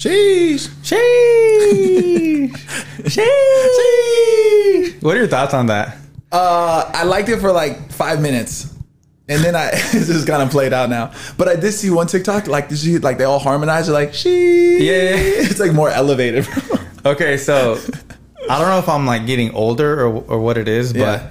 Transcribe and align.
Sheesh. 0.00 0.68
Sheesh. 0.82 2.50
Sheesh. 3.04 5.02
What 5.02 5.14
are 5.14 5.18
your 5.18 5.28
thoughts 5.28 5.52
on 5.52 5.66
that? 5.66 5.98
Uh, 6.32 6.90
I 6.94 7.04
liked 7.04 7.28
it 7.28 7.38
for 7.38 7.52
like 7.52 7.92
five 7.92 8.22
minutes. 8.22 8.72
And 9.28 9.44
then 9.44 9.54
I 9.54 9.68
it's 9.72 10.06
just 10.06 10.26
kind 10.26 10.42
of 10.42 10.50
played 10.50 10.72
out 10.72 10.88
now. 10.88 11.12
But 11.36 11.48
I 11.48 11.56
did 11.56 11.72
see 11.72 11.90
one 11.90 12.06
TikTok, 12.06 12.46
like 12.46 12.70
did 12.70 12.82
you 12.82 12.98
like 13.00 13.18
they 13.18 13.24
all 13.24 13.38
harmonize 13.38 13.90
it 13.90 13.92
like 13.92 14.14
she 14.14 14.78
Yeah. 14.78 15.10
It's 15.16 15.60
like 15.60 15.72
more 15.74 15.90
elevated. 15.90 16.48
Okay, 17.02 17.38
so 17.38 17.78
I 18.50 18.58
don't 18.58 18.68
know 18.68 18.78
if 18.78 18.86
I'm 18.86 19.06
like 19.06 19.24
getting 19.26 19.54
older 19.54 20.04
or, 20.04 20.22
or 20.24 20.38
what 20.38 20.58
it 20.58 20.68
is, 20.68 20.92
but 20.92 20.98
Yeah. 21.00 21.30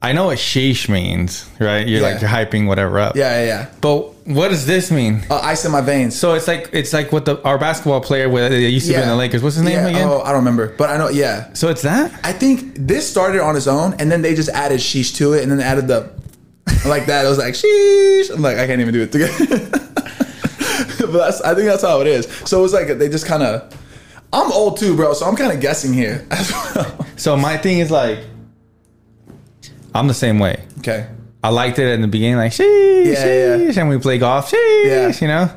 I 0.00 0.12
know 0.12 0.26
what 0.26 0.38
sheesh 0.38 0.88
means, 0.88 1.44
right? 1.58 1.86
You're 1.88 2.00
like 2.02 2.20
Yeah. 2.20 2.20
you're 2.20 2.46
hyping 2.46 2.66
whatever 2.68 3.00
up. 3.00 3.16
yeah, 3.16 3.40
yeah, 3.40 3.46
yeah. 3.46 3.66
But 3.80 4.14
what 4.34 4.48
does 4.48 4.66
this 4.66 4.90
mean? 4.90 5.22
Uh, 5.28 5.40
ice 5.42 5.64
in 5.64 5.72
my 5.72 5.80
veins. 5.80 6.18
So 6.18 6.34
it's 6.34 6.46
like 6.46 6.70
it's 6.72 6.92
like 6.92 7.12
what 7.12 7.24
the 7.24 7.42
our 7.42 7.58
basketball 7.58 8.00
player 8.00 8.28
with 8.28 8.52
it 8.52 8.60
used 8.60 8.86
to 8.86 8.92
be 8.92 9.00
in 9.00 9.08
the 9.08 9.16
Lakers. 9.16 9.42
What's 9.42 9.56
his 9.56 9.64
name 9.64 9.74
yeah. 9.74 9.88
again? 9.88 10.08
Oh, 10.08 10.20
I 10.20 10.28
don't 10.28 10.40
remember. 10.40 10.74
But 10.76 10.90
I 10.90 10.96
know, 10.96 11.08
yeah. 11.08 11.52
So 11.52 11.68
it's 11.68 11.82
that? 11.82 12.12
I 12.24 12.32
think 12.32 12.74
this 12.74 13.08
started 13.08 13.42
on 13.42 13.56
its 13.56 13.66
own, 13.66 13.94
and 13.98 14.10
then 14.10 14.22
they 14.22 14.34
just 14.34 14.48
added 14.50 14.78
sheesh 14.78 15.14
to 15.16 15.32
it, 15.32 15.42
and 15.42 15.50
then 15.50 15.60
added 15.60 15.88
the 15.88 16.12
like 16.86 17.06
that. 17.06 17.24
It 17.24 17.28
was 17.28 17.38
like 17.38 17.54
sheesh. 17.54 18.34
I'm 18.34 18.42
like, 18.42 18.58
I 18.58 18.66
can't 18.66 18.80
even 18.80 18.94
do 18.94 19.02
it 19.02 19.12
together. 19.12 19.68
but 21.00 21.12
that's, 21.12 21.40
I 21.40 21.54
think 21.54 21.66
that's 21.66 21.82
how 21.82 22.00
it 22.00 22.06
is. 22.06 22.26
So 22.44 22.60
it 22.60 22.62
was 22.62 22.72
like 22.72 22.88
they 22.98 23.08
just 23.08 23.26
kind 23.26 23.42
of. 23.42 23.76
I'm 24.32 24.52
old 24.52 24.78
too, 24.78 24.94
bro. 24.94 25.12
So 25.12 25.26
I'm 25.26 25.34
kind 25.34 25.52
of 25.52 25.60
guessing 25.60 25.92
here 25.92 26.24
as 26.30 26.52
well. 26.74 27.06
So 27.16 27.36
my 27.36 27.56
thing 27.56 27.80
is 27.80 27.90
like 27.90 28.20
I'm 29.94 30.06
the 30.06 30.14
same 30.14 30.38
way. 30.38 30.62
Okay. 30.78 31.08
I 31.42 31.48
liked 31.50 31.78
it 31.78 31.88
in 31.94 32.02
the 32.02 32.08
beginning, 32.08 32.36
like 32.36 32.52
sheesh, 32.52 33.06
Yeah, 33.06 33.12
yeah. 33.12 33.56
sheesh, 33.70 33.76
and 33.78 33.88
we 33.88 33.98
play 33.98 34.18
golf, 34.18 34.50
sheesh, 34.50 34.84
Yeah. 34.84 35.12
you 35.20 35.28
know. 35.28 35.50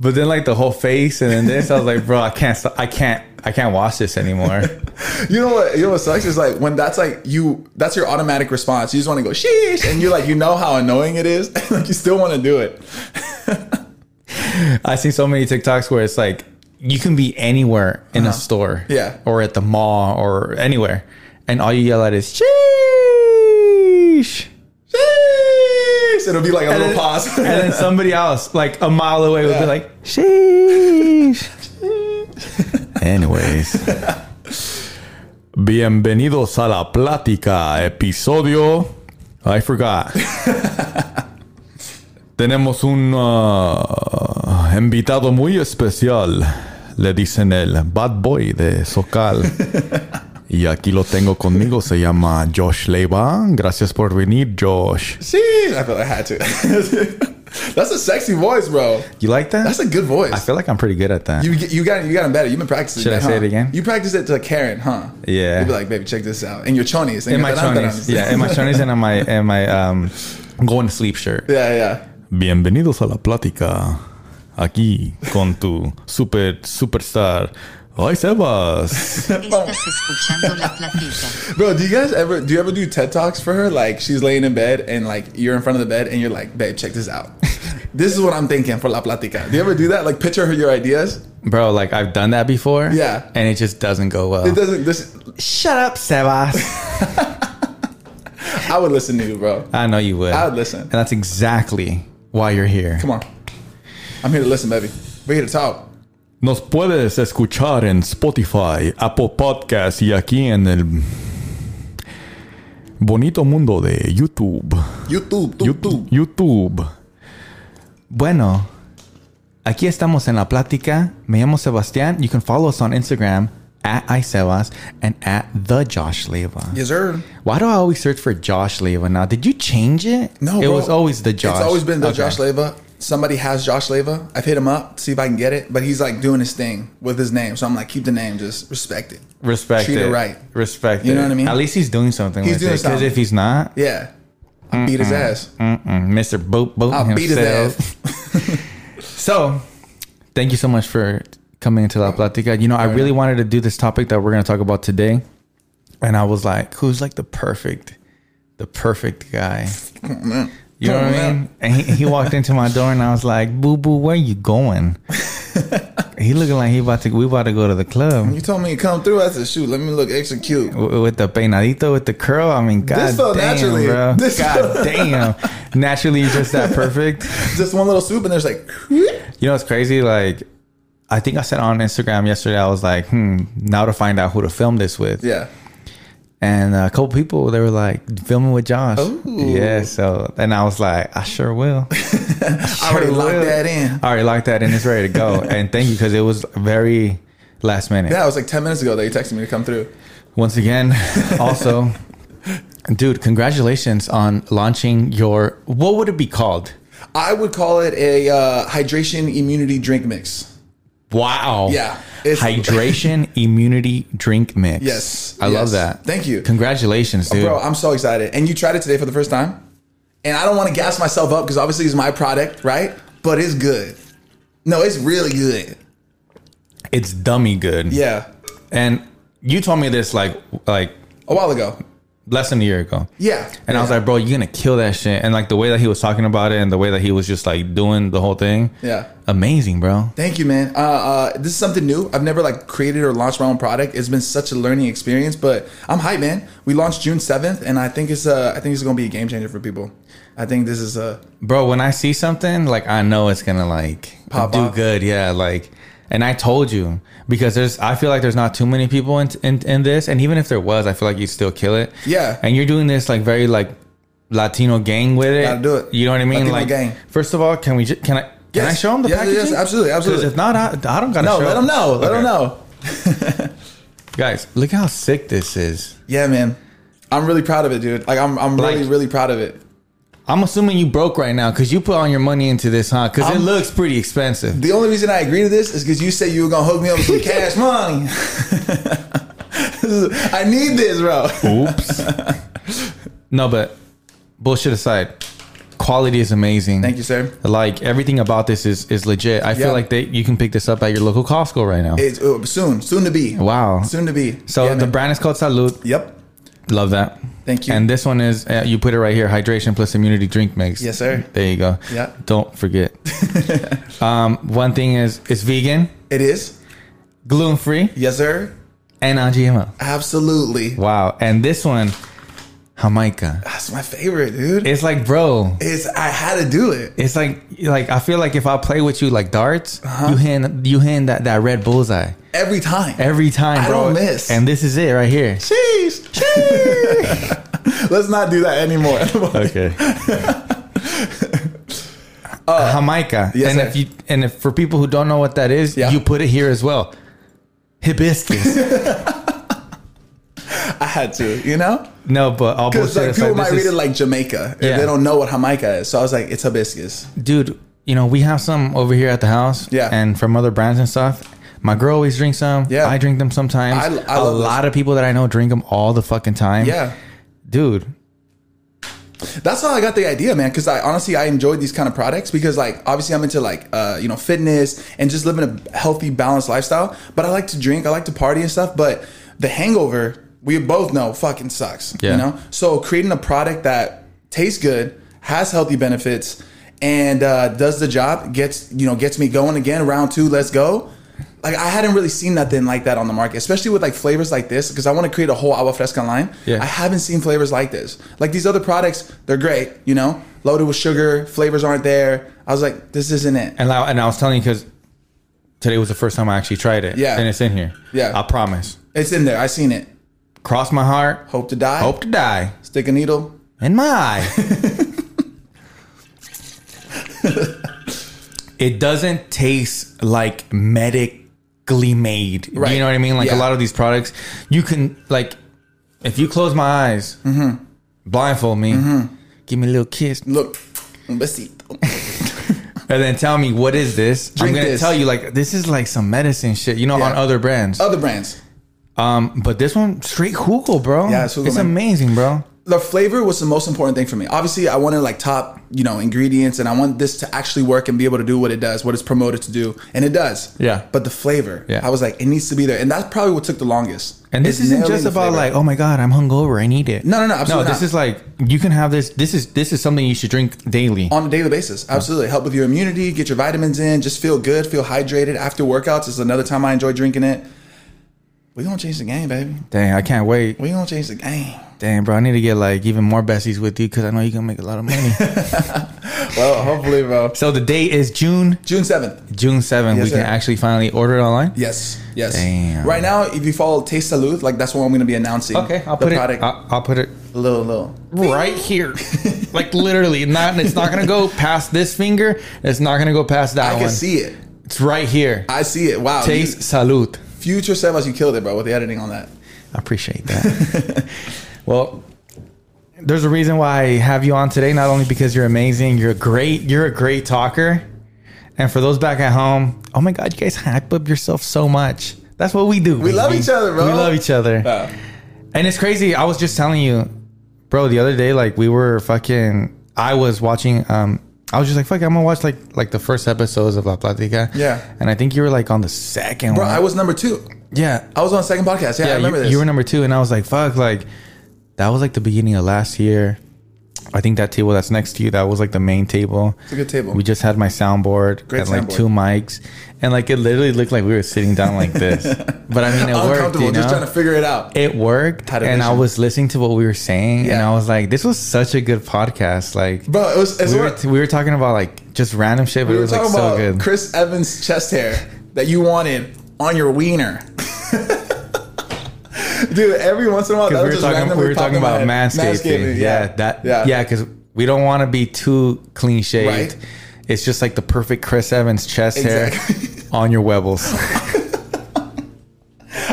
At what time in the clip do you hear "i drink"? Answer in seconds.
362.88-363.18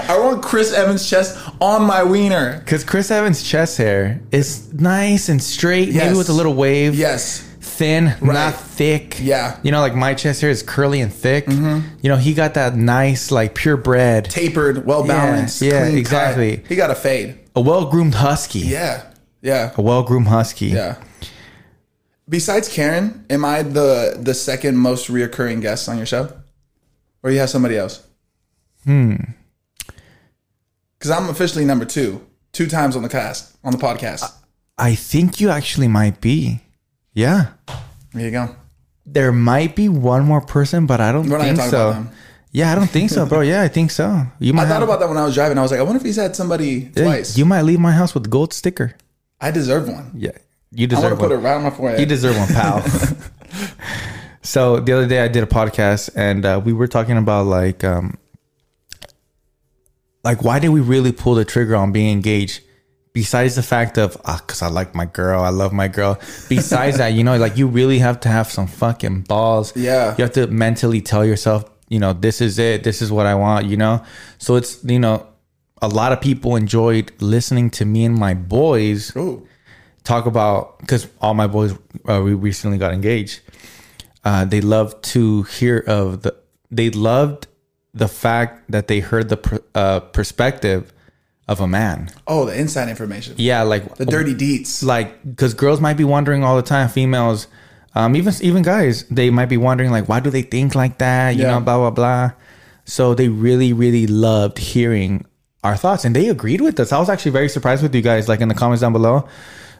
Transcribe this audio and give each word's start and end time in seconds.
I 0.09 0.19
want 0.19 0.43
Chris 0.43 0.73
Evans' 0.73 1.07
chest 1.09 1.37
on 1.61 1.83
my 1.83 2.03
wiener. 2.03 2.59
Because 2.59 2.83
Chris 2.83 3.11
Evans' 3.11 3.43
chest 3.43 3.77
hair 3.77 4.19
is 4.31 4.73
nice 4.73 5.29
and 5.29 5.41
straight, 5.41 5.89
Yes. 5.89 6.05
maybe 6.05 6.17
with 6.17 6.29
a 6.29 6.33
little 6.33 6.53
wave. 6.55 6.95
Yes, 6.95 7.47
Thin, 7.79 8.13
not 8.21 8.55
thick. 8.55 9.19
Yeah. 9.21 9.57
You 9.63 9.71
know, 9.71 9.79
like 9.79 9.95
my 9.95 10.13
chest 10.13 10.41
hair 10.41 10.49
is 10.49 10.61
curly 10.61 10.99
and 10.99 11.13
thick. 11.13 11.47
You 11.47 12.09
know, 12.09 12.17
he 12.17 12.33
got 12.33 12.55
that 12.55 12.75
nice, 12.75 13.31
like 13.31 13.55
purebred, 13.55 14.25
tapered, 14.25 14.85
well 14.85 15.07
balanced. 15.07 15.61
Yeah, 15.61 15.69
yeah, 15.71 15.79
clean 15.83 15.91
cut. 15.93 15.99
exactly. 15.99 16.63
He 16.67 16.75
got 16.75 16.91
a 16.91 16.95
fade. 16.95 17.39
a 17.55 17.61
well 17.61 17.85
groomed 17.89 18.15
husky. 18.15 18.59
Yeah, 18.59 19.05
yeah, 19.41 19.71
A 19.77 19.81
well 19.81 20.03
groomed 20.03 20.27
husky. 20.27 20.65
yeah. 20.67 20.97
Besides 22.27 22.67
Karen, 22.67 23.23
am 23.29 23.45
I 23.45 23.63
the 23.63 24.17
the 24.21 24.33
second 24.33 24.77
most 24.77 25.07
reoccurring 25.07 25.61
guest 25.61 25.87
on 25.87 25.95
your 25.95 26.05
show, 26.05 26.33
or 27.23 27.31
you 27.31 27.39
have 27.39 27.49
somebody 27.49 27.77
else? 27.77 28.05
Hmm. 28.83 29.15
Because 30.97 31.11
I'm 31.11 31.29
officially 31.29 31.63
number 31.63 31.85
two, 31.85 32.27
two 32.51 32.67
times 32.67 32.97
on 32.97 33.03
the 33.03 33.09
cast 33.09 33.55
on 33.63 33.71
the 33.71 33.77
podcast. 33.79 34.29
I 34.77 34.95
think 34.95 35.39
you 35.39 35.49
actually 35.49 35.87
might 35.87 36.19
be. 36.19 36.59
Yeah. 37.19 37.47
There 38.13 38.23
you 38.23 38.31
go. 38.31 38.55
There 39.05 39.33
might 39.33 39.75
be 39.75 39.89
one 39.89 40.23
more 40.23 40.39
person, 40.39 40.85
but 40.85 41.01
I 41.01 41.11
don't 41.11 41.29
We're 41.29 41.39
think 41.39 41.59
so. 41.59 42.05
Yeah, 42.51 42.71
I 42.71 42.75
don't 42.75 42.89
think 42.89 43.09
so, 43.09 43.25
bro. 43.25 43.41
Yeah, 43.41 43.61
I 43.61 43.67
think 43.67 43.91
so. 43.91 44.25
You 44.39 44.53
might 44.55 44.63
I 44.63 44.65
thought 44.69 44.73
have- 44.79 44.83
about 44.83 44.99
that 45.01 45.09
when 45.09 45.17
I 45.17 45.25
was 45.25 45.35
driving. 45.35 45.57
I 45.57 45.61
was 45.61 45.71
like, 45.71 45.81
I 45.81 45.83
wonder 45.83 45.97
if 45.97 46.05
he's 46.05 46.15
had 46.15 46.33
somebody 46.35 46.89
Yeah, 46.95 47.03
twice. 47.03 47.37
You 47.37 47.43
might 47.45 47.63
leave 47.63 47.79
my 47.79 47.91
house 47.91 48.13
with 48.13 48.25
a 48.25 48.29
gold 48.29 48.53
sticker. 48.53 48.95
I 49.41 49.51
deserve 49.51 49.89
one. 49.89 50.11
Yeah, 50.15 50.31
you 50.71 50.87
deserve. 50.87 51.03
I 51.03 51.07
want 51.09 51.19
to 51.19 51.27
put 51.27 51.31
it 51.33 51.35
one. 51.35 51.43
right 51.43 51.55
on 51.55 51.63
my 51.63 51.69
forehead. 51.71 51.99
You 51.99 52.05
deserve 52.05 52.37
one, 52.37 52.47
pal. 52.47 52.81
so 54.41 54.79
the 54.79 54.93
other 54.93 55.07
day 55.07 55.19
I 55.19 55.27
did 55.27 55.43
a 55.43 55.47
podcast 55.47 56.11
and 56.15 56.45
uh, 56.45 56.61
we 56.63 56.71
were 56.71 56.87
talking 56.87 57.17
about 57.17 57.47
like, 57.47 57.83
um, 57.83 58.17
like 60.23 60.41
why 60.43 60.59
did 60.59 60.69
we 60.69 60.79
really 60.79 61.11
pull 61.11 61.35
the 61.35 61.45
trigger 61.45 61.75
on 61.75 61.91
being 61.91 62.11
engaged? 62.11 62.61
Besides 63.11 63.55
the 63.55 63.63
fact 63.63 63.97
of 63.97 64.17
ah, 64.25 64.41
cause 64.45 64.61
I 64.61 64.67
like 64.67 64.93
my 64.93 65.05
girl, 65.05 65.41
I 65.41 65.49
love 65.49 65.73
my 65.73 65.87
girl. 65.87 66.19
Besides 66.47 66.97
that, 66.97 67.13
you 67.13 67.23
know, 67.23 67.37
like 67.37 67.57
you 67.57 67.67
really 67.67 67.99
have 67.99 68.19
to 68.21 68.29
have 68.29 68.51
some 68.51 68.67
fucking 68.67 69.21
balls. 69.21 69.75
Yeah. 69.75 70.15
you 70.17 70.23
have 70.23 70.33
to 70.33 70.47
mentally 70.47 71.01
tell 71.01 71.25
yourself, 71.25 71.65
you 71.89 71.99
know, 71.99 72.13
this 72.13 72.39
is 72.39 72.59
it, 72.59 72.83
this 72.83 73.01
is 73.01 73.11
what 73.11 73.25
I 73.25 73.35
want. 73.35 73.65
You 73.65 73.77
know, 73.77 74.03
so 74.37 74.55
it's 74.55 74.83
you 74.83 74.99
know, 74.99 75.27
a 75.81 75.87
lot 75.87 76.11
of 76.11 76.21
people 76.21 76.55
enjoyed 76.55 77.11
listening 77.19 77.69
to 77.71 77.85
me 77.85 78.05
and 78.05 78.15
my 78.15 78.33
boys 78.33 79.15
Ooh. 79.15 79.47
talk 80.03 80.25
about 80.25 80.77
because 80.79 81.07
all 81.19 81.33
my 81.33 81.47
boys 81.47 81.73
uh, 82.07 82.21
we 82.23 82.33
recently 82.33 82.77
got 82.77 82.93
engaged. 82.93 83.41
Uh, 84.23 84.45
they 84.45 84.61
loved 84.61 85.03
to 85.03 85.43
hear 85.43 85.79
of 85.87 86.21
the. 86.21 86.35
They 86.69 86.91
loved 86.91 87.47
the 87.93 88.07
fact 88.07 88.69
that 88.71 88.87
they 88.87 88.99
heard 88.99 89.29
the 89.29 89.37
pr- 89.37 89.57
uh, 89.73 89.99
perspective 90.01 90.93
of 91.49 91.59
a 91.59 91.67
man. 91.67 92.09
Oh, 92.27 92.45
the 92.45 92.55
inside 92.57 92.87
information. 92.89 93.33
Yeah, 93.37 93.63
like 93.63 93.83
The 93.95 94.05
dirty 94.05 94.35
deets. 94.35 94.83
like 94.83 95.09
because 95.25 95.53
girls 95.53 95.81
might 95.81 95.97
be 95.97 96.05
wondering 96.05 96.43
all 96.45 96.55
the 96.55 96.61
time. 96.75 96.87
Females, 96.89 97.47
um, 97.95 98.15
even 98.15 98.33
even 98.41 98.61
guys, 98.63 99.03
they 99.09 99.29
might 99.31 99.49
be 99.49 99.57
wondering 99.57 99.91
like, 99.91 100.07
why 100.07 100.19
do 100.21 100.29
they 100.29 100.43
think 100.43 100.75
like 100.75 100.99
that? 100.99 101.35
You 101.35 101.43
Yeah. 101.43 101.51
know, 101.57 101.59
blah 101.59 101.77
blah 101.77 101.89
blah. 101.91 102.31
So 102.85 103.13
they 103.15 103.27
really 103.29 103.73
really 103.73 104.05
loved 104.07 104.57
hearing 104.59 105.25
our 105.63 105.75
thoughts, 105.75 106.05
and 106.05 106.15
they 106.15 106.29
agreed 106.29 106.61
with 106.61 106.79
us. 106.79 106.93
I 106.93 106.99
was 106.99 107.09
actually 107.09 107.31
very 107.31 107.49
surprised 107.49 107.81
with 107.83 107.93
you 107.93 108.01
guys, 108.01 108.29
like 108.29 108.41
in 108.41 108.47
the 108.47 108.55
comments 108.55 108.81
down 108.81 108.93
below. 108.93 109.27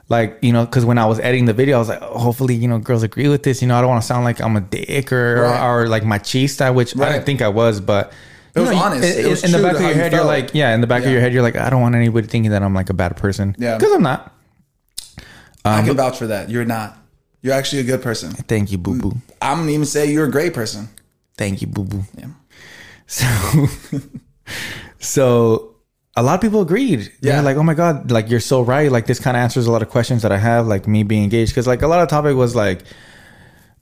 Like 0.09 0.39
you 0.41 0.51
know, 0.51 0.65
because 0.65 0.85
when 0.85 0.97
I 0.97 1.05
was 1.05 1.19
editing 1.19 1.45
the 1.45 1.53
video, 1.53 1.75
I 1.75 1.79
was 1.79 1.89
like, 1.89 2.01
oh, 2.01 2.17
hopefully 2.17 2.55
you 2.55 2.67
know 2.67 2.79
girls 2.79 3.03
agree 3.03 3.29
with 3.29 3.43
this. 3.43 3.61
You 3.61 3.67
know, 3.67 3.77
I 3.77 3.81
don't 3.81 3.89
want 3.91 4.01
to 4.01 4.07
sound 4.07 4.23
like 4.25 4.41
I'm 4.41 4.57
a 4.57 4.61
dick 4.61 5.13
or 5.13 5.43
Right. 5.43 5.63
or, 5.69 5.87
like 5.87 6.01
machista, 6.03 6.73
which 6.73 6.95
I 6.97 6.99
Right. 6.99 7.11
didn't 7.13 7.25
think 7.27 7.41
I 7.43 7.49
was, 7.49 7.79
but. 7.79 8.11
It 8.55 8.59
you 8.61 8.67
was 8.67 8.71
honest. 8.71 9.03
In, 9.17 9.25
It 9.25 9.29
was 9.29 9.43
in 9.43 9.51
the 9.51 9.61
back 9.61 9.75
of 9.75 9.81
your 9.81 9.93
head, 9.93 10.11
you're 10.11 10.23
like, 10.25 10.51
yeah. 10.53 10.73
In 10.73 10.81
the 10.81 10.87
back 10.87 11.01
Yeah. 11.01 11.07
of 11.07 11.13
your 11.13 11.21
head, 11.21 11.33
you're 11.33 11.43
like, 11.43 11.55
I 11.55 11.69
don't 11.69 11.81
want 11.81 11.95
anybody 11.95 12.27
thinking 12.27 12.51
that 12.51 12.63
I'm 12.63 12.73
like 12.73 12.89
a 12.89 12.93
bad 12.93 13.15
person. 13.17 13.55
Yeah. 13.59 13.77
because 13.77 13.93
I'm 13.93 14.03
not. 14.03 14.33
I 15.65 15.79
um, 15.79 15.85
can 15.85 15.95
vouch 15.97 16.17
for 16.17 16.27
that. 16.27 16.49
You're 16.49 16.65
not. 16.65 16.97
You're 17.41 17.53
actually 17.53 17.79
a 17.81 17.85
good 17.85 18.01
person. 18.01 18.31
Thank 18.31 18.71
you, 18.71 18.77
boo 18.77 18.97
boo. 18.99 19.13
I'm 19.41 19.59
gonna 19.59 19.71
even 19.71 19.85
say 19.85 20.11
you're 20.11 20.25
a 20.25 20.31
great 20.31 20.53
person. 20.53 20.89
Thank 21.37 21.61
you, 21.61 21.67
boo 21.67 21.83
boo. 21.85 22.03
Yeah. 22.17 22.27
So, 23.07 23.67
so 24.99 25.75
a 26.15 26.23
lot 26.23 26.35
of 26.35 26.41
people 26.41 26.61
agreed. 26.61 27.11
Yeah, 27.21 27.35
Yeah. 27.35 27.41
like, 27.41 27.57
oh 27.57 27.63
my 27.63 27.73
god, 27.73 28.11
like 28.11 28.29
you're 28.29 28.39
so 28.39 28.61
right. 28.61 28.91
Like 28.91 29.05
this 29.05 29.19
kind 29.19 29.37
of 29.37 29.41
answers 29.41 29.67
a 29.67 29.71
lot 29.71 29.81
of 29.81 29.89
questions 29.89 30.21
that 30.23 30.31
I 30.31 30.37
have, 30.37 30.67
like 30.67 30.87
me 30.87 31.03
being 31.03 31.23
engaged, 31.23 31.51
because 31.51 31.67
like 31.67 31.81
a 31.81 31.87
lot 31.87 32.01
of 32.01 32.09
topic 32.09 32.35
was 32.35 32.55
like 32.55 32.83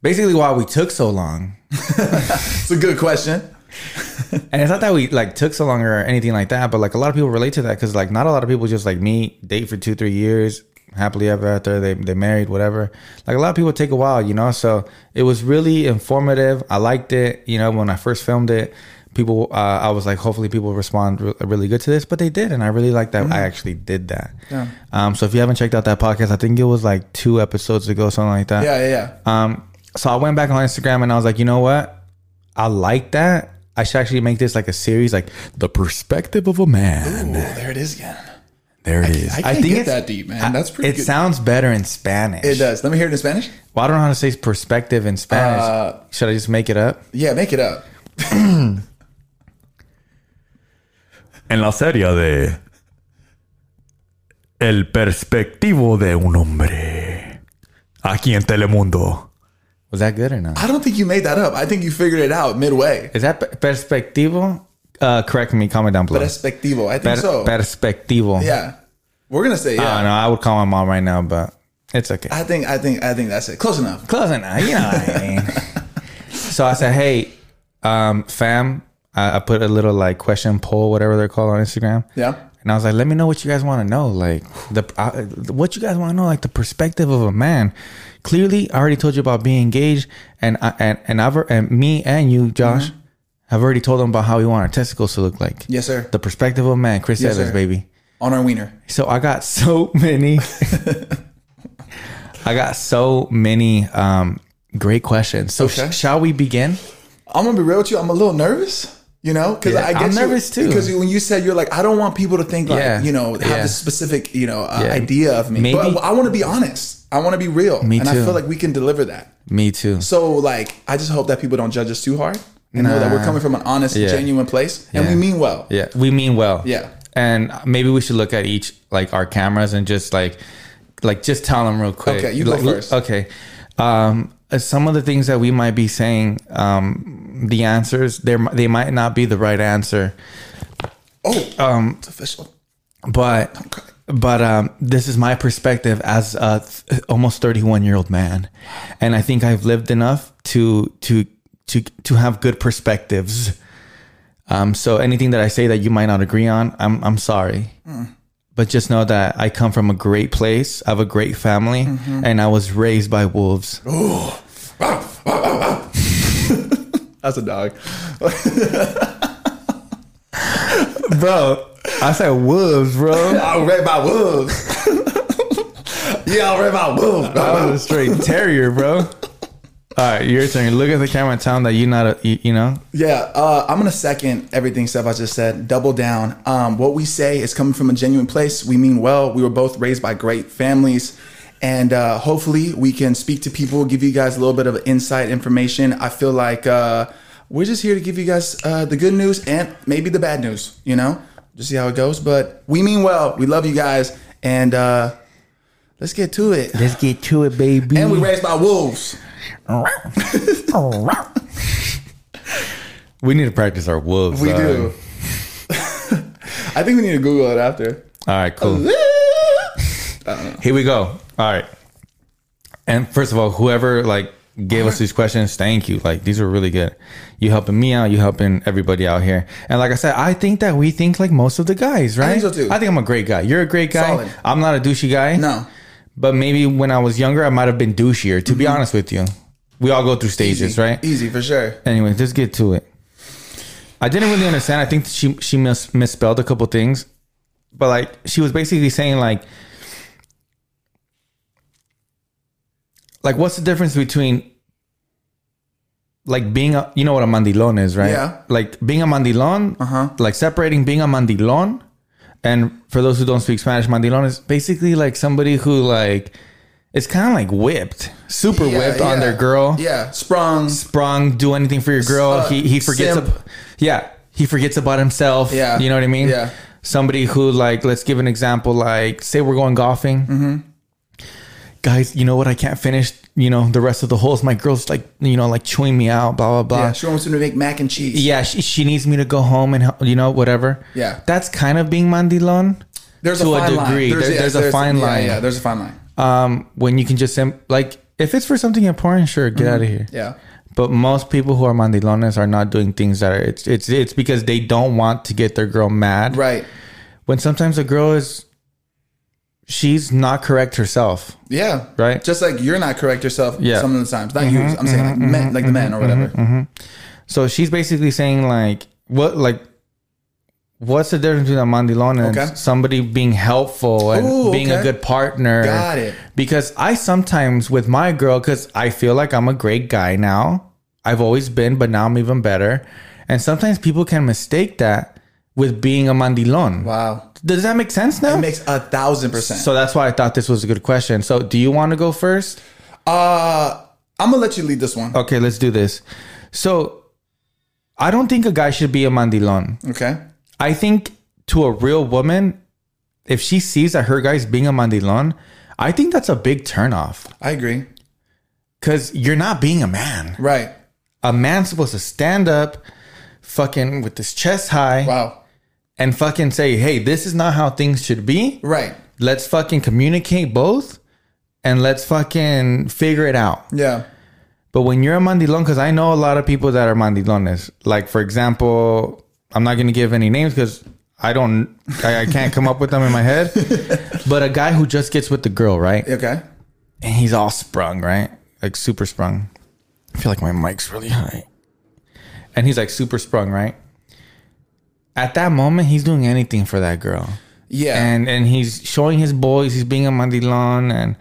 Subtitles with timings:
[0.01, 3.41] basically why we took so long, It's a good question.
[4.51, 6.93] and it's not that we like took so long or anything like that, but like
[6.93, 8.85] a lot of people relate to that because like not a lot of people just
[8.85, 10.63] like meet, date for two, three years,
[10.95, 12.91] happily ever after they they married, whatever.
[13.25, 14.51] Like a lot of people take a while, you know.
[14.51, 16.63] So it was really informative.
[16.69, 17.43] I liked it.
[17.47, 18.73] You know, when I first filmed it,
[19.13, 22.29] people, uh, I was like, hopefully people respond re- really good to this, but they
[22.29, 23.31] did, and I really like that.
[23.31, 24.31] I actually did that.
[24.49, 24.67] Yeah.
[24.91, 25.15] Um.
[25.15, 27.87] So if you haven't checked out that podcast, I think it was like two episodes
[27.89, 28.63] ago, something like that.
[28.63, 28.89] Yeah, yeah,
[29.25, 29.43] yeah.
[29.43, 32.03] Um, so I went back on Instagram and I was like, you know what?
[32.55, 33.51] I like that.
[33.77, 37.29] I should actually make this like a series, like the perspective of a man.
[37.29, 38.17] Ooh, there it is again.
[38.83, 39.33] There it is.
[39.37, 40.53] I can't get that deep, man.
[40.53, 40.95] That's pretty good.
[40.95, 41.05] It good.
[41.05, 42.43] sounds better in Spanish.
[42.45, 42.83] It does.
[42.83, 43.49] Let me hear it in Spanish.
[43.73, 45.61] Well, I don't know how to say perspective in Spanish.
[45.61, 47.03] Uh, should I just make it up?
[47.11, 47.85] Yeah, make it up.
[51.49, 52.59] En la serie de
[54.59, 57.41] El perspectivo de un hombre.
[58.01, 59.26] Aquí en Telemundo.
[59.91, 60.57] Was that good or not?
[60.57, 61.53] I don't think you made that up.
[61.53, 63.09] I think you figured it out midway.
[63.13, 64.65] Is that per- perspectivo?
[64.99, 65.67] Uh, correct me.
[65.67, 66.19] Comment down below.
[66.19, 66.89] Perspectivo.
[66.89, 67.45] I think Per- so.
[67.45, 68.43] Perspectivo.
[68.43, 68.75] yeah.
[69.29, 69.93] We're gonna say I yeah.
[69.95, 70.09] don't know.
[70.11, 71.53] I would call my mom right now, but
[71.93, 72.29] it's okay.
[72.31, 73.59] I think I think I think that's it.
[73.59, 74.07] Close enough.
[74.07, 74.61] Close enough.
[74.61, 75.41] You know what I mean.
[76.29, 77.31] so I said, hey,
[77.83, 82.05] um, fam, I, I put a little like question poll, whatever they're called on Instagram.
[82.15, 82.35] Yeah.
[82.61, 84.07] And I was like, let me know what you guys want to know.
[84.07, 87.73] Like the uh, what you guys want to know, like the perspective of a man.
[88.23, 90.07] Clearly, I already told you about being engaged,
[90.41, 92.91] and I, and and I've and me and you, Josh,
[93.47, 95.65] have already told them about how we want our testicles to look like.
[95.67, 96.07] Yes, sir.
[96.11, 97.53] The perspective of a man, Chris Yes, Evans, sir.
[97.53, 97.87] baby.
[98.19, 98.73] On our wiener.
[98.87, 100.39] So I got so many.
[102.45, 104.39] I got so many um,
[104.77, 105.53] great questions.
[105.53, 106.75] So sh- shall we begin?
[107.33, 107.97] I'm gonna be real with you.
[107.97, 108.93] I'm a little nervous.
[109.23, 110.67] You know, because Yeah, I get I'm nervous too.
[110.67, 113.01] Because when you said you're like, I don't want people to think like, Yeah.
[113.01, 113.61] you know, have Yeah.
[113.63, 115.59] this specific, you know, uh, idea of me.
[115.59, 116.96] Maybe- But I want to be honest.
[117.11, 117.81] I want to be real.
[117.83, 119.33] Me and I feel like we can deliver that.
[119.49, 120.01] Me too.
[120.01, 122.37] So like, I just hope that people don't judge us too hard.
[122.73, 124.09] And know that we're coming from an honest, Yeah.
[124.09, 125.09] genuine place, and Yeah.
[125.11, 125.65] we mean well.
[125.69, 126.61] Yeah, we mean well.
[126.65, 126.89] Yeah.
[127.13, 130.37] and maybe we should look at each like our cameras and just like,
[131.01, 132.17] like just tell them real quick.
[132.23, 132.93] Okay, you go Like, first.
[132.93, 133.25] Okay,
[133.79, 138.37] um, uh, some of the things that we might be saying, um, the answers they
[138.53, 140.13] they might not be the right answer,
[141.25, 142.53] Oh, um, it's official.
[143.07, 143.55] but
[144.07, 148.49] but um, this is my perspective as a th- almost 31 year old man.
[149.01, 151.25] And i think i've lived enough to to
[151.67, 153.59] to to have good perspectives.
[154.49, 157.71] Um, so anything that i say that you might not agree on i'm i'm sorry.
[158.55, 161.85] But just know that i come from a great place i have a great family
[162.23, 163.81] and i was raised by wolves.
[167.21, 167.73] That's a dog.
[171.19, 171.67] bro
[172.01, 174.53] i said wolves bro I read about wolves.
[176.27, 177.29] yeah, I read about wolves.
[177.29, 179.07] i was a straight terrier bro all
[179.97, 182.37] right your turn look at the camera and tell them that you're not a you,
[182.43, 185.67] you know Yeah, uh, I'm gonna second everything Steph I just said.
[185.67, 186.39] Double down.
[186.45, 188.63] Um, what we say is coming from a genuine place.
[188.63, 189.33] We mean well.
[189.33, 191.19] We were both raised by great families,
[191.63, 194.79] and uh, hopefully we can speak to people, give you guys a little bit of
[194.85, 195.93] insight information.
[195.93, 197.07] I feel like uh,
[197.49, 200.41] we're just here to give you guys uh, the good news and maybe the bad
[200.41, 200.79] news.
[200.83, 201.21] You know,
[201.55, 202.19] just see how it goes.
[202.19, 203.35] But we mean well.
[203.37, 205.15] We love you guys, and uh,
[205.99, 206.73] let's get to it.
[206.75, 209.17] let's get to it baby And we raised by wolves.
[213.21, 214.39] We need to practice our wolves.
[214.39, 214.59] We dog.
[214.59, 214.85] do.
[215.69, 218.05] I think we need to Google it after.
[218.27, 218.77] All right, cool.
[220.61, 221.17] Here we go.
[221.39, 221.65] All right.
[222.85, 224.31] And first of all, whoever like
[224.65, 225.99] gave us these questions, thank you.
[225.99, 226.95] Like these are really good.
[227.39, 228.09] You helping me out.
[228.09, 229.45] You helping everybody out here.
[229.69, 232.29] And like I said, I think that we think like most of the guys, right?
[232.29, 232.71] I think so, too.
[232.71, 233.41] I think I'm a great guy.
[233.41, 234.07] You're a great guy.
[234.07, 234.31] Solid.
[234.43, 235.35] I'm not a douchey guy.
[235.35, 235.67] No.
[236.15, 238.43] But maybe when I was younger, I might have been douchier.
[238.43, 239.25] To be honest with you,
[239.79, 240.67] we all go through stages, Mm-hmm.
[240.67, 240.81] Easy.
[240.81, 241.05] right?
[241.05, 241.75] Easy for sure.
[241.85, 242.91] Anyway, let's get to it.
[244.01, 244.81] I didn't really understand.
[244.81, 247.05] I think she she mis- misspelled a couple things,
[247.73, 249.43] but like she was basically saying like,
[253.27, 254.33] like what's the difference between
[256.25, 258.11] like being a you know what a mandilon is, right?
[258.11, 258.41] Yeah.
[258.57, 260.09] Like being a mandilon, uh-huh.
[260.25, 261.81] like separating being a mandilon,
[262.43, 262.59] and
[262.89, 266.25] for those who don't speak Spanish, mandilon is basically like somebody who like
[266.93, 270.69] it's kind of like whipped, super Yeah, whipped on their girl Yeah, sprung.
[270.69, 272.31] sprung, do anything for your girl.
[272.31, 273.17] Uh, he he forgets.
[273.17, 273.41] ab-
[273.77, 273.99] yeah,
[274.31, 275.51] he forgets about himself.
[275.53, 275.79] Yeah.
[275.79, 276.29] you know what I mean.
[276.29, 276.49] Yeah.
[276.81, 278.73] somebody who like, let's give an example.
[278.73, 280.19] Like, say we're going golfing.
[280.25, 280.55] Mm-hmm.
[281.81, 282.47] Guys, you know what?
[282.47, 283.13] I can't finish.
[283.35, 284.43] You know the rest of the holes.
[284.43, 286.37] My girl's like, you know, like chewing me out.
[286.37, 286.85] Blah blah blah.
[286.87, 288.23] Yeah, she wants me to make mac and cheese.
[288.25, 290.83] Yeah, she, she needs me to go home and help, you know whatever.
[290.95, 291.21] Yeah.
[291.27, 292.81] that's kind of being mandilon.
[293.21, 293.85] there's to a a fine line.
[293.91, 294.09] degree.
[294.09, 295.25] There- yes, there's a fine yeah, line.
[295.25, 295.99] Yeah, there's a fine line.
[296.17, 299.81] Um, when you can just sim- like if it's for something important, sure, get out
[299.81, 300.07] of here.
[300.09, 300.15] Mm-hmm.
[300.15, 300.33] Yeah,
[300.75, 304.13] But most people who are mandilones are not doing things that are it's it's it's
[304.13, 306.35] because they don't want to get their girl mad.
[306.35, 306.65] right.
[307.25, 308.45] When sometimes a girl is
[309.67, 311.35] she's not correct herself.
[311.49, 312.23] Yeah, Right.
[312.23, 313.57] Just like you're not correct yourself.
[313.59, 313.81] Yeah.
[313.81, 314.33] some of the times.
[314.33, 314.59] Not you.
[314.59, 316.67] Mm-hmm, I'm saying like mm-hmm, men, like the mm-hmm, men or whatever.
[317.27, 319.61] So she's basically saying like what like
[320.79, 322.53] what's the difference between a mandilon and Okay.
[322.55, 325.63] somebody being helpful and Ooh, being a good partner?
[325.63, 326.13] Got it.
[326.35, 330.71] Because I sometimes with my girl, because I feel like I'm a great guy now.
[331.03, 332.85] I've always been, but now I'm even better.
[333.29, 335.16] And sometimes people can mistake that
[335.57, 336.83] with being a mandilon.
[336.85, 338.37] Wow, Does that make sense now?
[338.37, 339.59] it makes a thousand percent.
[339.59, 341.21] so that's why I thought this was a good question.
[341.23, 342.61] So do you want to go first?
[343.05, 343.83] uh,
[344.19, 345.15] I'm gonna let you lead this one.
[345.15, 346.01] Okay, let's do this.
[346.51, 347.03] So
[347.97, 349.77] I don't think a guy should be a mandilon.
[349.91, 350.17] Okay.
[350.59, 351.11] I think
[351.47, 352.59] to a real woman,
[353.25, 355.33] if she sees that her guy's being a mandilon,
[355.79, 357.25] I think that's a big turnoff.
[357.41, 357.85] I agree.
[358.81, 360.35] Cause you're not being a man.
[360.39, 360.69] Right.
[361.23, 362.77] A man's supposed to stand up,
[363.41, 365.43] fucking with his chest high, Wow.
[365.97, 368.59] And fucking say, "Hey, this is not how things should be.
[368.63, 368.95] Right.
[369.19, 370.99] Let's fucking communicate both,
[371.63, 374.03] and let's fucking figure it out." Yeah.
[374.71, 377.71] But when you're a mandilon, because I know a lot of people that are mandilones.
[377.85, 380.83] Like for example, I'm not gonna give any names because
[381.19, 383.51] I don't, I, I can't come up with them in my head.
[384.29, 386.07] But a guy who just gets with the girl, right?
[386.07, 386.41] Okay.
[387.01, 388.29] And he's all sprung, right?
[388.61, 389.49] Like super sprung.
[390.13, 391.45] I feel like my mic's really high.
[392.55, 393.75] And he's like super sprung, right?
[395.17, 397.27] At that moment, he's doing anything for that girl.
[397.69, 398.01] Yeah.
[398.01, 401.15] And and he's showing his boys he's being a mandilon and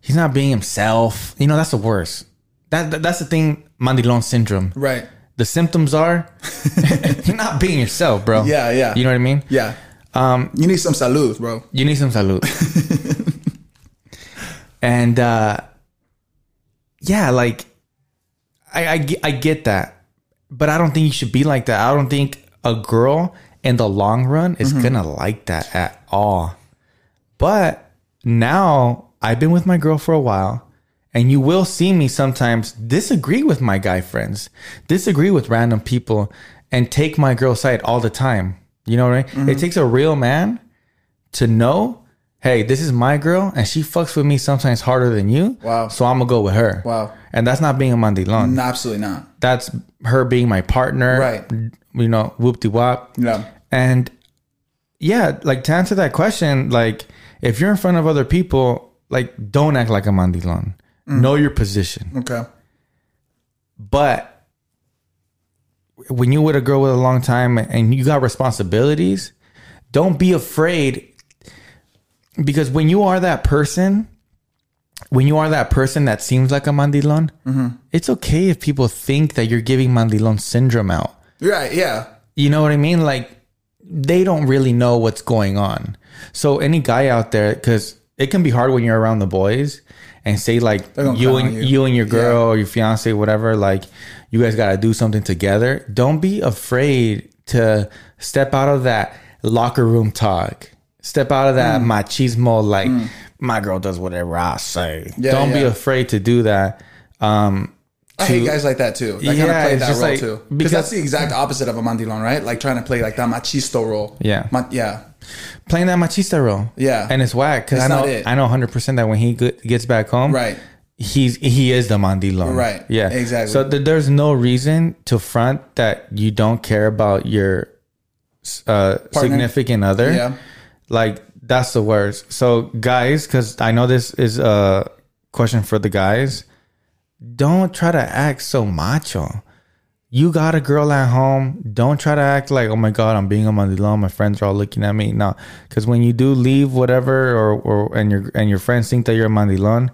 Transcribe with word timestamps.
he's 0.00 0.16
not 0.16 0.34
being 0.34 0.50
himself. 0.50 1.34
You 1.38 1.46
know, 1.46 1.56
that's 1.56 1.70
the 1.70 1.76
worst. 1.78 2.26
That, 2.70 2.90
that 2.90 3.02
that's 3.02 3.20
the 3.20 3.24
thing, 3.24 3.64
mandilon 3.80 4.22
syndrome. 4.22 4.72
right. 4.74 5.06
the 5.36 5.44
symptoms 5.46 5.94
are 5.94 6.26
you're 7.24 7.36
not 7.36 7.58
being 7.60 7.78
yourself, 7.80 8.24
bro. 8.26 8.44
Yeah, 8.44 8.70
yeah. 8.70 8.94
You 8.94 9.04
know 9.04 9.10
what 9.10 9.14
I 9.22 9.30
mean? 9.30 9.42
Yeah. 9.48 9.74
Um, 10.14 10.50
You 10.54 10.66
need 10.66 10.76
some 10.76 10.92
salud, 10.92 11.38
bro. 11.38 11.62
you 11.72 11.86
need 11.86 11.96
some 11.96 12.10
salud. 12.10 12.44
and 14.82 15.18
uh 15.18 15.56
yeah, 17.00 17.30
like 17.30 17.64
I, 18.74 18.86
I 18.94 19.06
I 19.24 19.30
get 19.32 19.64
that, 19.64 20.04
but 20.50 20.68
I 20.68 20.78
don't 20.78 20.92
think 20.92 21.06
you 21.06 21.12
should 21.12 21.32
be 21.32 21.44
like 21.44 21.66
that. 21.66 21.80
I 21.80 21.94
don't 21.94 22.08
think 22.08 22.41
a 22.64 22.74
girl 22.74 23.34
in 23.62 23.76
the 23.76 23.88
long 23.88 24.26
run 24.26 24.56
is 24.58 24.72
mm-hmm. 24.72 24.82
gonna 24.82 25.02
like 25.02 25.46
that 25.46 25.74
at 25.74 26.04
all. 26.10 26.56
But 27.38 27.90
now 28.24 29.10
I've 29.20 29.40
been 29.40 29.50
with 29.50 29.66
my 29.66 29.76
girl 29.76 29.98
for 29.98 30.12
a 30.12 30.20
while, 30.20 30.68
and 31.14 31.30
you 31.30 31.40
will 31.40 31.64
see 31.64 31.92
me 31.92 32.08
sometimes 32.08 32.72
disagree 32.72 33.42
with 33.42 33.60
my 33.60 33.78
guy 33.78 34.00
friends, 34.00 34.50
disagree 34.88 35.30
with 35.30 35.48
random 35.48 35.80
people, 35.80 36.32
and 36.70 36.90
take 36.90 37.18
my 37.18 37.34
girl's 37.34 37.60
side 37.60 37.82
all 37.82 38.00
the 38.00 38.10
time. 38.10 38.56
You 38.86 38.96
know 38.96 39.08
what 39.08 39.14
I 39.14 39.22
mean? 39.22 39.26
It 39.26 39.52
mm-hmm. 39.52 39.60
takes 39.60 39.76
a 39.76 39.84
real 39.84 40.16
man 40.16 40.60
to 41.32 41.46
know, 41.46 42.01
hey, 42.42 42.64
this 42.64 42.80
is 42.80 42.92
my 42.92 43.16
girl, 43.16 43.52
and 43.54 43.66
she 43.66 43.82
fucks 43.82 44.16
with 44.16 44.26
me 44.26 44.36
sometimes 44.36 44.80
harder 44.80 45.10
than 45.10 45.28
you. 45.28 45.56
Wow. 45.62 45.88
So 45.88 46.04
I'm 46.04 46.18
gonna 46.18 46.28
go 46.28 46.40
with 46.40 46.54
her. 46.54 46.82
Wow. 46.84 47.14
And 47.32 47.46
that's 47.46 47.60
not 47.60 47.78
being 47.78 47.92
a 47.92 47.96
mandilon. 47.96 48.54
No, 48.54 48.62
absolutely 48.62 49.00
not. 49.00 49.40
That's 49.40 49.70
her 50.04 50.24
being 50.24 50.48
my 50.48 50.60
partner. 50.60 51.18
Right. 51.18 51.50
You 51.94 52.08
know, 52.08 52.34
whoop 52.38 52.60
de 52.60 52.68
wop. 52.68 53.16
Yeah. 53.16 53.48
And 53.70 54.10
yeah, 54.98 55.38
like 55.44 55.64
to 55.64 55.72
answer 55.72 55.94
that 55.94 56.12
question, 56.12 56.70
like 56.70 57.06
if 57.40 57.60
you're 57.60 57.70
in 57.70 57.76
front 57.76 57.96
of 57.96 58.06
other 58.06 58.24
people, 58.24 58.92
like 59.08 59.32
don't 59.50 59.76
act 59.76 59.88
like 59.88 60.06
a 60.06 60.10
mandilon. 60.10 60.74
Mm. 61.08 61.20
Know 61.20 61.36
your 61.36 61.50
position. 61.50 62.10
Okay. 62.16 62.42
But 63.78 64.46
when 66.08 66.32
you're 66.32 66.42
with 66.42 66.56
a 66.56 66.60
girl 66.60 66.82
with 66.82 66.90
a 66.90 66.96
long 66.96 67.20
time 67.22 67.56
and 67.56 67.94
you 67.94 68.04
got 68.04 68.20
responsibilities, 68.20 69.32
don't 69.92 70.18
be 70.18 70.32
afraid 70.32 71.11
because 72.44 72.70
when 72.70 72.88
you 72.88 73.02
are 73.02 73.20
that 73.20 73.44
person, 73.44 74.08
when 75.10 75.26
you 75.26 75.36
are 75.38 75.50
that 75.50 75.70
person 75.70 76.04
that 76.06 76.22
seems 76.22 76.50
like 76.50 76.66
a 76.66 76.70
mandilon, 76.70 77.30
it's 77.92 78.08
okay 78.08 78.48
if 78.48 78.60
people 78.60 78.88
think 78.88 79.34
that 79.34 79.46
you're 79.46 79.60
giving 79.60 79.90
mandilon 79.90 80.40
syndrome 80.40 80.90
out. 80.90 81.14
Right. 81.40 81.72
Yeah. 81.74 82.06
You 82.36 82.48
know 82.50 82.62
what 82.62 82.72
I 82.72 82.76
mean? 82.76 83.02
Like 83.02 83.30
they 83.84 84.24
don't 84.24 84.46
really 84.46 84.72
know 84.72 84.96
what's 84.98 85.20
going 85.22 85.58
on. 85.58 85.96
So 86.32 86.58
any 86.58 86.78
guy 86.80 87.08
out 87.08 87.32
there, 87.32 87.54
because 87.54 87.98
it 88.16 88.28
can 88.28 88.42
be 88.42 88.50
hard 88.50 88.72
when 88.72 88.84
you're 88.84 88.98
around 88.98 89.18
the 89.18 89.26
boys 89.26 89.82
and 90.24 90.38
say 90.38 90.60
like 90.60 90.82
you 90.96 91.36
and 91.36 91.52
you. 91.54 91.60
you. 91.62 91.84
and 91.84 91.96
your 91.96 92.06
girl 92.06 92.44
or 92.48 92.56
your 92.56 92.66
fiance, 92.66 93.12
whatever, 93.12 93.56
like 93.56 93.84
you 94.30 94.40
guys 94.40 94.54
got 94.54 94.70
to 94.70 94.76
do 94.78 94.94
something 94.94 95.22
together. 95.22 95.84
Don't 95.92 96.20
be 96.20 96.40
afraid 96.40 97.28
to 97.46 97.90
step 98.18 98.54
out 98.54 98.68
of 98.68 98.84
that 98.84 99.16
locker 99.42 99.84
room 99.84 100.12
talk. 100.12 100.70
Step 101.02 101.30
out 101.32 101.48
of 101.48 101.56
that 101.56 101.80
Mm. 101.80 101.86
machismo, 101.86 102.62
like 102.64 102.90
my 103.40 103.60
girl 103.60 103.78
does 103.80 103.98
whatever 103.98 104.36
I 104.36 104.56
say. 104.56 105.12
Yeah, 105.18 105.32
don't 105.32 105.52
be 105.52 105.62
afraid 105.62 106.08
to 106.10 106.20
do 106.20 106.44
that. 106.44 106.80
Um, 107.20 107.72
I 108.18 108.26
hate 108.26 108.46
guys 108.46 108.64
like 108.64 108.78
that 108.78 108.94
too. 108.94 109.14
That 109.18 109.24
kind 109.24 109.28
of 109.40 109.46
Yeah, 109.48 109.64
play 109.64 109.76
that 109.76 109.90
role 109.90 110.00
like- 110.00 110.20
too. 110.20 110.40
because- 110.56 110.70
that's 110.72 110.90
the 110.90 110.98
exact 110.98 111.32
opposite 111.32 111.68
of 111.68 111.76
a 111.76 111.82
mandilon, 111.82 112.22
right? 112.22 112.42
Like 112.44 112.60
trying 112.60 112.76
to 112.76 112.82
play 112.82 113.02
like 113.02 113.16
that 113.16 113.28
machisto 113.28 113.84
role. 113.86 114.16
Yeah. 114.20 114.46
Ma- 114.52 114.66
yeah. 114.70 115.00
playing 115.68 115.86
that 115.86 115.98
machista 115.98 116.44
role. 116.44 116.70
Yeah. 116.76 117.06
and 117.10 117.20
it's 117.22 117.34
whack 117.34 117.66
because 117.66 117.80
I 117.80 117.88
know 117.88 118.04
it. 118.04 118.26
I 118.26 118.34
know 118.34 118.42
100 118.44 118.70
percent 118.72 118.96
that 118.96 119.08
when 119.08 119.18
he 119.18 119.34
gets 119.34 119.86
back 119.86 120.08
home, 120.08 120.32
Right. 120.32 120.56
he's 120.98 121.36
he 121.36 121.72
is 121.72 121.88
the 121.88 121.96
mandilon. 121.98 122.54
Right. 122.56 122.84
Yeah. 122.88 123.08
Exactly. 123.08 123.52
So 123.52 123.68
th- 123.68 123.84
there's 123.84 124.08
no 124.08 124.32
reason 124.32 124.94
to 125.06 125.18
front 125.18 125.60
that 125.76 126.06
you 126.12 126.30
don't 126.30 126.62
care 126.62 126.86
about 126.86 127.26
your 127.26 127.68
uh, 128.66 128.98
significant 129.12 129.84
other. 129.84 130.12
Yeah. 130.12 130.32
Like 130.92 131.22
that's 131.42 131.72
the 131.72 131.82
worst. 131.82 132.30
So 132.32 132.62
guys, 132.78 133.26
because 133.26 133.60
I 133.60 133.72
know 133.72 133.86
this 133.86 134.14
is 134.14 134.38
a 134.38 134.88
question 135.32 135.62
for 135.62 135.78
the 135.78 135.88
guys, 135.88 136.44
don't 137.34 137.74
try 137.74 137.90
to 137.90 137.98
act 137.98 138.42
so 138.42 138.66
macho. 138.66 139.42
You 140.10 140.30
got 140.30 140.54
a 140.54 140.60
girl 140.60 140.92
at 140.92 141.08
home. 141.08 141.64
Don't 141.72 141.98
try 141.98 142.14
to 142.14 142.20
act 142.20 142.50
like, 142.50 142.68
oh 142.68 142.76
my 142.76 142.90
god, 142.90 143.16
I'm 143.16 143.28
being 143.28 143.46
a 143.46 143.52
mandilon. 143.52 144.00
My 144.00 144.08
friends 144.08 144.42
are 144.42 144.44
all 144.44 144.54
looking 144.54 144.84
at 144.84 144.92
me. 144.92 145.12
No, 145.12 145.34
because 145.66 145.86
when 145.86 146.02
you 146.02 146.12
do 146.12 146.34
leave, 146.34 146.74
whatever, 146.74 147.34
or 147.34 147.58
or 147.62 147.96
and 147.96 148.10
your 148.10 148.30
and 148.34 148.50
your 148.50 148.58
friends 148.58 148.90
think 148.90 149.06
that 149.06 149.14
you're 149.14 149.26
a 149.26 149.30
mandilon, 149.30 149.88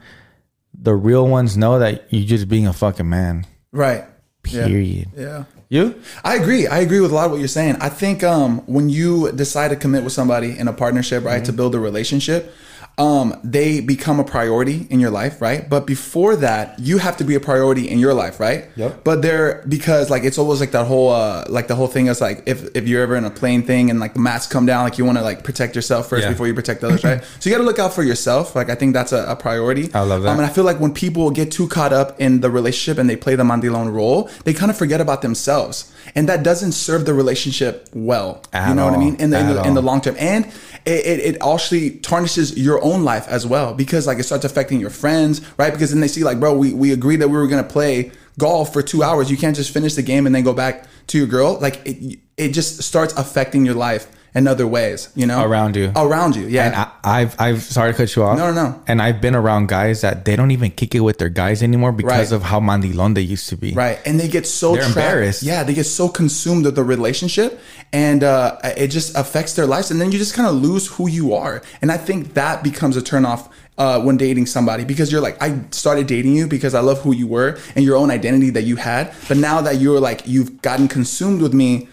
the 0.75 0.97
real 0.97 1.29
ones 1.29 1.57
know 1.57 1.79
that 1.79 2.13
you're 2.13 2.27
just 2.27 2.49
being 2.49 2.67
a 2.67 2.73
fucking 2.73 3.09
man. 3.09 3.47
Right. 3.71 4.05
Yeah. 4.49 4.67
Period. 4.67 5.13
Yeah. 5.17 5.45
You? 5.71 6.01
I 6.25 6.37
agree. 6.37 6.67
I 6.67 6.79
agree 6.79 7.01
with 7.01 7.11
a 7.11 7.15
lot 7.15 7.27
of 7.27 7.31
what 7.33 7.41
you're 7.41 7.49
saying. 7.49 7.77
I 7.81 7.91
think 7.91 8.25
um, 8.25 8.61
when 8.67 8.89
you 8.89 9.31
decide 9.33 9.69
to 9.69 9.77
commit 9.77 10.03
with 10.03 10.15
somebody 10.15 10.59
in 10.59 10.67
a 10.67 10.73
partnership, 10.73 11.25
right, 11.25 11.37
Mm-hmm. 11.37 11.45
to 11.45 11.53
build 11.53 11.75
a 11.75 11.79
relationship, 11.79 12.55
um, 12.99 13.39
they 13.45 13.81
become 13.81 14.19
a 14.19 14.25
priority 14.25 14.87
in 14.91 14.99
your 14.99 15.11
life, 15.11 15.41
right? 15.41 15.69
But 15.71 15.87
before 15.87 16.35
that, 16.37 16.79
you 16.81 16.99
have 16.99 17.17
to 17.19 17.25
be 17.25 17.37
a 17.37 17.41
priority 17.41 17.89
in 17.89 17.99
your 18.01 18.13
life, 18.13 18.41
right? 18.41 18.65
Yep. 18.77 19.05
But 19.05 19.23
they're 19.23 19.65
because 19.69 20.11
like 20.11 20.25
it's 20.25 20.37
always 20.39 20.59
like 20.61 20.73
that 20.73 20.87
whole 20.87 21.11
uh, 21.11 21.45
like 21.49 21.69
the 21.69 21.77
whole 21.77 21.87
thing 21.87 22.09
is 22.09 22.21
like 22.21 22.43
if 22.47 22.75
if 22.77 22.89
you're 22.89 23.03
ever 23.03 23.15
in 23.17 23.25
a 23.25 23.31
plane 23.31 23.63
thing 23.63 23.89
and 23.91 24.01
like 24.01 24.15
the 24.15 24.21
mats 24.21 24.47
come 24.49 24.67
down, 24.67 24.83
like 24.85 24.99
you 24.99 25.05
want 25.05 25.17
to 25.19 25.23
like 25.25 25.45
protect 25.45 25.77
yourself 25.77 26.09
first 26.09 26.25
Yeah. 26.25 26.31
before 26.31 26.49
you 26.49 26.55
protect 26.55 26.83
others, 26.83 27.05
right? 27.11 27.23
so 27.39 27.49
you 27.49 27.55
got 27.55 27.63
to 27.63 27.65
look 27.67 27.79
out 27.79 27.93
for 27.95 28.03
yourself. 28.03 28.57
Like 28.57 28.69
I 28.69 28.75
think 28.75 28.95
that's 28.95 29.13
a, 29.13 29.25
a 29.27 29.37
priority. 29.37 29.91
I 29.95 30.01
love 30.01 30.23
that. 30.23 30.31
Um, 30.31 30.39
and 30.39 30.47
I 30.47 30.49
feel 30.53 30.65
like 30.65 30.81
when 30.81 30.93
people 30.93 31.31
get 31.31 31.53
too 31.53 31.69
caught 31.69 31.93
up 31.93 32.21
in 32.21 32.41
the 32.41 32.51
relationship 32.51 32.99
and 32.99 33.09
they 33.09 33.17
play 33.17 33.37
the 33.37 33.45
mandilon 33.45 33.93
role, 33.93 34.29
they 34.45 34.53
kind 34.53 34.71
of 34.73 34.77
forget 34.77 35.01
about 35.01 35.23
themselves, 35.23 35.93
and 36.14 36.29
that 36.29 36.42
doesn't 36.42 36.73
serve 36.73 37.07
the 37.07 37.14
relationship 37.14 37.88
well. 37.92 38.42
At 38.53 38.68
you 38.68 38.75
know 38.75 38.85
what 38.85 38.94
I 38.94 38.99
mean? 38.99 39.16
In 39.16 39.31
the 39.31 39.40
in 39.40 39.47
the, 39.47 39.62
in 39.64 39.75
the 39.75 39.83
long 39.83 40.01
term, 40.01 40.16
and 40.18 40.47
it, 40.85 41.07
it, 41.07 41.35
it 41.35 41.42
actually 41.42 41.90
tarnishes 41.99 42.57
your 42.57 42.83
own 42.83 43.05
life 43.05 43.29
as 43.29 43.47
well 43.47 43.75
because 43.75 44.07
like 44.07 44.18
it 44.18 44.25
starts 44.25 44.44
affecting 44.44 44.81
your 44.81 44.90
friends, 44.90 45.40
right? 45.59 45.73
Because 45.73 45.90
then 45.90 46.01
they 46.01 46.09
see 46.09 46.25
like, 46.25 46.40
bro, 46.40 46.57
we 46.57 46.73
we 46.73 46.92
agreed 46.92 47.16
that 47.16 47.29
we 47.29 47.37
were 47.37 47.47
gonna 47.47 47.64
play 47.64 48.11
golf 48.38 48.73
for 48.73 48.83
two 48.83 49.03
hours. 49.03 49.31
You 49.31 49.37
can't 49.37 49.57
just 49.57 49.73
finish 49.73 49.94
the 49.94 50.03
game 50.03 50.27
and 50.27 50.35
then 50.35 50.44
go 50.44 50.53
back 50.53 50.87
to 51.09 51.18
your 51.18 51.27
girl. 51.27 51.59
Like 51.59 51.81
it 51.85 52.18
it 52.37 52.53
just 52.53 52.83
starts 52.83 53.12
affecting 53.14 53.64
your 53.64 53.75
life 53.75 54.09
in 54.38 54.46
other 54.46 54.66
ways. 54.66 55.09
You 55.14 55.27
know, 55.27 55.44
Around 55.44 55.77
you. 55.77 55.92
around 55.96 56.37
you. 56.37 56.46
Yeah. 56.46 56.66
And 56.66 56.74
I, 56.77 56.87
I've 57.20 57.33
I've 57.40 57.62
sorry 57.62 57.92
to 57.92 57.96
cut 57.98 58.14
you 58.16 58.22
off. 58.22 58.38
No, 58.38 58.46
no, 58.53 58.57
no. 58.70 58.83
And 58.87 59.03
I've 59.03 59.20
been 59.20 59.35
around 59.35 59.68
guys 59.68 60.01
that 60.03 60.24
they 60.24 60.37
don't 60.37 60.53
even 60.53 60.70
kick 60.70 60.94
it 60.94 61.01
with 61.01 61.18
their 61.18 61.29
guys 61.42 61.62
anymore 61.62 61.92
because 61.92 62.31
Right. 62.31 62.37
of 62.37 62.42
how 62.51 62.61
mandilon 62.61 63.14
they 63.14 63.27
used 63.35 63.48
to 63.51 63.57
be. 63.57 63.70
Right. 63.74 63.98
And 64.07 64.18
they 64.20 64.29
get 64.29 64.46
so 64.46 64.72
They're 64.72 64.83
trapped- 64.83 64.96
embarrassed. 64.96 65.42
Yeah, 65.42 65.64
they 65.64 65.74
get 65.74 65.85
so 66.01 66.09
consumed 66.09 66.64
with 66.66 66.77
the 66.77 66.85
relationship 66.85 67.61
and 67.92 68.22
uh, 68.22 68.57
it 68.77 68.88
just 68.88 69.16
affects 69.16 69.53
their 69.55 69.66
lives. 69.66 69.90
And 69.90 70.01
then 70.01 70.12
you 70.12 70.18
just 70.18 70.35
kind 70.35 70.48
of 70.48 70.55
lose 70.55 70.87
who 70.87 71.09
you 71.09 71.35
are. 71.35 71.62
And 71.83 71.90
I 71.90 71.96
think 71.96 72.35
that 72.35 72.62
becomes 72.62 72.96
a 72.96 73.03
turnoff 73.03 73.48
uh, 73.79 74.01
when 74.01 74.16
dating 74.16 74.46
somebody 74.46 74.85
because 74.85 75.11
you're 75.12 75.20
like, 75.20 75.40
I 75.42 75.59
started 75.70 76.07
dating 76.07 76.35
you 76.35 76.46
because 76.46 76.74
I 76.74 76.81
love 76.81 77.01
who 77.03 77.12
you 77.14 77.27
were 77.27 77.59
and 77.77 77.85
your 77.85 77.96
own 77.96 78.11
identity 78.11 78.51
that 78.51 78.62
you 78.62 78.77
had. 78.77 79.12
But 79.29 79.37
now 79.37 79.61
that 79.62 79.77
you're 79.81 80.01
like, 80.01 80.22
you've 80.27 80.61
gotten 80.62 80.87
consumed 80.88 81.40
with 81.42 81.55
me. 81.55 81.88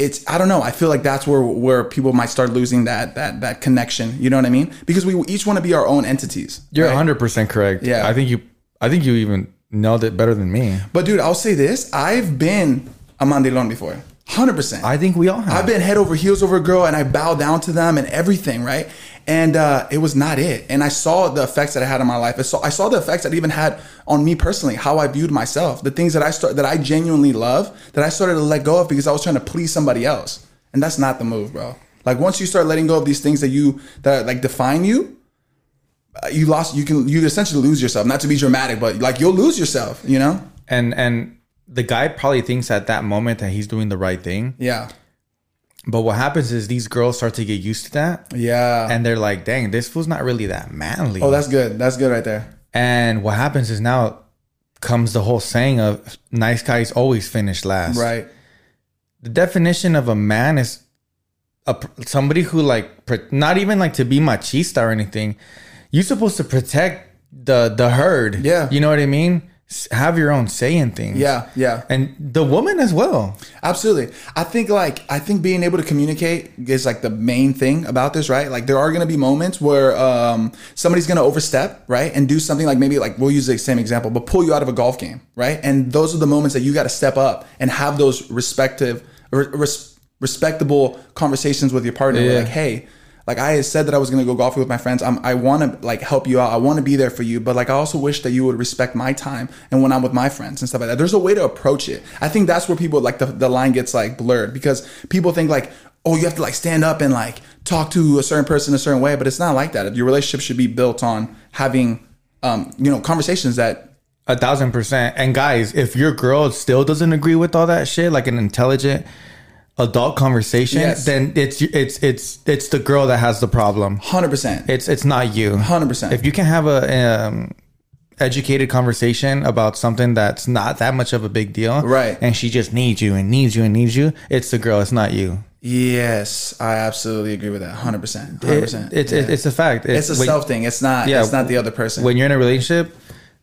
It's 0.00 0.26
I 0.26 0.38
don't 0.38 0.48
know. 0.48 0.62
I 0.62 0.70
feel 0.70 0.88
like 0.88 1.02
that's 1.02 1.26
where 1.26 1.42
where 1.42 1.84
people 1.84 2.12
might 2.12 2.30
start 2.30 2.50
losing 2.50 2.84
that 2.84 3.14
that 3.16 3.40
that 3.42 3.60
connection. 3.60 4.16
You 4.18 4.30
know 4.30 4.38
what 4.38 4.46
I 4.46 4.50
mean? 4.50 4.72
Because 4.86 5.04
we 5.04 5.14
each 5.28 5.46
want 5.46 5.58
to 5.58 5.62
be 5.62 5.74
our 5.74 5.86
own 5.86 6.04
entities. 6.04 6.62
You're 6.72 6.86
right? 6.86 6.94
100 6.94 7.18
percent 7.18 7.50
correct. 7.50 7.82
Yeah. 7.82 8.08
I 8.08 8.14
think 8.14 8.30
you 8.30 8.40
I 8.80 8.88
think 8.88 9.04
you 9.04 9.14
even 9.14 9.52
nailed 9.70 10.02
it 10.04 10.16
better 10.16 10.34
than 10.34 10.50
me. 10.50 10.80
But 10.92 11.04
dude, 11.04 11.20
I'll 11.20 11.34
say 11.34 11.54
this: 11.54 11.92
I've 11.92 12.38
been 12.38 12.88
a 13.20 13.26
mandilon 13.26 13.68
before, 13.68 14.02
hundred 14.30 14.56
percent. 14.56 14.84
I 14.84 14.96
think 14.96 15.16
we 15.16 15.28
all 15.28 15.40
have. 15.40 15.52
I've 15.52 15.66
been 15.66 15.80
head 15.80 15.96
over 15.96 16.14
heels 16.14 16.42
over 16.42 16.56
a 16.56 16.60
girl, 16.60 16.86
and 16.86 16.96
I 16.96 17.04
bow 17.04 17.34
down 17.34 17.60
to 17.62 17.72
them 17.72 17.98
and 17.98 18.06
everything, 18.08 18.62
right? 18.62 18.88
And 19.26 19.56
uh, 19.56 19.86
it 19.90 19.98
was 19.98 20.16
not 20.16 20.38
it. 20.38 20.66
And 20.68 20.82
I 20.82 20.88
saw 20.88 21.28
the 21.28 21.42
effects 21.42 21.74
that 21.74 21.82
I 21.82 21.86
had 21.86 22.00
on 22.00 22.06
my 22.06 22.16
life. 22.16 22.36
I 22.38 22.42
saw 22.42 22.60
I 22.62 22.70
saw 22.70 22.88
the 22.88 22.98
effects 22.98 23.24
that 23.24 23.32
it 23.32 23.36
even 23.36 23.50
had 23.50 23.80
on 24.06 24.24
me 24.24 24.34
personally, 24.34 24.74
how 24.74 24.98
I 24.98 25.06
viewed 25.08 25.30
myself, 25.30 25.82
the 25.82 25.90
things 25.90 26.12
that 26.14 26.22
I 26.22 26.30
start 26.30 26.56
that 26.56 26.64
I 26.64 26.76
genuinely 26.76 27.32
love, 27.32 27.76
that 27.92 28.04
I 28.04 28.08
started 28.08 28.34
to 28.34 28.40
let 28.40 28.64
go 28.64 28.80
of 28.80 28.88
because 28.88 29.06
I 29.06 29.12
was 29.12 29.22
trying 29.22 29.36
to 29.36 29.40
please 29.40 29.72
somebody 29.72 30.04
else. 30.04 30.46
And 30.72 30.82
that's 30.82 30.98
not 30.98 31.18
the 31.18 31.24
move, 31.24 31.52
bro. 31.52 31.76
Like 32.04 32.18
once 32.18 32.40
you 32.40 32.46
start 32.46 32.66
letting 32.66 32.86
go 32.86 32.96
of 32.96 33.04
these 33.04 33.20
things 33.20 33.40
that 33.40 33.48
you 33.48 33.80
that 34.02 34.26
like 34.26 34.40
define 34.40 34.84
you, 34.84 35.16
uh, 36.22 36.28
you 36.28 36.46
lost. 36.46 36.74
You 36.74 36.84
can 36.84 37.08
you 37.08 37.24
essentially 37.24 37.62
lose 37.62 37.80
yourself. 37.80 38.06
Not 38.06 38.20
to 38.20 38.28
be 38.28 38.36
dramatic, 38.36 38.80
but 38.80 38.96
like 38.96 39.20
you'll 39.20 39.34
lose 39.34 39.58
yourself. 39.58 40.02
You 40.06 40.18
know? 40.18 40.50
and 40.70 40.94
and 40.94 41.36
the 41.72 41.82
guy 41.84 42.08
probably 42.08 42.42
thinks 42.42 42.70
at 42.70 42.88
that 42.88 43.04
moment 43.04 43.38
that 43.38 43.50
he's 43.50 43.66
doing 43.68 43.88
the 43.88 43.96
right 43.96 44.20
thing. 44.20 44.54
Yeah. 44.58 44.90
But 45.86 46.02
what 46.02 46.16
happens 46.16 46.52
is 46.52 46.68
these 46.68 46.88
girls 46.88 47.16
start 47.16 47.34
to 47.34 47.44
get 47.44 47.60
used 47.60 47.86
to 47.86 47.92
that. 47.92 48.32
Yeah. 48.34 48.88
And 48.90 49.06
they're 49.06 49.16
like, 49.18 49.44
dang, 49.44 49.70
this 49.70 49.88
fool's 49.88 50.06
not 50.08 50.22
really 50.22 50.46
that 50.46 50.72
manly. 50.72 51.22
oh, 51.22 51.30
that's 51.30 51.48
good. 51.48 51.78
That's 51.78 51.96
good 51.96 52.10
right 52.10 52.24
there. 52.24 52.58
and 52.74 53.22
what 53.22 53.34
happens 53.36 53.70
is 53.70 53.80
now 53.80 54.18
comes 54.80 55.12
the 55.12 55.22
whole 55.22 55.40
saying 55.40 55.80
of 55.80 56.18
nice 56.32 56.62
guys 56.62 56.92
always 56.92 57.28
finish 57.28 57.64
last. 57.64 57.98
Right. 57.98 58.26
the 59.22 59.28
definition 59.30 59.94
of 59.96 60.08
a 60.08 60.14
man 60.14 60.56
is 60.58 60.82
a 61.66 61.76
somebody 62.06 62.42
who 62.42 62.62
like 62.62 62.88
not 63.32 63.58
even 63.58 63.78
like 63.78 63.92
to 63.94 64.04
be 64.04 64.18
machista 64.20 64.82
or 64.82 64.90
anything. 64.90 65.36
You're 65.90 66.02
supposed 66.04 66.36
to 66.38 66.44
protect 66.44 67.08
the 67.32 67.68
the 67.76 67.90
herd. 67.90 68.44
Yeah. 68.44 68.68
you 68.70 68.80
know 68.80 68.88
what 68.90 68.98
I 68.98 69.06
mean. 69.06 69.42
Have 69.92 70.18
your 70.18 70.32
own 70.32 70.48
say 70.48 70.76
in 70.76 70.90
things. 70.90 71.16
Yeah, 71.16 71.48
yeah. 71.54 71.84
and 71.88 72.16
the 72.18 72.42
woman 72.42 72.80
as 72.80 72.92
well. 72.92 73.38
Absolutely. 73.62 74.12
I 74.34 74.42
think 74.42 74.68
like 74.68 75.04
I 75.08 75.20
think 75.20 75.42
being 75.42 75.62
able 75.62 75.78
to 75.78 75.84
communicate 75.84 76.50
is 76.58 76.84
like 76.84 77.02
the 77.02 77.10
main 77.10 77.54
thing 77.54 77.86
about 77.86 78.12
this, 78.12 78.28
right? 78.28 78.50
Like 78.50 78.66
there 78.66 78.78
are 78.78 78.90
going 78.90 79.00
to 79.00 79.06
be 79.06 79.16
moments 79.16 79.60
where 79.60 79.96
um, 79.96 80.52
somebody's 80.74 81.06
going 81.06 81.18
to 81.18 81.22
overstep, 81.22 81.84
right, 81.86 82.12
and 82.14 82.28
do 82.28 82.40
something 82.40 82.66
like 82.66 82.78
maybe 82.78 82.98
like 82.98 83.16
we'll 83.18 83.30
use 83.30 83.46
the 83.46 83.58
same 83.58 83.78
example, 83.78 84.10
but 84.10 84.26
pull 84.26 84.44
you 84.44 84.52
out 84.52 84.62
of 84.62 84.68
a 84.68 84.72
golf 84.72 84.98
game, 84.98 85.20
right? 85.36 85.60
And 85.62 85.92
those 85.92 86.14
are 86.14 86.18
the 86.18 86.26
moments 86.26 86.54
that 86.54 86.60
you 86.60 86.74
got 86.74 86.82
to 86.82 86.88
step 86.88 87.16
up 87.16 87.46
and 87.60 87.70
have 87.70 87.96
those 87.96 88.28
respective, 88.30 89.04
re- 89.30 89.46
res- 89.52 89.98
respectable 90.18 90.98
conversations 91.14 91.72
with 91.72 91.84
your 91.84 91.94
partner. 91.94 92.20
Yeah. 92.20 92.38
Like, 92.40 92.48
hey. 92.48 92.88
Like 93.30 93.38
I 93.38 93.60
said 93.60 93.86
that 93.86 93.94
I 93.94 93.98
was 93.98 94.10
gonna 94.10 94.24
go 94.24 94.34
golfing 94.34 94.58
with 94.58 94.68
my 94.68 94.76
friends. 94.76 95.04
I'm, 95.04 95.24
I 95.24 95.34
want 95.34 95.62
to 95.62 95.86
like 95.86 96.00
help 96.00 96.26
you 96.26 96.40
out. 96.40 96.52
I 96.52 96.56
want 96.56 96.78
to 96.78 96.82
be 96.82 96.96
there 96.96 97.10
for 97.10 97.22
you, 97.22 97.38
but 97.38 97.54
like 97.54 97.70
I 97.70 97.74
also 97.74 97.96
wish 97.96 98.22
that 98.22 98.32
you 98.32 98.44
would 98.44 98.56
respect 98.56 98.96
my 98.96 99.12
time 99.12 99.48
and 99.70 99.84
when 99.84 99.92
I'm 99.92 100.02
with 100.02 100.12
my 100.12 100.28
friends 100.28 100.60
and 100.60 100.68
stuff 100.68 100.80
like 100.80 100.90
that. 100.90 100.98
There's 100.98 101.14
a 101.14 101.18
way 101.20 101.34
to 101.34 101.44
approach 101.44 101.88
it. 101.88 102.02
I 102.20 102.28
think 102.28 102.48
that's 102.48 102.68
where 102.68 102.76
people 102.76 103.00
like 103.00 103.18
the, 103.18 103.26
the 103.26 103.48
line 103.48 103.70
gets 103.70 103.94
like 103.94 104.18
blurred 104.18 104.52
because 104.52 104.88
people 105.10 105.30
think 105.30 105.48
like, 105.48 105.70
oh, 106.04 106.16
you 106.16 106.24
have 106.24 106.34
to 106.34 106.42
like 106.42 106.54
stand 106.54 106.82
up 106.82 107.00
and 107.00 107.12
like 107.12 107.36
talk 107.62 107.92
to 107.92 108.18
a 108.18 108.22
certain 108.24 108.46
person 108.46 108.74
a 108.74 108.78
certain 108.78 109.00
way, 109.00 109.14
but 109.14 109.28
it's 109.28 109.38
not 109.38 109.54
like 109.54 109.74
that. 109.74 109.94
Your 109.94 110.06
relationship 110.06 110.44
should 110.44 110.56
be 110.56 110.66
built 110.66 111.04
on 111.04 111.36
having, 111.52 112.04
um, 112.42 112.72
you 112.78 112.90
know, 112.90 112.98
conversations 112.98 113.54
that 113.56 113.94
A 114.26 114.36
thousand 114.36 114.72
percent. 114.72 115.14
And 115.16 115.36
guys, 115.36 115.72
if 115.72 115.94
your 115.94 116.12
girl 116.12 116.50
still 116.50 116.84
doesn't 116.84 117.12
agree 117.12 117.36
with 117.36 117.54
all 117.54 117.68
that 117.68 117.86
shit, 117.86 118.10
like 118.10 118.26
an 118.26 118.38
intelligent 118.38 119.06
adult 119.80 120.16
conversation, 120.16 120.80
Yes. 120.80 121.04
then 121.04 121.32
it's 121.36 121.60
it's 121.62 122.02
it's 122.02 122.38
it's 122.46 122.68
the 122.68 122.78
girl 122.78 123.06
that 123.08 123.18
has 123.18 123.40
the 123.40 123.48
problem. 123.48 123.96
hundred 123.98 124.30
percent, 124.30 124.68
It's 124.70 124.88
it's 124.88 125.04
not 125.04 125.34
you. 125.34 125.56
hundred 125.56 125.88
percent. 125.88 126.12
If 126.12 126.24
you 126.24 126.32
can 126.32 126.44
have 126.44 126.66
a 126.66 126.80
um, 127.26 127.52
educated 128.18 128.68
conversation 128.68 129.44
about 129.46 129.76
something 129.78 130.14
that's 130.14 130.46
not 130.46 130.78
that 130.78 130.94
much 130.94 131.12
of 131.12 131.24
a 131.24 131.28
big 131.28 131.52
deal, 131.52 131.82
Right. 131.82 132.18
And 132.20 132.36
she 132.36 132.50
just 132.50 132.72
needs 132.72 133.00
you 133.00 133.14
and 133.14 133.30
needs 133.30 133.56
you 133.56 133.64
and 133.64 133.72
needs 133.72 133.96
you, 133.96 134.12
it's 134.28 134.50
the 134.50 134.58
girl. 134.58 134.80
It's 134.80 134.92
not 134.92 135.12
you. 135.12 135.42
Yes, 135.62 136.54
I 136.60 136.74
absolutely 136.76 137.32
agree 137.34 137.50
with 137.50 137.60
that. 137.60 137.74
Hundred 137.74 138.00
percent, 138.00 138.42
hundred 138.42 138.60
percent. 138.62 138.92
it's 138.92 139.12
it's 139.12 139.28
it's 139.28 139.46
a 139.46 139.50
fact. 139.50 139.86
It's 139.86 140.08
a 140.08 140.14
when- 140.18 140.26
self 140.26 140.46
thing. 140.48 140.64
It's 140.64 140.80
not. 140.82 141.08
Yeah, 141.08 141.20
it's 141.22 141.32
not 141.32 141.48
the 141.48 141.56
other 141.58 141.70
person. 141.70 142.02
When 142.04 142.16
you're 142.16 142.26
in 142.26 142.32
a 142.32 142.38
relationship, 142.38 142.94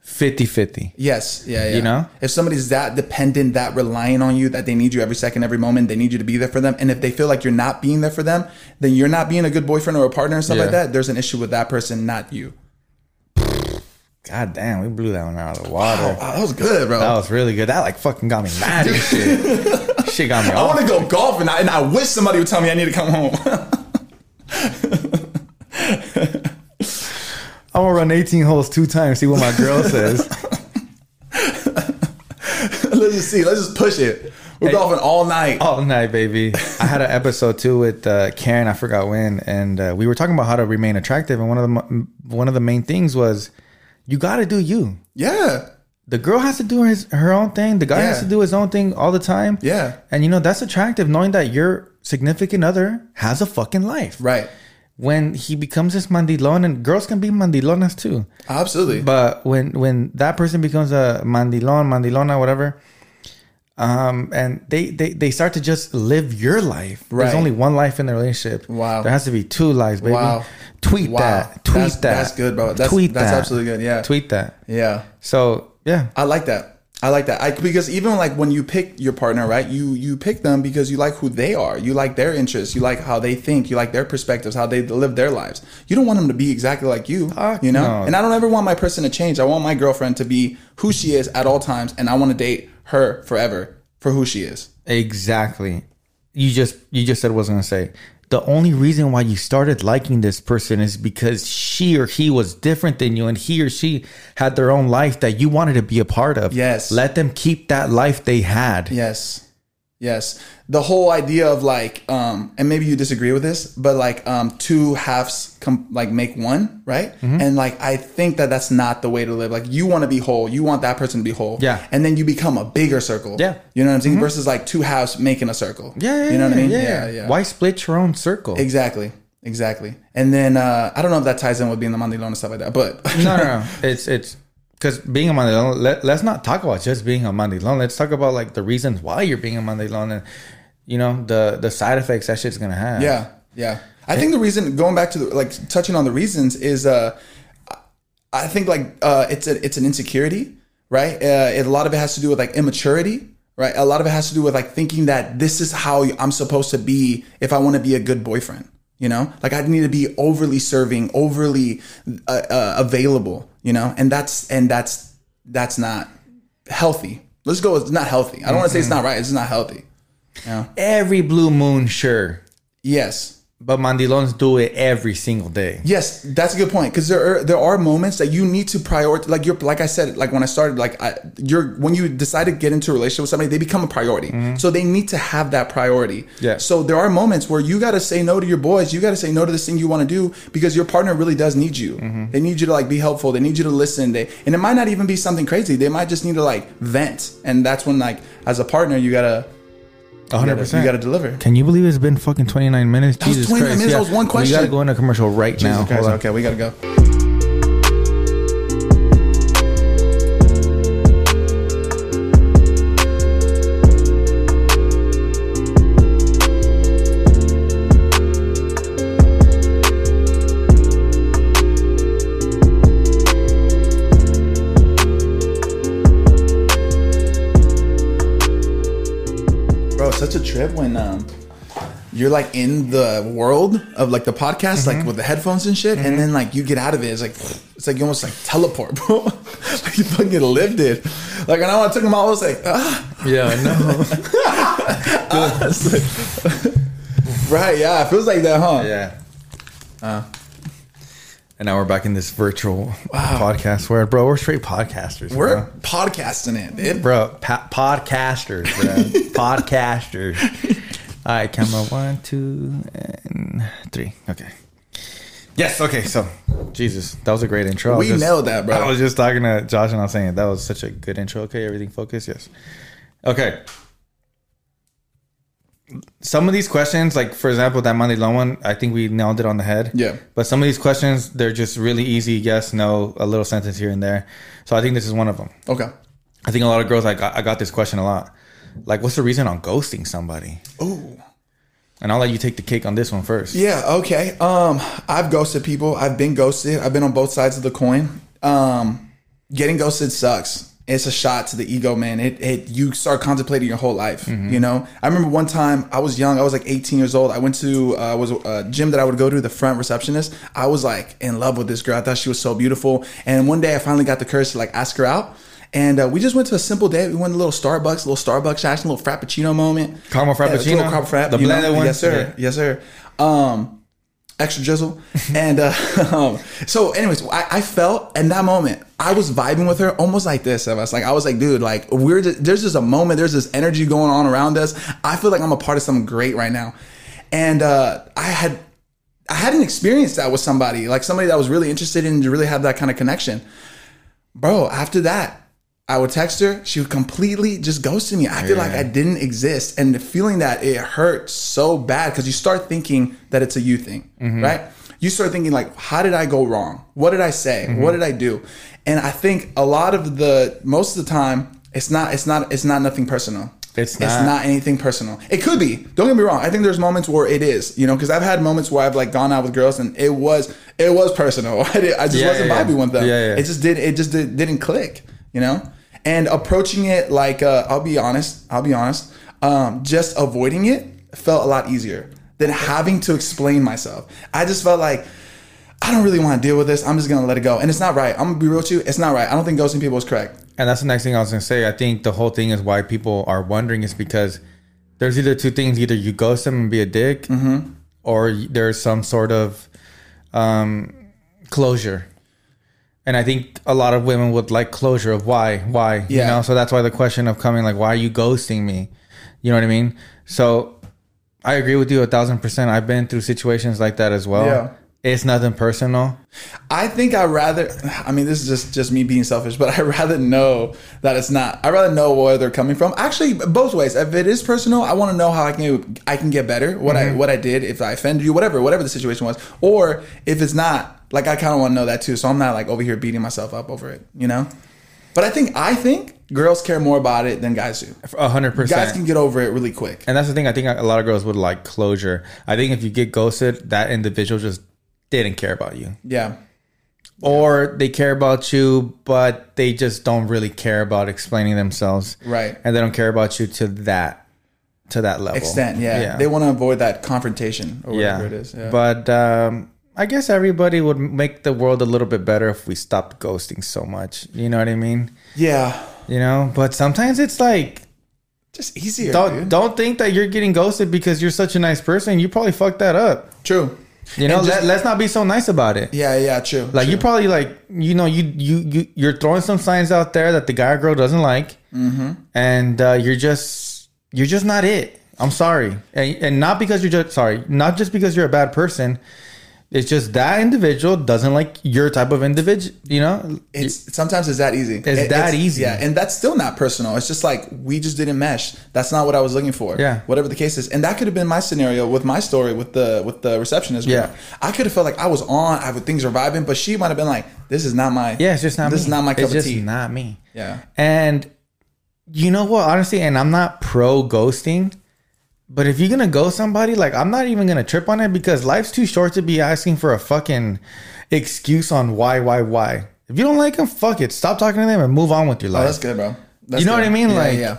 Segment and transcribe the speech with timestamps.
[0.08, 0.94] 50-50.
[0.96, 1.76] Yes, yeah, yeah.
[1.76, 2.08] You know?
[2.22, 5.58] if somebody's that dependent, that relying on you, that they need you every second, every
[5.58, 7.54] moment, they need you to be there for them, and if they feel like you're
[7.54, 8.46] not being there for them,
[8.80, 10.64] then you're not being a good boyfriend or a partner and stuff Yeah.
[10.64, 10.94] like that.
[10.94, 12.54] There's an issue with that person, not you.
[14.30, 16.02] God damn, we blew that one out of the water.
[16.20, 17.00] Oh, that was good, bro.
[17.00, 17.68] That was really good.
[17.70, 20.10] That like fucking got me mad and shit.
[20.10, 22.48] shit got me I want to go golfing, and I, and I wish somebody would
[22.48, 23.36] tell me I need to come home.
[27.78, 30.28] I want to run 18 holes two times, see what my girl says.
[31.32, 33.44] Let's just see.
[33.46, 34.34] Let's just push it.
[34.60, 35.62] We're golfing all night.
[35.62, 36.54] All night, baby.
[36.80, 38.68] I had an episode too with uh, Karen.
[38.68, 41.40] I forgot when, and uh, we were talking about how to remain attractive.
[41.40, 43.52] And one of the one of the main things was
[44.08, 44.98] you got to do you.
[45.14, 45.70] Yeah,
[46.08, 47.78] The girl has to do his her own thing.
[47.78, 49.60] The guy has to do his own thing all the time.
[49.62, 54.18] yeah, And you know that's attractive, knowing that your significant other has a fucking life.
[54.20, 54.50] right.
[54.98, 58.26] When he becomes this mandilon, and girls can be mandilonas too.
[58.50, 59.02] Absolutely.
[59.04, 62.82] But when when that person becomes a mandilon, mandilona, whatever,
[63.78, 67.06] um, and they they they start to just live your life.
[67.12, 67.26] Right.
[67.26, 68.68] There's only one life in the relationship.
[68.68, 69.04] Wow.
[69.04, 70.14] There has to be two lives, baby.
[70.14, 70.44] Wow.
[70.82, 71.20] Tweet Wow.
[71.20, 71.64] that.
[71.64, 72.02] Tweet That's- that.
[72.02, 72.68] that's good, bro.
[72.74, 73.38] That's- tweet that's that.
[73.38, 74.02] absolutely good, yeah.
[74.02, 74.64] Tweet that.
[74.68, 75.04] yeah.
[75.22, 76.08] So yeah.
[76.16, 76.77] I like that.
[77.04, 77.42] I like that.
[77.42, 79.68] I, because even like when you pick your partner, right?
[79.68, 81.78] You you pick them because you like who they are.
[81.78, 82.74] You like their interests.
[82.74, 83.70] You like how they think.
[83.70, 85.62] You like their perspectives, how they live their lives.
[85.88, 87.32] You don't want them to be exactly like you.
[87.62, 88.02] You know.
[88.02, 88.04] no.
[88.04, 89.40] And I don't ever want my person to change.
[89.40, 92.32] I want my girlfriend to be who she is at all times, and I want
[92.32, 94.70] to date her forever for who she is.
[94.88, 95.84] Exactly.
[96.34, 97.92] You just you just said what I was gonna say.
[98.30, 102.54] The only reason why you started liking this person is because she or he was
[102.54, 104.04] different than you and he or she
[104.36, 106.52] had their own life that you wanted to be a part of.
[106.52, 106.92] Yes.
[106.92, 108.90] Let them keep that life they had.
[108.92, 109.47] Yes.
[110.00, 110.44] Yes.
[110.70, 114.52] The whole idea of like, um, and maybe you disagree with this, but like, um,
[114.58, 117.14] two halves come like make one, right?
[117.14, 117.42] Mm-hmm.
[117.42, 119.50] And like, I think that that's not the way to live.
[119.50, 120.48] Like, you want to be whole.
[120.48, 121.58] You want that person to be whole.
[121.62, 121.86] Yeah.
[121.92, 123.38] And then you become a bigger circle.
[123.40, 123.54] Yeah.
[123.54, 123.70] Mm-hmm.
[123.74, 124.20] You know what I'm saying?
[124.20, 125.96] Versus like two halves making a circle.
[125.98, 126.70] Yeah, yeah, You know what I mean?
[126.70, 127.10] Yeah, Yeah.
[127.10, 127.28] Yeah.
[127.28, 128.56] Why split your own circle?
[128.56, 129.12] Exactly.
[129.44, 129.96] Exactly.
[130.14, 132.38] And then, uh, I don't know if that ties in with being the Mandilon and
[132.38, 133.64] stuff like that, but no, no, no.
[133.84, 134.36] It's it's
[134.78, 135.78] because being a mandilon.
[135.78, 137.78] Let, let's not talk about just being a mandilon.
[137.78, 140.24] Let's talk about like the reasons why you're being a mandilon and
[140.86, 143.02] you know the the side effects that shit's gonna have.
[143.02, 143.80] Yeah, yeah.
[144.08, 147.20] I think the reason going back to the, like touching on the reasons is uh
[148.32, 150.56] I think like uh it's a it's an insecurity,
[150.90, 151.16] right?
[151.16, 153.74] Uh it, a lot of it has to do with like immaturity, right?
[153.76, 156.32] A lot of it has to do with like thinking that this is how I'm
[156.32, 158.70] supposed to be if I want to be a good boyfriend.
[159.00, 161.82] You know, like I need to be overly serving, overly
[162.28, 163.48] uh, uh, available.
[163.68, 166.08] You know, and that's and that's that's not
[166.70, 167.22] healthy.
[167.44, 167.76] Let's go.
[167.76, 168.46] It's not healthy.
[168.46, 168.96] I don't want to say it's mm-hmm.
[168.96, 169.20] not right.
[169.20, 169.84] It's not healthy.
[170.78, 172.40] Every blue moon, sure,
[172.82, 175.82] Yes, but mandilons do it every single day.
[175.84, 178.78] Yes, that's a good point because there are there are moments that you need to
[178.78, 179.30] prioritize.
[179.30, 182.44] Like you're like I said, like when I started, like I, you're when you decide
[182.44, 184.58] to get into a relationship with somebody, they become a priority.
[184.60, 186.24] So they need to have that priority.
[186.24, 186.46] Mm-hmm.
[186.46, 186.58] Yeah.
[186.58, 188.94] So there are moments where you got to say no to your boys.
[188.94, 191.16] You got to say no to this thing you want to do because your partner
[191.16, 191.96] really does need you.
[191.96, 192.32] Mm-hmm.
[192.32, 193.32] They need you to like be helpful.
[193.32, 194.12] They need you to listen.
[194.12, 195.76] They and it might not even be something crazy.
[195.76, 199.10] They might just need to like vent, and that's when like as a partner you
[199.10, 199.48] gotta
[200.32, 200.84] you hundred gotta, percent.
[200.84, 201.38] you gotta deliver.
[201.38, 203.18] Can you believe it's been fucking twenty nine minutes?
[203.26, 204.56] was 29 minutes, that was one We question.
[204.56, 205.78] gotta go into commercial right now.
[205.82, 206.20] Jesus Christ, Hold on.
[206.20, 207.17] okay, we gotta go.
[230.32, 231.26] Such a trip when um
[232.14, 234.98] you're like in the world of like the podcast, Mm-hmm.
[235.00, 237.08] like with the headphones and shit, and then like you get out of it.
[237.08, 237.36] It's like
[237.76, 239.20] it's like you almost like teleport, bro.
[239.86, 241.06] like you fucking lived it.
[241.48, 243.96] Like and I when I took them out, I was like, ah, Yeah, I know.
[244.00, 245.30] Like-
[247.52, 248.82] right, yeah, it feels like that, huh?
[250.02, 250.24] yeah.
[251.60, 255.34] And now we're back in this virtual podcast where, bro, we're straight podcasters.
[255.34, 255.72] We're bro.
[255.82, 257.02] podcasting it, dude.
[257.02, 258.94] bro, pa- podcasters, bro.
[259.58, 260.38] podcasters.
[261.26, 264.14] All right, camera one, two, and three.
[264.30, 264.50] Okay.
[265.56, 265.82] Yes.
[265.82, 266.04] Okay.
[266.04, 266.28] So,
[266.74, 267.98] Jesus, that was a great intro.
[267.98, 268.76] We nailed that, bro.
[268.76, 271.18] I was just talking to Josh and I was saying that was such a good
[271.18, 271.42] intro.
[271.44, 272.28] Okay, everything focused.
[272.28, 272.50] Yes.
[273.26, 273.62] Okay.
[276.20, 279.40] Some of these questions, like for example, that Monday long one, I think we nailed
[279.40, 279.92] it on the head.
[279.94, 280.18] Yeah.
[280.36, 282.34] But some of these questions, they're just really easy.
[282.34, 284.28] Yes, no, a little sentence here and there.
[284.66, 285.50] So I think this is one of them.
[285.70, 285.88] Okay.
[286.46, 288.34] I think a lot of girls like I got this question a lot.
[288.86, 290.60] Like, what's the reason on ghosting somebody?
[290.80, 291.18] Oh.
[292.02, 293.56] And I'll let you take the cake on this one first.
[293.56, 294.38] Yeah, okay.
[294.40, 295.96] Um, I've ghosted people.
[295.96, 296.80] I've been ghosted.
[296.80, 298.22] I've been on both sides of the coin.
[298.44, 299.12] Um,
[299.52, 300.67] getting ghosted sucks.
[300.88, 302.22] It's a shot to the ego, man.
[302.22, 304.26] It, it you start contemplating your whole life.
[304.28, 306.40] You know, I remember one time I was young.
[306.40, 307.30] I was like 18 years old.
[307.32, 309.42] I went to uh, was a gym that I would go to.
[309.42, 310.34] The front receptionist.
[310.56, 311.98] I was like in love with this girl.
[311.98, 313.04] I thought she was so beautiful.
[313.26, 315.36] And one day I finally got the courage to like ask her out.
[315.74, 317.10] And uh, we just went to a simple day.
[317.10, 320.02] We went to a little Starbucks, a little Starbucks action, a little Frappuccino moment.
[320.10, 320.76] Caramel Yeah, Frappuccino?
[320.78, 321.44] little caramel The know?
[321.44, 321.86] blended one?
[321.86, 322.34] Yes, sir.
[322.38, 322.44] Yeah.
[322.46, 322.82] Yes, sir.
[323.20, 323.77] Um,
[324.40, 325.02] extra drizzle.
[325.34, 325.74] and uh,
[326.12, 330.26] um, so, anyways, I, I felt in that moment I was vibing with her almost
[330.26, 330.68] like this.
[330.68, 333.34] Of us, like I was like, dude, like we're just, there's just a moment, there's
[333.34, 334.74] this energy going on around us.
[335.04, 336.74] I feel like I'm a part of something great right now,
[337.32, 338.60] and uh, I had.
[339.30, 342.46] I hadn't experienced that with somebody, like somebody that was really interested in to really
[342.46, 343.42] have that kind of connection.
[344.34, 345.47] Bro, after that,
[345.90, 346.64] I would text her.
[346.66, 348.28] She would completely just ghost me.
[348.28, 349.80] I feel like I didn't exist.
[349.80, 353.62] And the feeling that it hurt so bad because you start thinking that it's a
[353.62, 354.44] you thing, mm-hmm.
[354.44, 354.62] right?
[355.00, 356.84] You start thinking, like, how did I go wrong?
[356.94, 357.68] What did I say?
[357.70, 357.82] Mm-hmm.
[357.82, 358.42] What did I do?
[358.86, 362.52] And I think a lot of the, most of the time, it's not, it's not,
[362.52, 363.54] it's not nothing personal.
[363.78, 364.26] It's It's not.
[364.26, 365.20] not anything personal.
[365.30, 365.76] It could be.
[365.76, 366.42] Don't get me wrong.
[366.44, 368.96] I think there's moments where it is, you know, because I've had moments where I've
[368.96, 371.62] like gone out with girls and it was it was personal.
[371.74, 372.76] I, did, I just Yeah, wasn't yeah, vibing yeah.
[372.76, 373.06] with them.
[373.06, 373.36] Yeah, yeah.
[373.36, 373.78] It just did.
[373.78, 375.62] It just did, didn't click, you know.
[376.06, 378.46] And approaching it like uh, I'll be honest.
[378.52, 379.14] I'll be honest.
[379.42, 384.12] Um, just avoiding it felt a lot easier than having to explain myself.
[384.34, 385.06] I just felt like.
[385.80, 386.84] I don't really want to deal with this.
[386.88, 388.14] I'm just gonna let it go, and it's not right.
[388.18, 388.80] I'm gonna be real with you.
[388.80, 389.28] It's not right.
[389.30, 390.44] I don't think ghosting people is correct.
[390.58, 391.68] And that's the next thing I was gonna say.
[391.68, 394.40] I think the whole thing is why people are wondering is because
[394.98, 397.74] there's either two things: either you ghost them and be a dick, Mm-hmm.
[398.02, 399.70] or there's some sort of
[400.34, 400.96] um,
[401.52, 402.08] closure.
[403.08, 406.42] And I think a lot of women would like closure of why, why, you know.
[406.44, 408.90] So that's why the question of coming like, why are you ghosting me?
[409.42, 409.96] You know what I mean?
[410.26, 410.76] So
[411.46, 412.70] I agree with you a thousand percent.
[412.70, 414.46] I've been through situations like that as well.
[414.46, 414.74] Yeah.
[415.08, 416.18] It's nothing personal.
[416.70, 417.72] I think I rather.
[418.06, 421.32] I mean, this is just just me being selfish, but I rather know that it's
[421.32, 421.62] not.
[421.64, 422.94] I rather know where they're coming from.
[422.98, 423.96] Actually, both ways.
[423.96, 426.78] If it is personal, I want to know how I can I can get better.
[426.78, 427.18] What I mm-hmm.
[427.18, 430.54] what I did, if I offended you, whatever whatever the situation was, or if it's
[430.54, 432.18] not, like I kind of want to know that too.
[432.18, 434.46] So I'm not like over here beating myself up over it, you know.
[435.14, 437.96] But I think I think girls care more about it than guys do.
[438.18, 438.82] A hundred percent.
[438.82, 440.04] Guys can get over it really quick.
[440.06, 440.48] And that's the thing.
[440.48, 442.26] I think a lot of girls would like closure.
[442.46, 444.62] I think if you get ghosted, that individual just
[445.10, 446.38] didn't care about you, Yeah,
[447.22, 452.58] or they care about you, but they just don't really care about explaining themselves, Right.
[452.64, 454.28] And they don't care about you to that
[454.90, 455.80] to that level extent.
[455.80, 458.28] Yeah, they want to avoid that confrontation or whatever yeah.
[458.28, 458.54] it is.
[458.54, 458.70] Yeah.
[458.70, 462.76] But um, I guess everybody would make the world a little bit better if we
[462.76, 464.28] stopped ghosting so much.
[464.34, 465.12] You know what I mean?
[465.36, 466.52] yeah, You know.
[466.54, 467.82] But sometimes it's like
[468.54, 469.12] just easier.
[469.12, 469.50] don't dude.
[469.50, 472.20] don't think that you're getting ghosted because you're such a nice person.
[472.20, 473.44] You probably fucked that up.
[473.44, 473.78] True.
[474.16, 475.94] You know, just- let, let's not be so nice about it.
[475.94, 476.70] Yeah, yeah, true.
[476.74, 476.92] Like true.
[476.94, 480.48] you probably like you know you you you you're throwing some signs out there that
[480.48, 482.12] the guy or girl doesn't like, Mm-hmm.
[482.34, 485.02] and uh, you're just you're just not it.
[485.20, 488.54] I'm sorry, and, and not because you're just sorry, not just because you're a bad
[488.54, 489.00] person.
[489.70, 492.74] It's just that individual doesn't like your type of individual.
[492.86, 494.78] You know, It's sometimes it's that easy.
[494.78, 495.64] It- that easy.
[495.64, 496.96] Yeah, and that's still not personal.
[496.96, 498.54] It's just like we just didn't mesh.
[498.72, 499.76] That's not what I was looking for.
[499.78, 500.02] Yeah.
[500.06, 502.72] Whatever the case is, and that could have been my scenario with my story with
[502.72, 503.90] the with the receptionist.
[503.90, 504.16] Yeah.
[504.42, 505.60] I could have felt like I was on.
[505.62, 508.16] I would things are vibing, but she might have been like, "This is not my.
[508.20, 508.72] yeah, it's just not.
[508.72, 508.86] This me.
[508.86, 509.62] is not my cup it's of tea.
[509.62, 510.18] Not me.
[510.34, 510.60] Yeah.
[510.78, 511.30] And
[512.10, 512.70] you know what?
[512.70, 514.74] Honestly, and I'm not pro ghosting,
[515.50, 518.44] but if you're gonna go somebody, like I'm not even gonna trip on it because
[518.46, 520.60] life's too short to be asking for a fucking
[521.12, 522.88] excuse on why, why, why.
[523.08, 524.12] If you don't like them, fuck it.
[524.12, 525.62] Stop talking to them and move on with your life.
[525.62, 526.16] Oh, that's good, bro.
[526.48, 526.82] That's You know good.
[526.82, 527.10] what I mean?
[527.10, 527.58] Yeah, Like- yeah,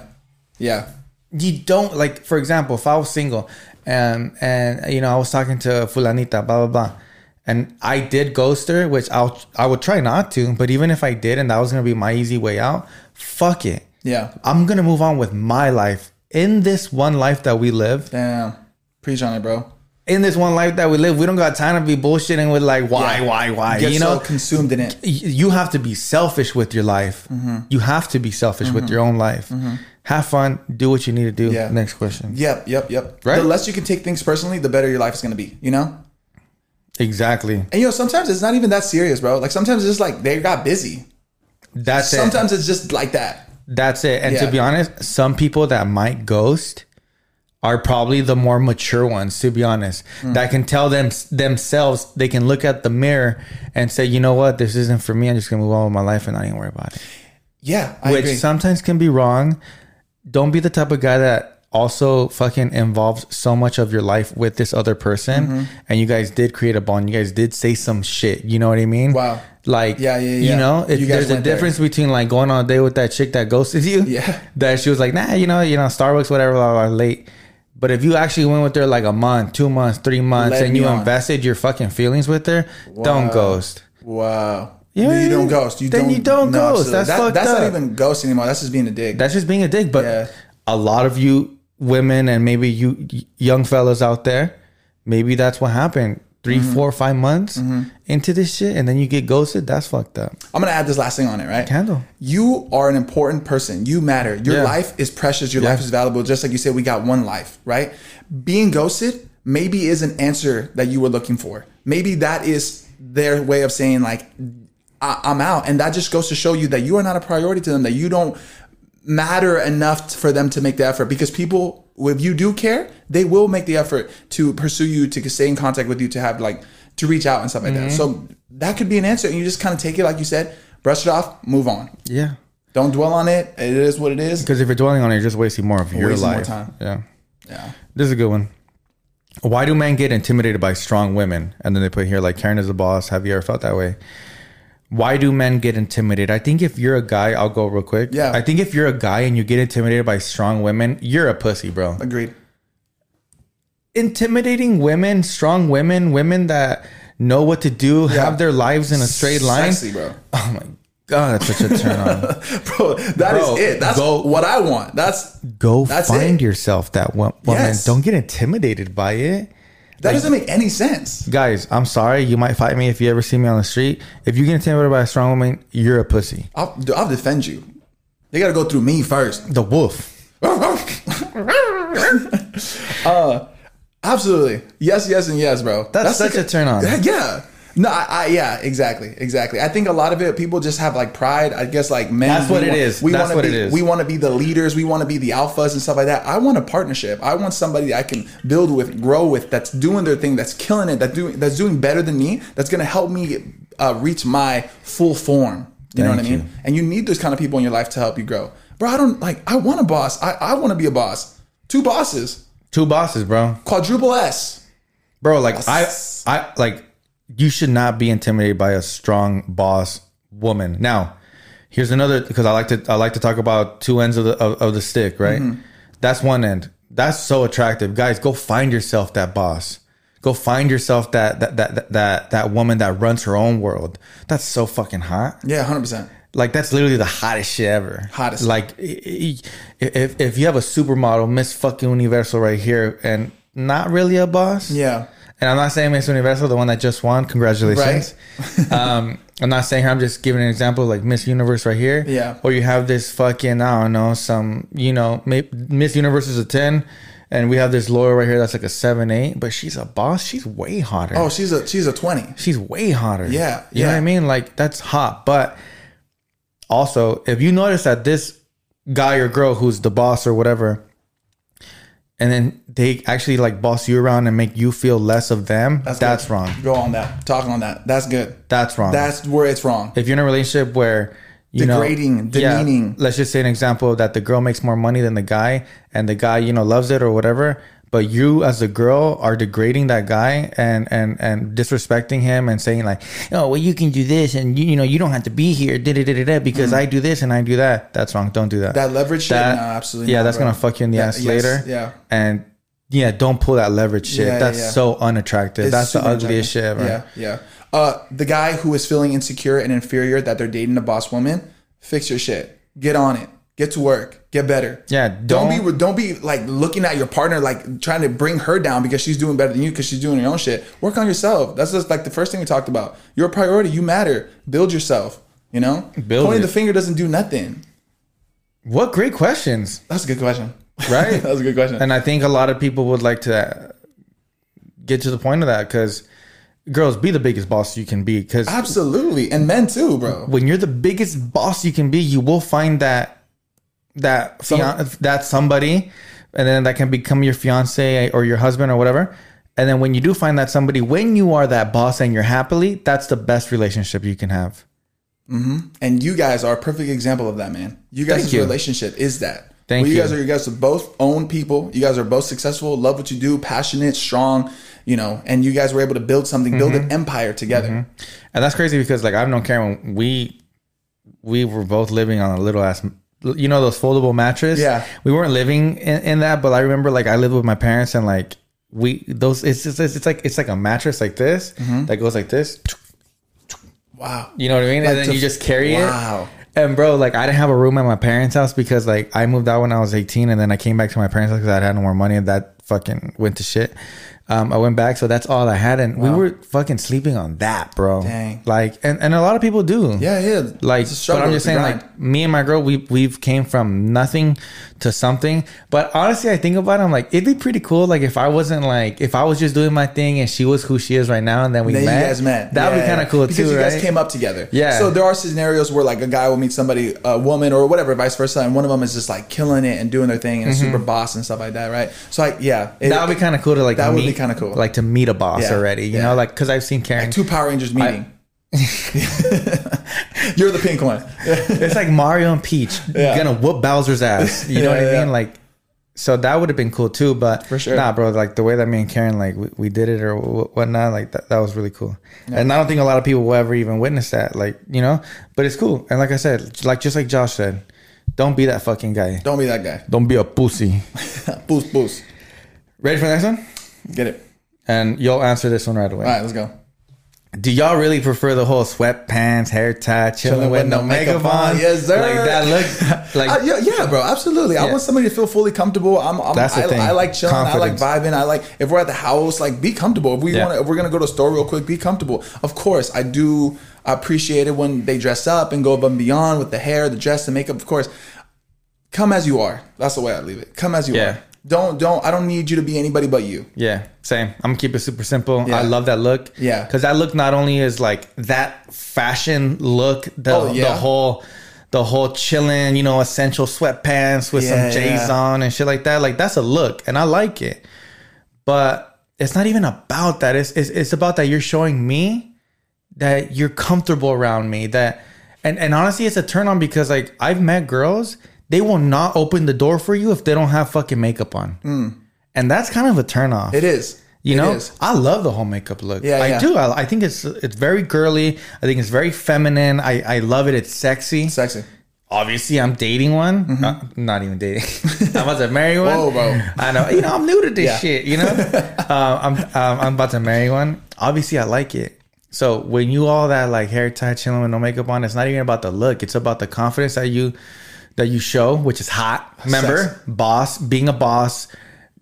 [0.59, 0.89] yeah.
[1.33, 2.25] you don't like.
[2.25, 3.49] For example, if I was single
[3.87, 6.93] and and you know I was talking to fulanita, blah blah blah,
[7.47, 11.03] and I did ghost her, which I'll I would try not to, but even if
[11.03, 13.85] I did, and that was gonna be my easy way out, fuck it.
[14.03, 14.33] Yeah.
[14.45, 18.11] I'm gonna move on with my life in this one life that we live.
[18.11, 18.55] Damn.
[19.03, 19.73] Preach on it, bro.
[20.07, 22.63] In this one life that we live, we don't got time to be bullshitting with
[22.63, 23.27] like why, Yeah.
[23.27, 23.79] why, why.
[23.79, 24.97] Get you know, so consumed in it.
[25.03, 27.29] you have to be selfish with your life.
[27.31, 27.59] Mm-hmm.
[27.69, 29.53] You have to be selfish with your own life.
[30.05, 30.59] Have fun.
[30.75, 31.53] Do what you need to do.
[31.53, 31.69] Yeah.
[31.71, 32.33] Next question.
[32.35, 33.23] Yep, yep, yep.
[33.27, 33.37] Right?
[33.37, 35.59] The less you can take things personally, the better your life is going to be,
[35.61, 35.99] you know?
[36.99, 37.57] Exactly.
[37.57, 39.39] And you know, sometimes it's not even that serious, bro.
[39.39, 41.05] Like sometimes it's just like they got busy.
[41.75, 42.17] That's it.
[42.17, 43.48] Sometimes it's just like that.
[43.69, 44.23] That's it.
[44.23, 44.47] And Yeah.
[44.47, 46.85] to be honest, some people that might ghost
[47.63, 50.33] are probably the more mature ones, to be honest, Hmm.
[50.33, 53.39] that can tell them themselves, they can look at the mirror
[53.75, 55.29] and say, you know what, this isn't for me.
[55.29, 57.03] I'm just to move on with my life and not even worry about it.
[57.61, 58.35] Yeah, I Which agree.
[58.37, 59.61] sometimes can be wrong.
[60.31, 64.35] Don't be the type of guy that also fucking involves so much of your life
[64.37, 65.63] with this other person Mm-hmm.
[65.89, 67.11] and you guys did create a bond.
[67.11, 68.45] You guys did say some shit.
[68.45, 69.13] You know what I mean?
[69.13, 69.41] Wow.
[69.69, 71.55] Like, Yeah, yeah, you know, if You there's a went there.
[71.55, 74.03] difference between like going on a date with that chick that ghosted you.
[74.03, 74.41] Yeah.
[74.57, 77.29] That she was like, nah, you know, you know, Starbucks, whatever, blah, blah, blah, late.
[77.79, 80.65] But if you actually went with her like a month, two months, three months, Led
[80.67, 80.99] and you on.
[81.01, 82.67] invested your fucking feelings with her,
[83.03, 83.85] don't ghost.
[84.03, 84.75] wow.
[84.95, 85.81] Yeah, you don't ghost.
[85.81, 86.91] You then don't, you don't no, ghost.
[86.91, 88.47] That's that, That's not even ghost anymore.
[88.47, 89.17] That's just being a dick.
[89.17, 89.93] That's just being a dick.
[89.93, 90.27] But Yeah.
[90.67, 93.07] a lot of you women and maybe you
[93.37, 94.57] young fellas out there,
[95.05, 96.19] maybe that's what happened.
[96.45, 96.73] 3 Mm-hmm.
[96.75, 97.61] four, five months
[98.07, 99.67] into this shit, and then you get ghosted.
[99.67, 100.33] That's fucked up.
[100.55, 101.67] I'm gonna add this last thing on it, right?
[101.67, 102.03] Candle.
[102.21, 103.87] You are an important person.
[103.87, 104.37] You matter.
[104.37, 104.63] Your Yeah.
[104.63, 105.53] life is precious.
[105.53, 105.71] Your Yeah.
[105.71, 106.23] life is valuable.
[106.23, 107.93] Just like you said, we got one life, right?
[108.45, 111.67] Being ghosted maybe is an answer that you were looking for.
[111.85, 114.31] Maybe that is their way of saying like,
[115.03, 117.21] I- I'm out, and that just goes to show you that you are not a
[117.21, 117.83] priority to them.
[117.83, 118.37] That you don't
[119.05, 123.25] matter enough for them to make the effort because people if you do care they
[123.25, 126.41] will make the effort to pursue you to stay in contact with you to have
[126.41, 126.63] like
[126.97, 127.97] to reach out and stuff like that mm-hmm.
[127.97, 130.25] so that could be an answer and you just kind of take it like you
[130.25, 132.35] said brush it off move on Yeah.
[132.73, 135.15] don't dwell on it it is what it is Because if you're dwelling on it,
[135.15, 136.47] you're just wasting more of your Wasting life.
[136.47, 136.75] time.
[136.81, 137.03] Yeah.
[137.49, 138.49] yeah This is a good one.
[139.43, 141.55] Why do men get intimidated by strong women?
[141.61, 143.09] And then they put here like Karen is the boss.
[143.11, 143.97] Have you ever felt that way?
[144.91, 146.31] Why do men get intimidated?
[146.31, 148.11] I think if you're a guy, I'll go real quick.
[148.13, 148.33] Yeah.
[148.35, 151.35] I think if you're a guy and you get intimidated by strong women, you're a
[151.35, 151.97] pussy, bro.
[152.01, 152.35] agreed
[153.95, 156.87] Intimidating women, strong women, women that
[157.19, 159.73] know what to do, have their lives in a straight line.
[159.73, 160.67] Sexy, bro Oh my
[161.07, 162.21] god, that's such a turn on.
[162.77, 166.45] bro that is Bro, it that's go- what i want that's Go That's find it.
[166.45, 167.35] yourself that woman.
[167.47, 167.85] Yes.
[167.85, 169.51] Don't get intimidated by it.
[170.01, 172.23] That doesn't make any sense Guys, I'm sorry.
[172.23, 174.03] You might fight me if you ever see me on the street.
[174.25, 176.47] If you get intimidated by a strong woman, you're a pussy.
[176.55, 177.65] i'll, I'll defend you
[178.31, 180.15] they gotta go through me first The wolf.
[183.05, 183.47] Uh,
[184.03, 184.63] absolutely.
[184.79, 185.89] Yes, yes, and yes, bro.
[185.93, 186.83] That's such a turn on.
[187.03, 187.45] Yeah.
[187.79, 189.61] No, I, I yeah, exactly, exactly.
[189.61, 191.53] I think a lot of it, people just have like pride.
[191.53, 192.29] I guess like men.
[192.29, 193.01] That's what it want- is.
[193.01, 193.73] We That's what be, it is.
[193.73, 194.75] We want to be the leaders.
[194.75, 196.27] We want to be the alphas and stuff like that.
[196.27, 197.23] I want a partnership.
[197.23, 200.89] I want somebody I can build with, grow with, that's doing their thing, that's killing
[200.89, 204.63] it, that doing that's doing better than me, that's gonna help me uh, reach my
[204.83, 205.73] full form.
[205.95, 206.33] You know what I mean?
[206.33, 206.45] you.
[206.65, 208.91] And you need those kind of people in your life to help you grow, bro.
[208.91, 209.41] I don't like.
[209.51, 210.23] I want a boss.
[210.23, 211.41] I I want to be a boss.
[211.69, 213.57] Two bosses, Two bosses, bro.
[213.65, 214.67] quadruple S.
[215.23, 215.57] Bro, like.
[215.69, 215.87] I
[216.27, 216.85] I like
[217.37, 220.01] you should not be intimidated by a strong boss
[220.31, 220.77] woman.
[220.81, 221.17] Now,
[221.71, 224.33] here's another because I like to I like to talk about two ends of the
[224.39, 225.41] of, of the stick, right?
[225.41, 225.61] Mm-hmm.
[226.01, 226.71] That's one end.
[226.91, 227.95] That's so attractive.
[227.95, 229.81] Guys, go find yourself that boss.
[230.21, 233.99] Go find yourself that that that that that, woman that runs her own world.
[234.27, 235.39] That's so fucking hot.
[235.45, 236.11] Yeah, hundred percent.
[236.35, 238.11] Like that's literally the hottest shit ever.
[238.13, 238.45] Hottest.
[238.45, 244.17] Like if if you have a supermodel, Miss fucking Universal right here, and not really
[244.17, 244.71] a boss.
[244.71, 245.07] Yeah.
[245.41, 247.25] And I'm not saying Miss Universal, the one that just won.
[247.25, 248.15] Congratulations.
[248.73, 249.91] um, I'm not saying her.
[249.91, 252.05] I'm just giving an example, like Miss Universe right here.
[252.09, 252.41] Yeah.
[252.43, 256.45] Or you have this fucking I don't know some you know Miss Universe is a
[256.45, 256.85] ten,
[257.31, 259.85] and we have this lawyer right here that's like a seven eight, but she's a
[259.85, 260.25] boss.
[260.25, 261.15] She's way hotter.
[261.17, 262.35] Oh, she's a she's a twenty.
[262.37, 263.29] she's way hotter.
[263.29, 263.95] Yeah, You know yeah.
[263.95, 264.27] what I mean?
[264.27, 265.25] Like that's hot.
[265.25, 265.57] But
[266.69, 268.39] also, if you notice that this
[268.93, 270.85] guy or girl who's the boss or whatever,
[272.19, 275.83] and then they actually like boss you around and make you feel less of them,
[275.85, 276.31] that's, good.
[276.33, 276.51] wrong.
[276.63, 277.25] Go on that.
[277.27, 277.87] Talk on that.
[277.87, 278.35] That's good.
[278.49, 278.93] That's wrong.
[278.93, 279.93] That's where it's wrong.
[279.97, 281.17] if you're in a relationship where
[281.53, 282.95] you Degrading, know, yeah, demeaning.
[282.99, 285.65] let's just say an example that the girl makes more money than the guy,
[285.95, 289.37] and the guy you know loves it or whatever, but you as a girl are
[289.37, 293.91] degrading that guy and and and disrespecting him and saying like, oh well, you can
[293.91, 296.13] do this and you, you know you don't have to be here, da da da
[296.15, 297.93] da da, because I do this and I do that.
[297.93, 298.31] That's wrong.
[298.31, 298.75] Don't do that.
[298.75, 299.37] That leverage shit?
[299.37, 300.47] No, absolutely Yeah, not, that's bro.
[300.47, 301.63] gonna fuck you in the That- ass yes, later.
[301.67, 301.93] yeah.
[302.11, 302.45] and
[302.91, 304.27] yeah, don't pull that leverage shit.
[304.27, 304.71] Yeah, that's yeah.
[304.71, 305.67] so unattractive.
[305.67, 306.85] It's that's the ugliest shit ever.
[306.87, 307.39] Yeah, yeah.
[307.71, 311.53] Uh, the guy who is feeling insecure and inferior that they're dating a boss woman,
[311.81, 312.59] fix your shit.
[312.79, 313.29] Get on it.
[313.59, 314.25] Get to work.
[314.31, 314.85] Get better.
[314.89, 318.39] Yeah, Don't, don't- be don't be like looking at your partner like trying to bring
[318.39, 320.65] her down because she's doing better than you because she's doing her own shit.
[320.81, 321.57] Work on yourself.
[321.57, 322.97] That's just like the first thing we talked about.
[323.17, 323.69] You're a priority.
[323.71, 324.31] You matter.
[324.49, 325.21] Build yourself.
[325.51, 326.47] You know, Build pointing it.
[326.47, 327.65] the finger doesn't do nothing.
[328.65, 330.53] What great questions, That's a good question.
[330.91, 331.21] right?
[331.23, 331.81] That's a good question.
[331.83, 333.73] And I think a lot of people would like to uh,
[334.85, 336.07] get to the point of that because
[336.71, 340.27] girls be the biggest boss you can be because Absolutely, and men too, bro.
[340.27, 343.18] when you're the biggest boss you can be, you will find that
[344.03, 345.91] that fian- that somebody,
[346.35, 349.15] and then that can become your fiance or your husband or whatever.
[349.57, 352.23] And then when you do find that somebody, when you are that boss and you're
[352.23, 354.65] happily, that's the best relationship you can have.
[355.29, 357.79] And you guys are a perfect example of that, man.
[357.91, 358.41] You guys' you.
[358.41, 359.53] relationship is that.
[359.67, 359.97] Thank Well, you.
[359.97, 360.01] you.
[360.03, 361.71] guys are you guys are both own people.
[361.75, 364.51] You guys are both successful, love what you do, passionate, strong,
[364.87, 366.85] you know, and you guys were able to build something, build Mm-hmm.
[366.85, 367.87] an empire together.
[368.33, 370.41] And that's crazy because like I've known Karen, we
[371.21, 372.83] we were both living on a little ass,
[373.23, 374.61] you know, those foldable mattress.
[374.61, 374.87] Yeah.
[375.05, 377.95] we weren't living in, in that, but I remember like I lived with my parents
[377.95, 378.35] and like
[378.71, 381.87] we those it's just it's like it's like a mattress like this Mm-hmm.
[381.87, 382.61] that goes like this.
[383.97, 384.31] Wow.
[384.37, 384.83] You know what I mean?
[384.85, 385.81] Like and then to- you just carry it.
[385.87, 386.29] Wow.
[386.55, 389.27] And bro, like I didn't have a room at my parents' house because like I
[389.27, 391.41] moved out when I was 18 and then I came back to my parents' house
[391.41, 393.73] because I had no more money and that fucking went to shit.
[394.31, 397.39] Um, I went back, so that's all I had, and we were fucking sleeping on
[397.39, 398.03] that, bro.
[398.03, 398.43] Dang.
[398.45, 399.97] Like, and, and a lot of people do.
[399.99, 400.41] Yeah, yeah.
[400.61, 401.81] Like, but I'm just saying, grind.
[401.81, 404.37] like, me and my girl, we we've came from nothing
[404.81, 405.45] to something.
[405.71, 408.29] But honestly, I think about it, I'm like, it'd be pretty cool, like, if I
[408.29, 411.09] wasn't like, if I was just doing my thing and she was who she is
[411.09, 412.53] right now, and then we then met, you guys met.
[412.53, 413.11] That'd Yeah, be kind of yeah.
[413.11, 413.71] cool because too, you right?
[413.73, 414.49] guys came up together.
[414.53, 414.79] Yeah.
[414.79, 417.95] So there are scenarios where like a guy will meet somebody, a woman or whatever,
[417.95, 420.45] vice versa, and one of them is just like killing it and doing their thing
[420.45, 421.91] and super boss and stuff like that, right?
[422.11, 422.91] So like, yeah, it- Mm-hmm.
[422.91, 423.79] that would be kind of cool to like.
[423.79, 424.55] That would meet, be kinda cool.
[424.55, 425.87] like to meet a boss Yeah, already.
[425.87, 426.03] You yeah.
[426.03, 427.11] know, like because I've seen Karen.
[427.11, 428.13] two Power Rangers meeting.
[430.37, 431.03] You're the pink one.
[431.21, 433.17] it's like Mario and Peach Yeah.
[433.17, 434.49] gonna whoop Bowser's ass.
[434.49, 435.01] You know Yeah, what I yeah.
[435.05, 435.13] mean?
[435.13, 435.35] Like,
[435.95, 437.15] so that would have been cool too.
[437.15, 437.77] But For sure.
[437.77, 438.11] nah, bro.
[438.11, 441.13] Like the way that me and Karen like we, we did it or whatnot, like
[441.13, 441.97] that, that was really cool.
[442.31, 444.37] And I don't think a lot of people will ever even witness that.
[444.37, 445.03] Like you know,
[445.37, 445.87] but it's cool.
[445.91, 447.63] And like I said, like just like Josh said,
[448.17, 449.21] don't be that fucking guy.
[449.25, 449.83] Don't be that guy.
[449.91, 450.83] Don't be a pussy.
[451.47, 452.05] boost, boost.
[452.81, 453.45] Ready for the next one?
[453.93, 454.25] Get it.
[454.67, 456.05] And you'll answer this one right away.
[456.05, 456.51] All right, let's go.
[457.39, 461.59] Do y'all really prefer the whole sweatpants, hair tie, chilling with no makeup on?
[461.59, 462.01] Yes, sir.
[462.01, 464.57] Like that look, like yeah, yeah, bro, absolutely.
[464.57, 465.99] I want somebody to feel fully comfortable.
[465.99, 466.81] I'm, I'm That's the I, thing.
[466.81, 467.35] I like chilling.
[467.35, 467.83] Confidence.
[467.83, 468.13] I like vibing.
[468.15, 470.15] I like if we're at the house, like be comfortable.
[470.15, 470.47] If we Yeah.
[470.47, 472.25] want, to, if we're gonna go to a store real quick, be comfortable.
[472.43, 476.39] Of course, I do appreciate it when they dress up and go above and beyond
[476.39, 477.57] with the hair, the dress, the makeup.
[477.57, 477.91] Of course,
[478.91, 479.61] come as you are.
[479.77, 480.57] That's the way I leave it.
[480.57, 481.11] Come as you Yeah.
[481.11, 481.19] are.
[481.47, 482.05] Don't don't.
[482.05, 483.47] I don't need you to be anybody but you.
[483.55, 484.29] Yeah, same.
[484.43, 485.49] I'm gonna keep it super simple.
[485.49, 485.59] Yeah.
[485.61, 486.33] I love that look.
[486.39, 486.65] Yeah.
[486.65, 490.65] because that look not only is like that fashion look, the Oh, yeah.
[490.65, 491.25] the whole
[491.71, 495.85] the whole chilling, you know, essential sweatpants with Yeah, some J's on and shit like
[495.85, 496.03] that.
[496.03, 497.65] Like that's a look, and I like it.
[498.45, 500.37] But it's not even about that.
[500.37, 502.35] It's it's, it's about that you're showing me
[502.97, 504.67] that you're comfortable around me.
[504.67, 505.05] That
[505.45, 508.17] and and honestly, it's a turn on because like I've met girls,
[508.49, 511.59] they will not open the door for you if they don't have fucking makeup on,
[512.35, 513.51] and that's kind of a turn off.
[513.51, 513.57] Hmm.
[513.57, 514.01] It is.
[514.23, 514.73] You It know, is.
[514.81, 516.03] I love the whole makeup look.
[516.03, 516.39] Yeah, I yeah.
[516.41, 516.57] do.
[516.57, 518.37] I, I think it's it's very girly.
[518.61, 519.79] I think it's very feminine.
[519.81, 520.55] I, I love it.
[520.55, 521.29] It's sexy.
[521.29, 521.63] Sexy.
[522.11, 523.63] Obviously, I'm dating one.
[523.63, 524.65] Uh, not even dating.
[525.15, 525.89] I'm about to marry one.
[525.97, 526.17] Mm-hmm.
[526.17, 526.65] Whoa, bro.
[526.65, 526.89] I know.
[526.89, 527.79] You know, I'm new to this Yeah.
[527.79, 528.05] shit.
[528.07, 528.25] You know,
[528.89, 530.83] uh, I'm um, I'm about to marry one.
[530.99, 532.01] Obviously, I like it.
[532.31, 535.29] So when you all that like hair tie, chilling with no makeup on, it's not
[535.29, 536.03] even about the look.
[536.03, 537.35] It's about the confidence that you
[537.99, 539.35] that you show, which is hot.
[539.45, 540.01] Remember, Sex.
[540.09, 541.49] boss, being a boss,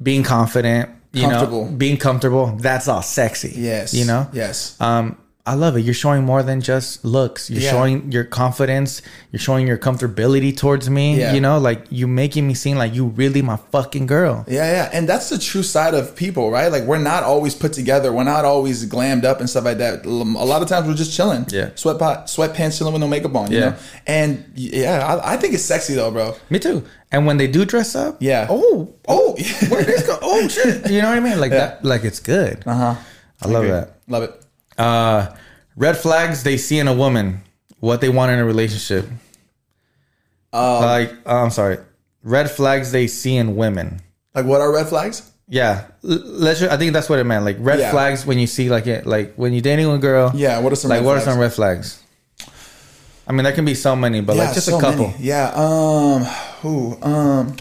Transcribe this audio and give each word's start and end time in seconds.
being 0.03 0.23
confident. 0.23 0.91
You 1.13 1.23
Comfortable. 1.23 1.65
know, 1.65 1.71
being 1.73 1.97
comfortable. 1.97 2.47
That's 2.59 2.89
all 2.89 3.01
sexy. 3.03 3.55
Yes. 3.57 3.95
You 3.95 4.05
know. 4.05 4.29
Yes. 4.35 4.79
Um, 4.81 5.17
I 5.49 5.55
love 5.55 5.77
it. 5.77 5.83
You're 5.83 5.95
showing 5.95 6.25
more 6.25 6.43
than 6.43 6.61
just 6.61 7.05
looks. 7.05 7.49
You're 7.49 7.63
Yeah. 7.63 7.71
showing 7.71 8.11
your 8.11 8.25
confidence. 8.25 9.01
You're 9.31 9.39
showing 9.39 9.65
your 9.67 9.79
comfortability 9.79 10.57
towards 10.57 10.91
me. 10.91 11.21
Yeah. 11.21 11.35
You 11.35 11.41
know, 11.41 11.59
like 11.59 11.87
you 11.89 12.09
making 12.09 12.49
me 12.49 12.55
seem 12.55 12.77
like 12.79 12.95
you 12.97 13.07
really 13.07 13.43
my 13.43 13.57
fucking 13.71 14.07
girl. 14.07 14.45
Yeah, 14.49 14.69
yeah, 14.73 14.91
and 14.93 15.09
that's 15.09 15.29
the 15.31 15.39
true 15.39 15.63
side 15.63 15.95
of 15.95 16.17
people, 16.17 16.51
right? 16.51 16.67
Like 16.73 16.83
we're 16.83 16.99
not 16.99 17.23
always 17.23 17.55
put 17.55 17.73
together, 17.73 18.13
we're 18.13 18.25
not 18.25 18.45
always 18.45 18.85
glammed 18.87 19.25
up 19.25 19.39
and 19.39 19.49
stuff 19.49 19.65
like 19.65 19.79
that. 19.79 20.05
A 20.05 20.09
lot 20.09 20.63
of 20.63 20.69
times 20.69 20.89
we're 20.89 20.95
just 20.95 21.13
chilling, 21.17 21.47
Yeah. 21.49 21.71
sweat 21.77 21.99
pot, 22.01 22.27
sweatpants, 22.27 22.79
chilling 22.79 22.93
with 22.95 23.01
no 23.01 23.09
makeup 23.09 23.35
on, 23.37 23.53
you 23.53 23.59
Yeah. 23.59 23.65
know. 23.71 23.75
And 24.07 24.45
yeah, 24.57 25.07
I, 25.25 25.35
I 25.35 25.37
think 25.37 25.55
it's 25.55 25.63
sexy 25.65 25.95
though, 25.95 26.11
bro. 26.11 26.35
Me 26.51 26.59
too. 26.59 26.83
And 27.13 27.25
when 27.25 27.37
they 27.37 27.47
do 27.47 27.65
dress 27.65 27.95
up, 27.95 28.17
Yeah. 28.21 28.49
Oh, 28.51 28.89
Oh, 29.07 29.37
where 29.69 29.85
did 29.85 29.95
this 29.95 30.07
go? 30.07 30.19
Oh 30.23 30.49
shit. 30.49 30.91
You 30.91 31.03
know 31.03 31.11
what 31.11 31.19
I 31.19 31.21
mean? 31.21 31.39
Like 31.39 31.53
that. 31.53 31.85
Like 31.85 32.03
it's 32.05 32.19
good. 32.19 32.65
uh 32.67 32.75
huh. 32.75 32.95
I 33.45 33.49
love 33.49 33.65
that. 33.69 33.91
Love 34.09 34.25
it. 34.25 34.43
Uh, 34.79 35.35
red 35.77 35.97
flags 35.97 36.43
they 36.43 36.57
see 36.57 36.79
in 36.79 36.89
a 36.89 36.95
woman. 36.95 37.43
What 37.81 38.01
they 38.01 38.09
want 38.09 38.33
in 38.33 38.39
a 38.39 38.45
relationship. 38.45 39.07
Um, 40.53 40.83
like, 40.83 41.13
uh, 41.27 41.43
I'm 41.43 41.51
sorry. 41.51 41.79
Red 42.23 42.51
flags 42.51 42.91
they 42.93 43.07
see 43.07 43.37
in 43.37 43.55
women. 43.57 44.01
Like, 44.35 44.47
what 44.47 44.61
are 44.61 44.73
red 44.73 44.89
flags? 44.89 45.31
Yeah, 45.49 45.85
let's. 46.03 46.61
I 46.63 46.77
think 46.77 46.93
that's 46.93 47.09
what 47.09 47.21
it 47.21 47.25
meant. 47.25 47.45
Like 47.45 47.57
red 47.61 47.79
Yeah. 47.79 47.93
flags 47.93 48.27
when 48.27 48.37
you 48.39 48.49
see 48.49 48.69
like 48.69 48.89
it, 48.89 49.07
like 49.07 49.35
when 49.37 49.53
you're 49.53 49.63
dating 49.63 49.87
a 49.89 49.97
girl. 49.99 50.33
Yeah, 50.35 50.59
what 50.59 50.73
are 50.73 50.77
some 50.77 50.89
like 50.89 51.01
red 51.01 51.07
what 51.07 51.13
flags? 51.23 51.27
are 51.29 51.31
some 51.31 51.39
red 51.41 51.53
flags? 51.53 52.03
I 53.29 53.33
mean, 53.33 53.45
there 53.45 53.53
can 53.53 53.65
be 53.65 53.75
so 53.75 53.95
many, 53.95 54.21
but 54.23 54.37
like 54.37 54.55
just 54.55 54.67
so 54.67 54.79
a 54.79 54.81
couple. 54.81 55.09
many. 55.09 55.23
Yeah. 55.23 55.53
Um. 55.55 56.23
Who? 56.63 56.99
Um. 57.01 57.57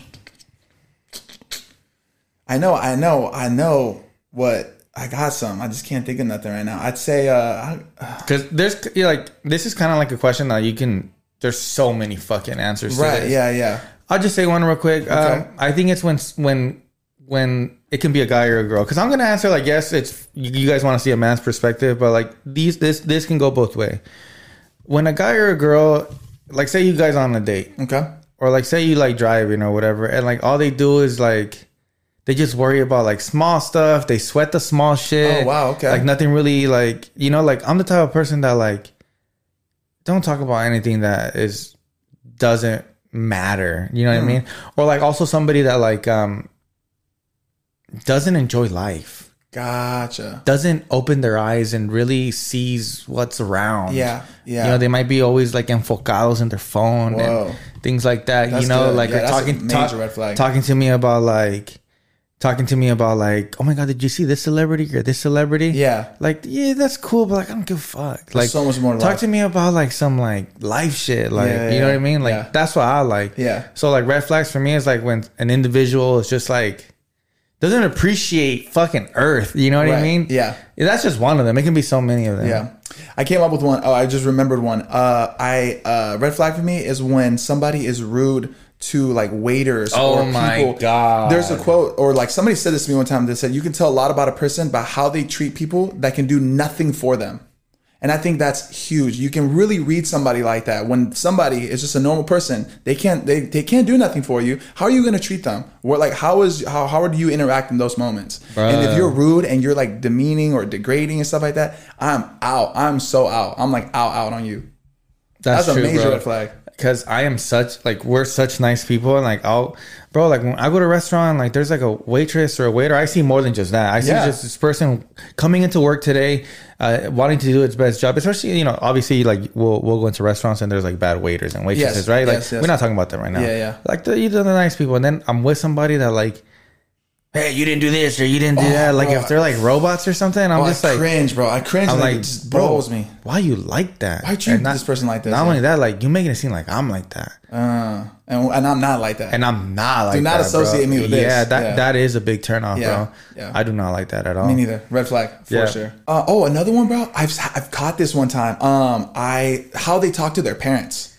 I 2.48 2.58
know. 2.58 2.74
I 2.74 2.96
know. 2.96 3.30
I 3.32 3.50
know 3.50 4.04
what. 4.32 4.75
I 4.96 5.08
got 5.08 5.34
some. 5.34 5.62
I 5.62 5.68
just 5.68 5.86
can't 5.86 6.06
think 6.06 6.20
of 6.20 6.28
nothing 6.28 6.52
right 6.52 6.64
now. 6.64 6.80
I'd 6.82 6.98
say. 6.98 7.28
Uh. 7.30 7.78
Because 8.20 8.48
there's 8.52 8.88
you're 8.96 9.08
like 9.08 9.30
this 9.44 9.66
is 9.66 9.74
kind 9.74 9.92
of 9.92 9.98
like 9.98 10.12
a 10.12 10.18
question 10.18 10.48
that 10.50 10.58
you 10.60 10.74
can. 10.74 11.14
There's 11.42 11.60
so 11.60 11.92
many 11.94 12.16
fucking 12.16 12.60
answers. 12.60 12.96
To 12.98 13.04
right. 13.04 13.28
Yeah. 13.30 13.52
Yeah. 13.52 13.82
I'll 14.10 14.20
just 14.22 14.36
say 14.36 14.46
one 14.46 14.64
real 14.64 14.76
quick. 14.78 15.10
Um, 15.10 15.48
I 15.58 15.72
think 15.72 15.90
it's 15.90 16.04
when 16.04 16.18
when 16.38 16.82
when 17.26 17.78
it 17.92 18.00
can 18.02 18.14
be 18.14 18.22
a 18.22 18.26
guy 18.26 18.46
or 18.48 18.60
a 18.60 18.64
girl. 18.68 18.84
Because 18.84 18.98
I'm 18.98 19.10
gonna 19.10 19.24
answer 19.26 19.50
like 19.50 19.66
yes, 19.66 19.92
it's 19.94 20.28
you 20.34 20.52
you 20.52 20.68
guys 20.68 20.84
want 20.84 20.98
to 20.98 21.04
see 21.04 21.12
a 21.12 21.18
man's 21.18 21.40
perspective, 21.42 22.00
but 22.00 22.12
like 22.12 22.32
these 22.46 22.78
this 22.78 23.00
this 23.02 23.26
can 23.26 23.38
go 23.38 23.52
both 23.52 23.76
way. 23.76 24.00
When 24.84 25.08
a 25.08 25.14
guy 25.14 25.34
or 25.34 25.50
a 25.50 25.56
girl, 25.58 26.08
like 26.50 26.68
say 26.68 26.84
you 26.84 26.94
guys 26.96 27.16
on 27.16 27.36
a 27.36 27.40
date, 27.40 27.74
Okay. 27.80 28.08
or 28.38 28.50
like 28.52 28.66
say 28.66 28.84
you 28.84 28.96
like 28.96 29.18
driving 29.18 29.62
or 29.64 29.72
whatever, 29.72 30.06
and 30.06 30.26
like 30.26 30.44
all 30.44 30.58
they 30.60 30.70
do 30.72 31.00
is 31.00 31.20
like 31.20 31.68
they 32.26 32.34
just 32.36 32.56
worry 32.56 32.80
about 32.82 33.06
like 33.06 33.22
small 33.22 33.60
stuff. 33.62 34.08
They 34.08 34.18
sweat 34.18 34.52
the 34.52 34.60
small 34.60 34.96
shit. 34.96 35.44
Oh, 35.44 35.48
wow, 35.48 35.68
okay. 35.72 35.90
Like 35.90 36.04
nothing 36.04 36.32
really 36.32 36.68
like 36.68 37.10
you 37.16 37.30
know 37.30 37.44
like 37.44 37.68
I'm 37.68 37.78
the 37.78 37.84
type 37.84 38.00
of 38.08 38.12
person 38.12 38.42
that 38.42 38.54
like 38.54 38.92
don't 40.04 40.24
talk 40.24 40.40
about 40.42 40.60
anything 40.66 41.02
that 41.02 41.36
is 41.36 41.76
doesn't 42.38 42.86
matter. 43.12 43.90
You 43.94 44.06
know 44.06 44.14
what 44.14 44.24
I 44.24 44.26
mean? 44.26 44.46
Or 44.78 44.86
like 44.86 45.02
also 45.02 45.26
somebody 45.26 45.62
that 45.64 45.76
like 45.76 46.08
um 46.08 46.50
doesn't 48.06 48.36
enjoy 48.36 48.68
life. 48.68 49.34
Gotcha. 49.52 50.42
Doesn't 50.44 50.86
open 50.92 51.22
their 51.22 51.38
eyes 51.38 51.74
and 51.74 51.90
really 51.90 52.32
sees 52.32 53.08
what's 53.08 53.40
around. 53.40 53.96
Yeah. 53.96 54.26
Yeah. 54.44 54.66
You 54.66 54.72
know, 54.72 54.78
they 54.78 54.90
might 54.90 55.08
be 55.08 55.22
always 55.22 55.54
like 55.54 55.68
enfocados 55.68 56.42
in 56.42 56.50
their 56.50 56.60
phone 56.60 57.14
Whoa. 57.14 57.48
and 57.74 57.84
things 57.84 58.04
like 58.04 58.26
that. 58.26 58.52
That's 58.52 58.64
you 58.64 58.68
know, 58.68 58.88
good. 58.90 58.96
like 58.98 59.12
Yeah, 59.12 59.16
or 59.16 59.20
that's 59.22 59.32
a 59.32 59.40
talking 59.40 59.68
major 59.68 59.76
talk- 59.88 59.98
red 59.98 60.12
flag. 60.12 60.36
talking 60.36 60.62
to 60.64 60.76
me 60.76 60.90
about 60.90 61.22
like 61.24 61.78
talking 62.40 62.66
to 62.68 62.76
me 62.76 62.90
about 62.90 63.18
like, 63.18 63.56
oh 63.60 63.64
my 63.64 63.74
god, 63.74 63.88
did 63.88 64.04
you 64.04 64.10
see 64.10 64.24
this 64.26 64.42
celebrity 64.42 64.94
or 64.96 65.02
this 65.02 65.18
celebrity? 65.20 65.70
Yeah. 65.70 66.14
Like, 66.20 66.42
yeah, 66.44 66.74
that's 66.74 66.98
cool, 66.98 67.26
but 67.26 67.36
like 67.36 67.50
I 67.50 67.54
don't 67.54 67.66
give 67.66 67.78
a 67.78 67.82
fuck. 67.82 68.36
Like 68.36 68.50
so 68.50 68.66
much 68.66 68.80
more 68.80 68.94
Talk 68.94 69.04
life. 69.12 69.20
to 69.22 69.28
me 69.28 69.40
about 69.40 69.74
like 69.74 69.92
some 69.92 70.18
like 70.20 70.48
life 70.62 70.96
shit. 70.96 71.32
Like 71.32 71.50
Yeah, 71.50 71.70
you 71.72 71.80
know 71.80 71.88
yeah, 71.88 71.94
what 71.94 71.96
I 71.96 72.00
mean? 72.00 72.22
Like 72.22 72.34
yeah. 72.34 72.50
that's 72.52 72.76
what 72.76 72.84
I 72.86 73.02
like. 73.02 73.38
Yeah. 73.38 73.68
So 73.74 73.90
like 73.90 74.06
red 74.06 74.24
flags 74.24 74.52
for 74.52 74.60
me 74.60 74.74
is 74.76 74.86
like 74.86 75.02
when 75.04 75.24
an 75.40 75.50
individual 75.50 76.20
is 76.20 76.30
just 76.30 76.50
like 76.50 76.92
doesn't 77.62 77.84
appreciate 77.84 78.70
fucking 78.74 79.10
Earth. 79.16 79.56
You 79.56 79.72
know 79.72 79.78
what 79.80 79.88
I 79.88 79.94
Right. 79.94 80.04
mean? 80.04 80.28
Yeah. 80.30 80.56
That's 80.78 81.04
just 81.04 81.20
one 81.20 81.40
of 81.40 81.46
them. 81.46 81.58
It 81.58 81.64
can 81.64 81.74
be 81.74 81.82
so 81.82 82.02
many 82.02 82.26
of 82.28 82.38
them. 82.38 82.48
Yeah. 82.48 82.70
I 83.18 83.24
came 83.24 83.42
up 83.42 83.52
with 83.52 83.64
one. 83.64 83.82
Oh, 83.84 83.94
I 83.94 84.06
just 84.06 84.26
remembered 84.26 84.60
one. 84.60 84.82
Uh, 84.84 85.34
I 85.40 85.82
uh, 85.86 86.18
red 86.20 86.34
flag 86.36 86.56
for 86.56 86.62
me 86.62 86.84
is 86.86 87.02
when 87.02 87.38
somebody 87.38 87.86
is 87.86 88.04
rude 88.04 88.54
to 88.80 89.08
like 89.14 89.32
waiters 89.34 89.94
Oh 89.96 90.20
or 90.20 90.26
my 90.26 90.58
people. 90.58 90.74
God. 90.74 91.32
There's 91.32 91.50
a 91.52 91.58
quote 91.58 91.96
or 91.98 92.14
like 92.14 92.30
somebody 92.30 92.56
said 92.56 92.74
this 92.74 92.86
to 92.86 92.92
me 92.92 92.98
one 92.98 93.06
time. 93.06 93.26
They 93.26 93.36
said 93.36 93.52
you 93.54 93.62
can 93.62 93.72
tell 93.74 93.90
a 93.90 93.92
lot 93.92 94.12
about 94.12 94.28
a 94.28 94.34
person 94.34 94.70
by 94.70 94.84
how 94.84 95.10
they 95.10 95.24
treat 95.24 95.56
people 95.56 95.88
that 95.98 96.14
can 96.16 96.28
do 96.28 96.40
nothing 96.40 96.94
for 96.94 97.18
them. 97.18 97.40
And 98.02 98.12
I 98.12 98.18
think 98.18 98.38
that's 98.38 98.88
huge. 98.88 99.18
You 99.18 99.32
can 99.32 99.56
really 99.56 99.80
read 99.80 100.06
somebody 100.06 100.44
like 100.44 100.66
that. 100.66 100.86
When 100.86 101.14
somebody 101.14 101.68
is 101.68 101.82
just 101.82 101.96
a 101.96 102.00
normal 102.00 102.24
person, 102.24 102.68
they 102.84 102.94
can't 102.94 103.26
they, 103.26 103.40
they 103.40 103.64
can't 103.64 103.88
do 103.88 103.98
nothing 103.98 104.22
for 104.22 104.42
you. 104.42 104.60
How 104.76 104.86
are 104.86 104.92
you 104.92 105.02
going 105.02 105.16
to 105.16 105.20
treat 105.20 105.44
them? 105.44 105.64
What 105.82 106.00
like 106.00 106.14
how 106.14 106.44
is 106.44 106.64
how 106.68 106.86
how 106.86 107.08
do 107.08 107.18
you 107.18 107.32
interact 107.32 107.72
in 107.72 107.78
those 107.80 107.98
moments? 107.98 108.42
And 108.56 108.86
if 108.88 108.96
you're 108.96 109.10
rude 109.10 109.46
and 109.46 109.64
you're 109.64 109.74
like 109.74 110.02
demeaning 110.02 110.54
or 110.54 110.66
degrading 110.66 111.18
and 111.18 111.26
stuff 111.26 111.42
like 111.42 111.56
that, 111.56 111.80
I'm 111.98 112.26
out. 112.44 112.76
I'm 112.76 113.00
so 113.00 113.28
out. 113.28 113.56
I'm 113.58 113.72
like 113.72 113.86
out 113.96 114.14
out 114.14 114.34
on 114.34 114.46
you. 114.46 114.70
That's, 115.42 115.66
That's 115.66 115.78
a 115.78 115.82
major 115.82 116.04
bro. 116.04 116.12
red 116.12 116.24
flag. 116.24 116.52
Because 116.78 117.06
I 117.08 117.22
am 117.24 117.38
such 117.38 117.84
like 117.86 118.04
we're 118.04 118.26
such 118.26 118.60
nice 118.60 118.84
people 118.84 119.16
and 119.16 119.24
like 119.24 119.46
I'll 119.46 119.78
bro 120.12 120.28
like 120.28 120.44
when 120.44 120.56
I 120.60 120.70
go 120.70 120.80
to 120.80 120.84
a 120.86 120.88
restaurant 120.88 121.40
like 121.40 121.54
there's 121.54 121.72
like 121.72 121.80
a 121.82 121.92
waitress 121.94 122.60
or 122.60 122.66
a 122.66 122.72
waiter 122.72 122.96
I 122.96 123.06
see 123.06 123.22
more 123.22 123.42
than 123.42 123.54
just 123.54 123.72
that 123.72 123.94
I 123.94 124.02
see 124.02 124.10
Yeah. 124.10 124.26
just 124.26 124.44
this 124.44 124.58
person 124.58 125.08
coming 125.38 125.64
into 125.64 125.80
work 125.80 126.02
today 126.04 126.44
uh, 126.82 127.10
wanting 127.12 127.38
to 127.40 127.46
do 127.46 127.64
its 127.64 127.76
best 127.76 128.02
job 128.02 128.18
especially 128.18 128.58
you 128.58 128.66
know 128.66 128.78
obviously 128.82 129.24
like 129.24 129.52
we'll 129.56 129.80
we'll 129.82 130.02
go 130.02 130.08
into 130.08 130.22
restaurants 130.24 130.62
and 130.62 130.70
there's 130.70 130.84
like 130.84 131.00
bad 131.00 131.22
waiters 131.22 131.56
and 131.56 131.66
waitresses 131.66 131.96
Yes, 131.96 132.08
right 132.10 132.28
like 132.28 132.36
yes, 132.40 132.52
yes. 132.52 132.62
we're 132.62 132.68
not 132.68 132.80
talking 132.80 132.96
about 132.96 133.10
that 133.12 133.20
right 133.20 133.32
now 133.32 133.40
Yeah, 133.40 133.58
yeah. 133.58 133.78
like 133.88 134.04
the, 134.04 134.12
these 134.12 134.36
are 134.36 134.44
the 134.44 134.54
nice 134.54 134.76
people 134.76 134.96
and 134.96 135.06
then 135.06 135.24
I'm 135.30 135.44
with 135.44 135.58
somebody 135.58 135.96
that 135.98 136.12
like 136.12 136.44
hey 137.36 137.52
you 137.52 137.66
didn't 137.66 137.82
do 137.82 137.92
this 137.92 138.20
or 138.20 138.26
you 138.26 138.40
didn't 138.40 138.60
do 138.60 138.66
Oh, 138.66 138.70
that 138.70 138.96
like 138.96 139.10
bro. 139.10 139.20
if 139.20 139.28
they're 139.28 139.40
like 139.40 139.58
robots 139.60 140.08
or 140.08 140.14
something 140.14 140.42
I'm 140.42 140.60
Oh, 140.62 140.68
just 140.68 140.84
I 140.84 140.90
like 140.92 140.98
cringe, 140.98 141.36
bro. 141.36 141.48
I 141.50 141.60
cringe. 141.60 141.90
I'm 141.90 142.00
like, 142.00 142.16
it 142.18 142.40
bro, 142.50 142.82
me. 142.90 143.08
why 143.24 143.40
you 143.40 143.56
like 143.56 144.00
that? 144.00 144.24
Why 144.24 144.36
treat 144.36 144.64
this 144.64 144.84
person 144.84 145.08
like 145.08 145.24
this? 145.24 145.32
Not 145.32 145.44
Yeah. 145.44 145.48
only 145.50 145.60
that, 145.62 145.78
like 145.80 146.02
you 146.02 146.10
making 146.10 146.32
it 146.32 146.36
seem 146.36 146.52
like 146.52 146.68
I'm 146.70 146.90
like 146.90 147.10
that, 147.12 147.32
Uh, 147.52 148.06
and, 148.28 148.50
and 148.52 148.66
I'm 148.68 148.80
not 148.80 149.00
like 149.02 149.18
that. 149.20 149.34
and 149.34 149.44
I'm 149.46 149.76
not 149.76 150.08
like. 150.08 150.16
Do 150.16 150.22
not 150.22 150.38
that, 150.38 150.46
associate 150.48 150.88
bro. 150.88 150.96
me 150.96 151.02
with 151.02 151.12
this. 151.12 151.22
Yeah, 151.22 151.44
that 151.44 151.62
Yeah. 151.64 151.76
that 151.76 151.96
is 151.96 152.16
a 152.16 152.22
big 152.22 152.42
turnoff, 152.42 152.80
Yeah, 152.80 152.96
bro. 152.96 153.08
yeah. 153.38 153.52
I 153.54 153.64
do 153.64 153.72
not 153.72 153.92
like 153.92 154.10
that 154.10 154.26
at 154.28 154.36
all. 154.38 154.48
Me 154.48 154.56
neither. 154.56 154.82
Red 154.90 155.08
flag 155.08 155.30
for 155.46 155.68
sure. 155.68 155.94
Uh, 156.08 156.24
oh, 156.28 156.46
another 156.46 156.72
one, 156.72 156.88
bro. 156.88 157.10
I've 157.16 157.38
I've 157.56 157.70
caught 157.72 157.98
this 157.98 158.16
one 158.16 158.28
time. 158.30 158.62
Um, 158.62 159.10
I 159.16 159.66
how 159.76 160.00
they 160.00 160.12
talk 160.12 160.34
to 160.36 160.42
their 160.42 160.56
parents. 160.56 161.12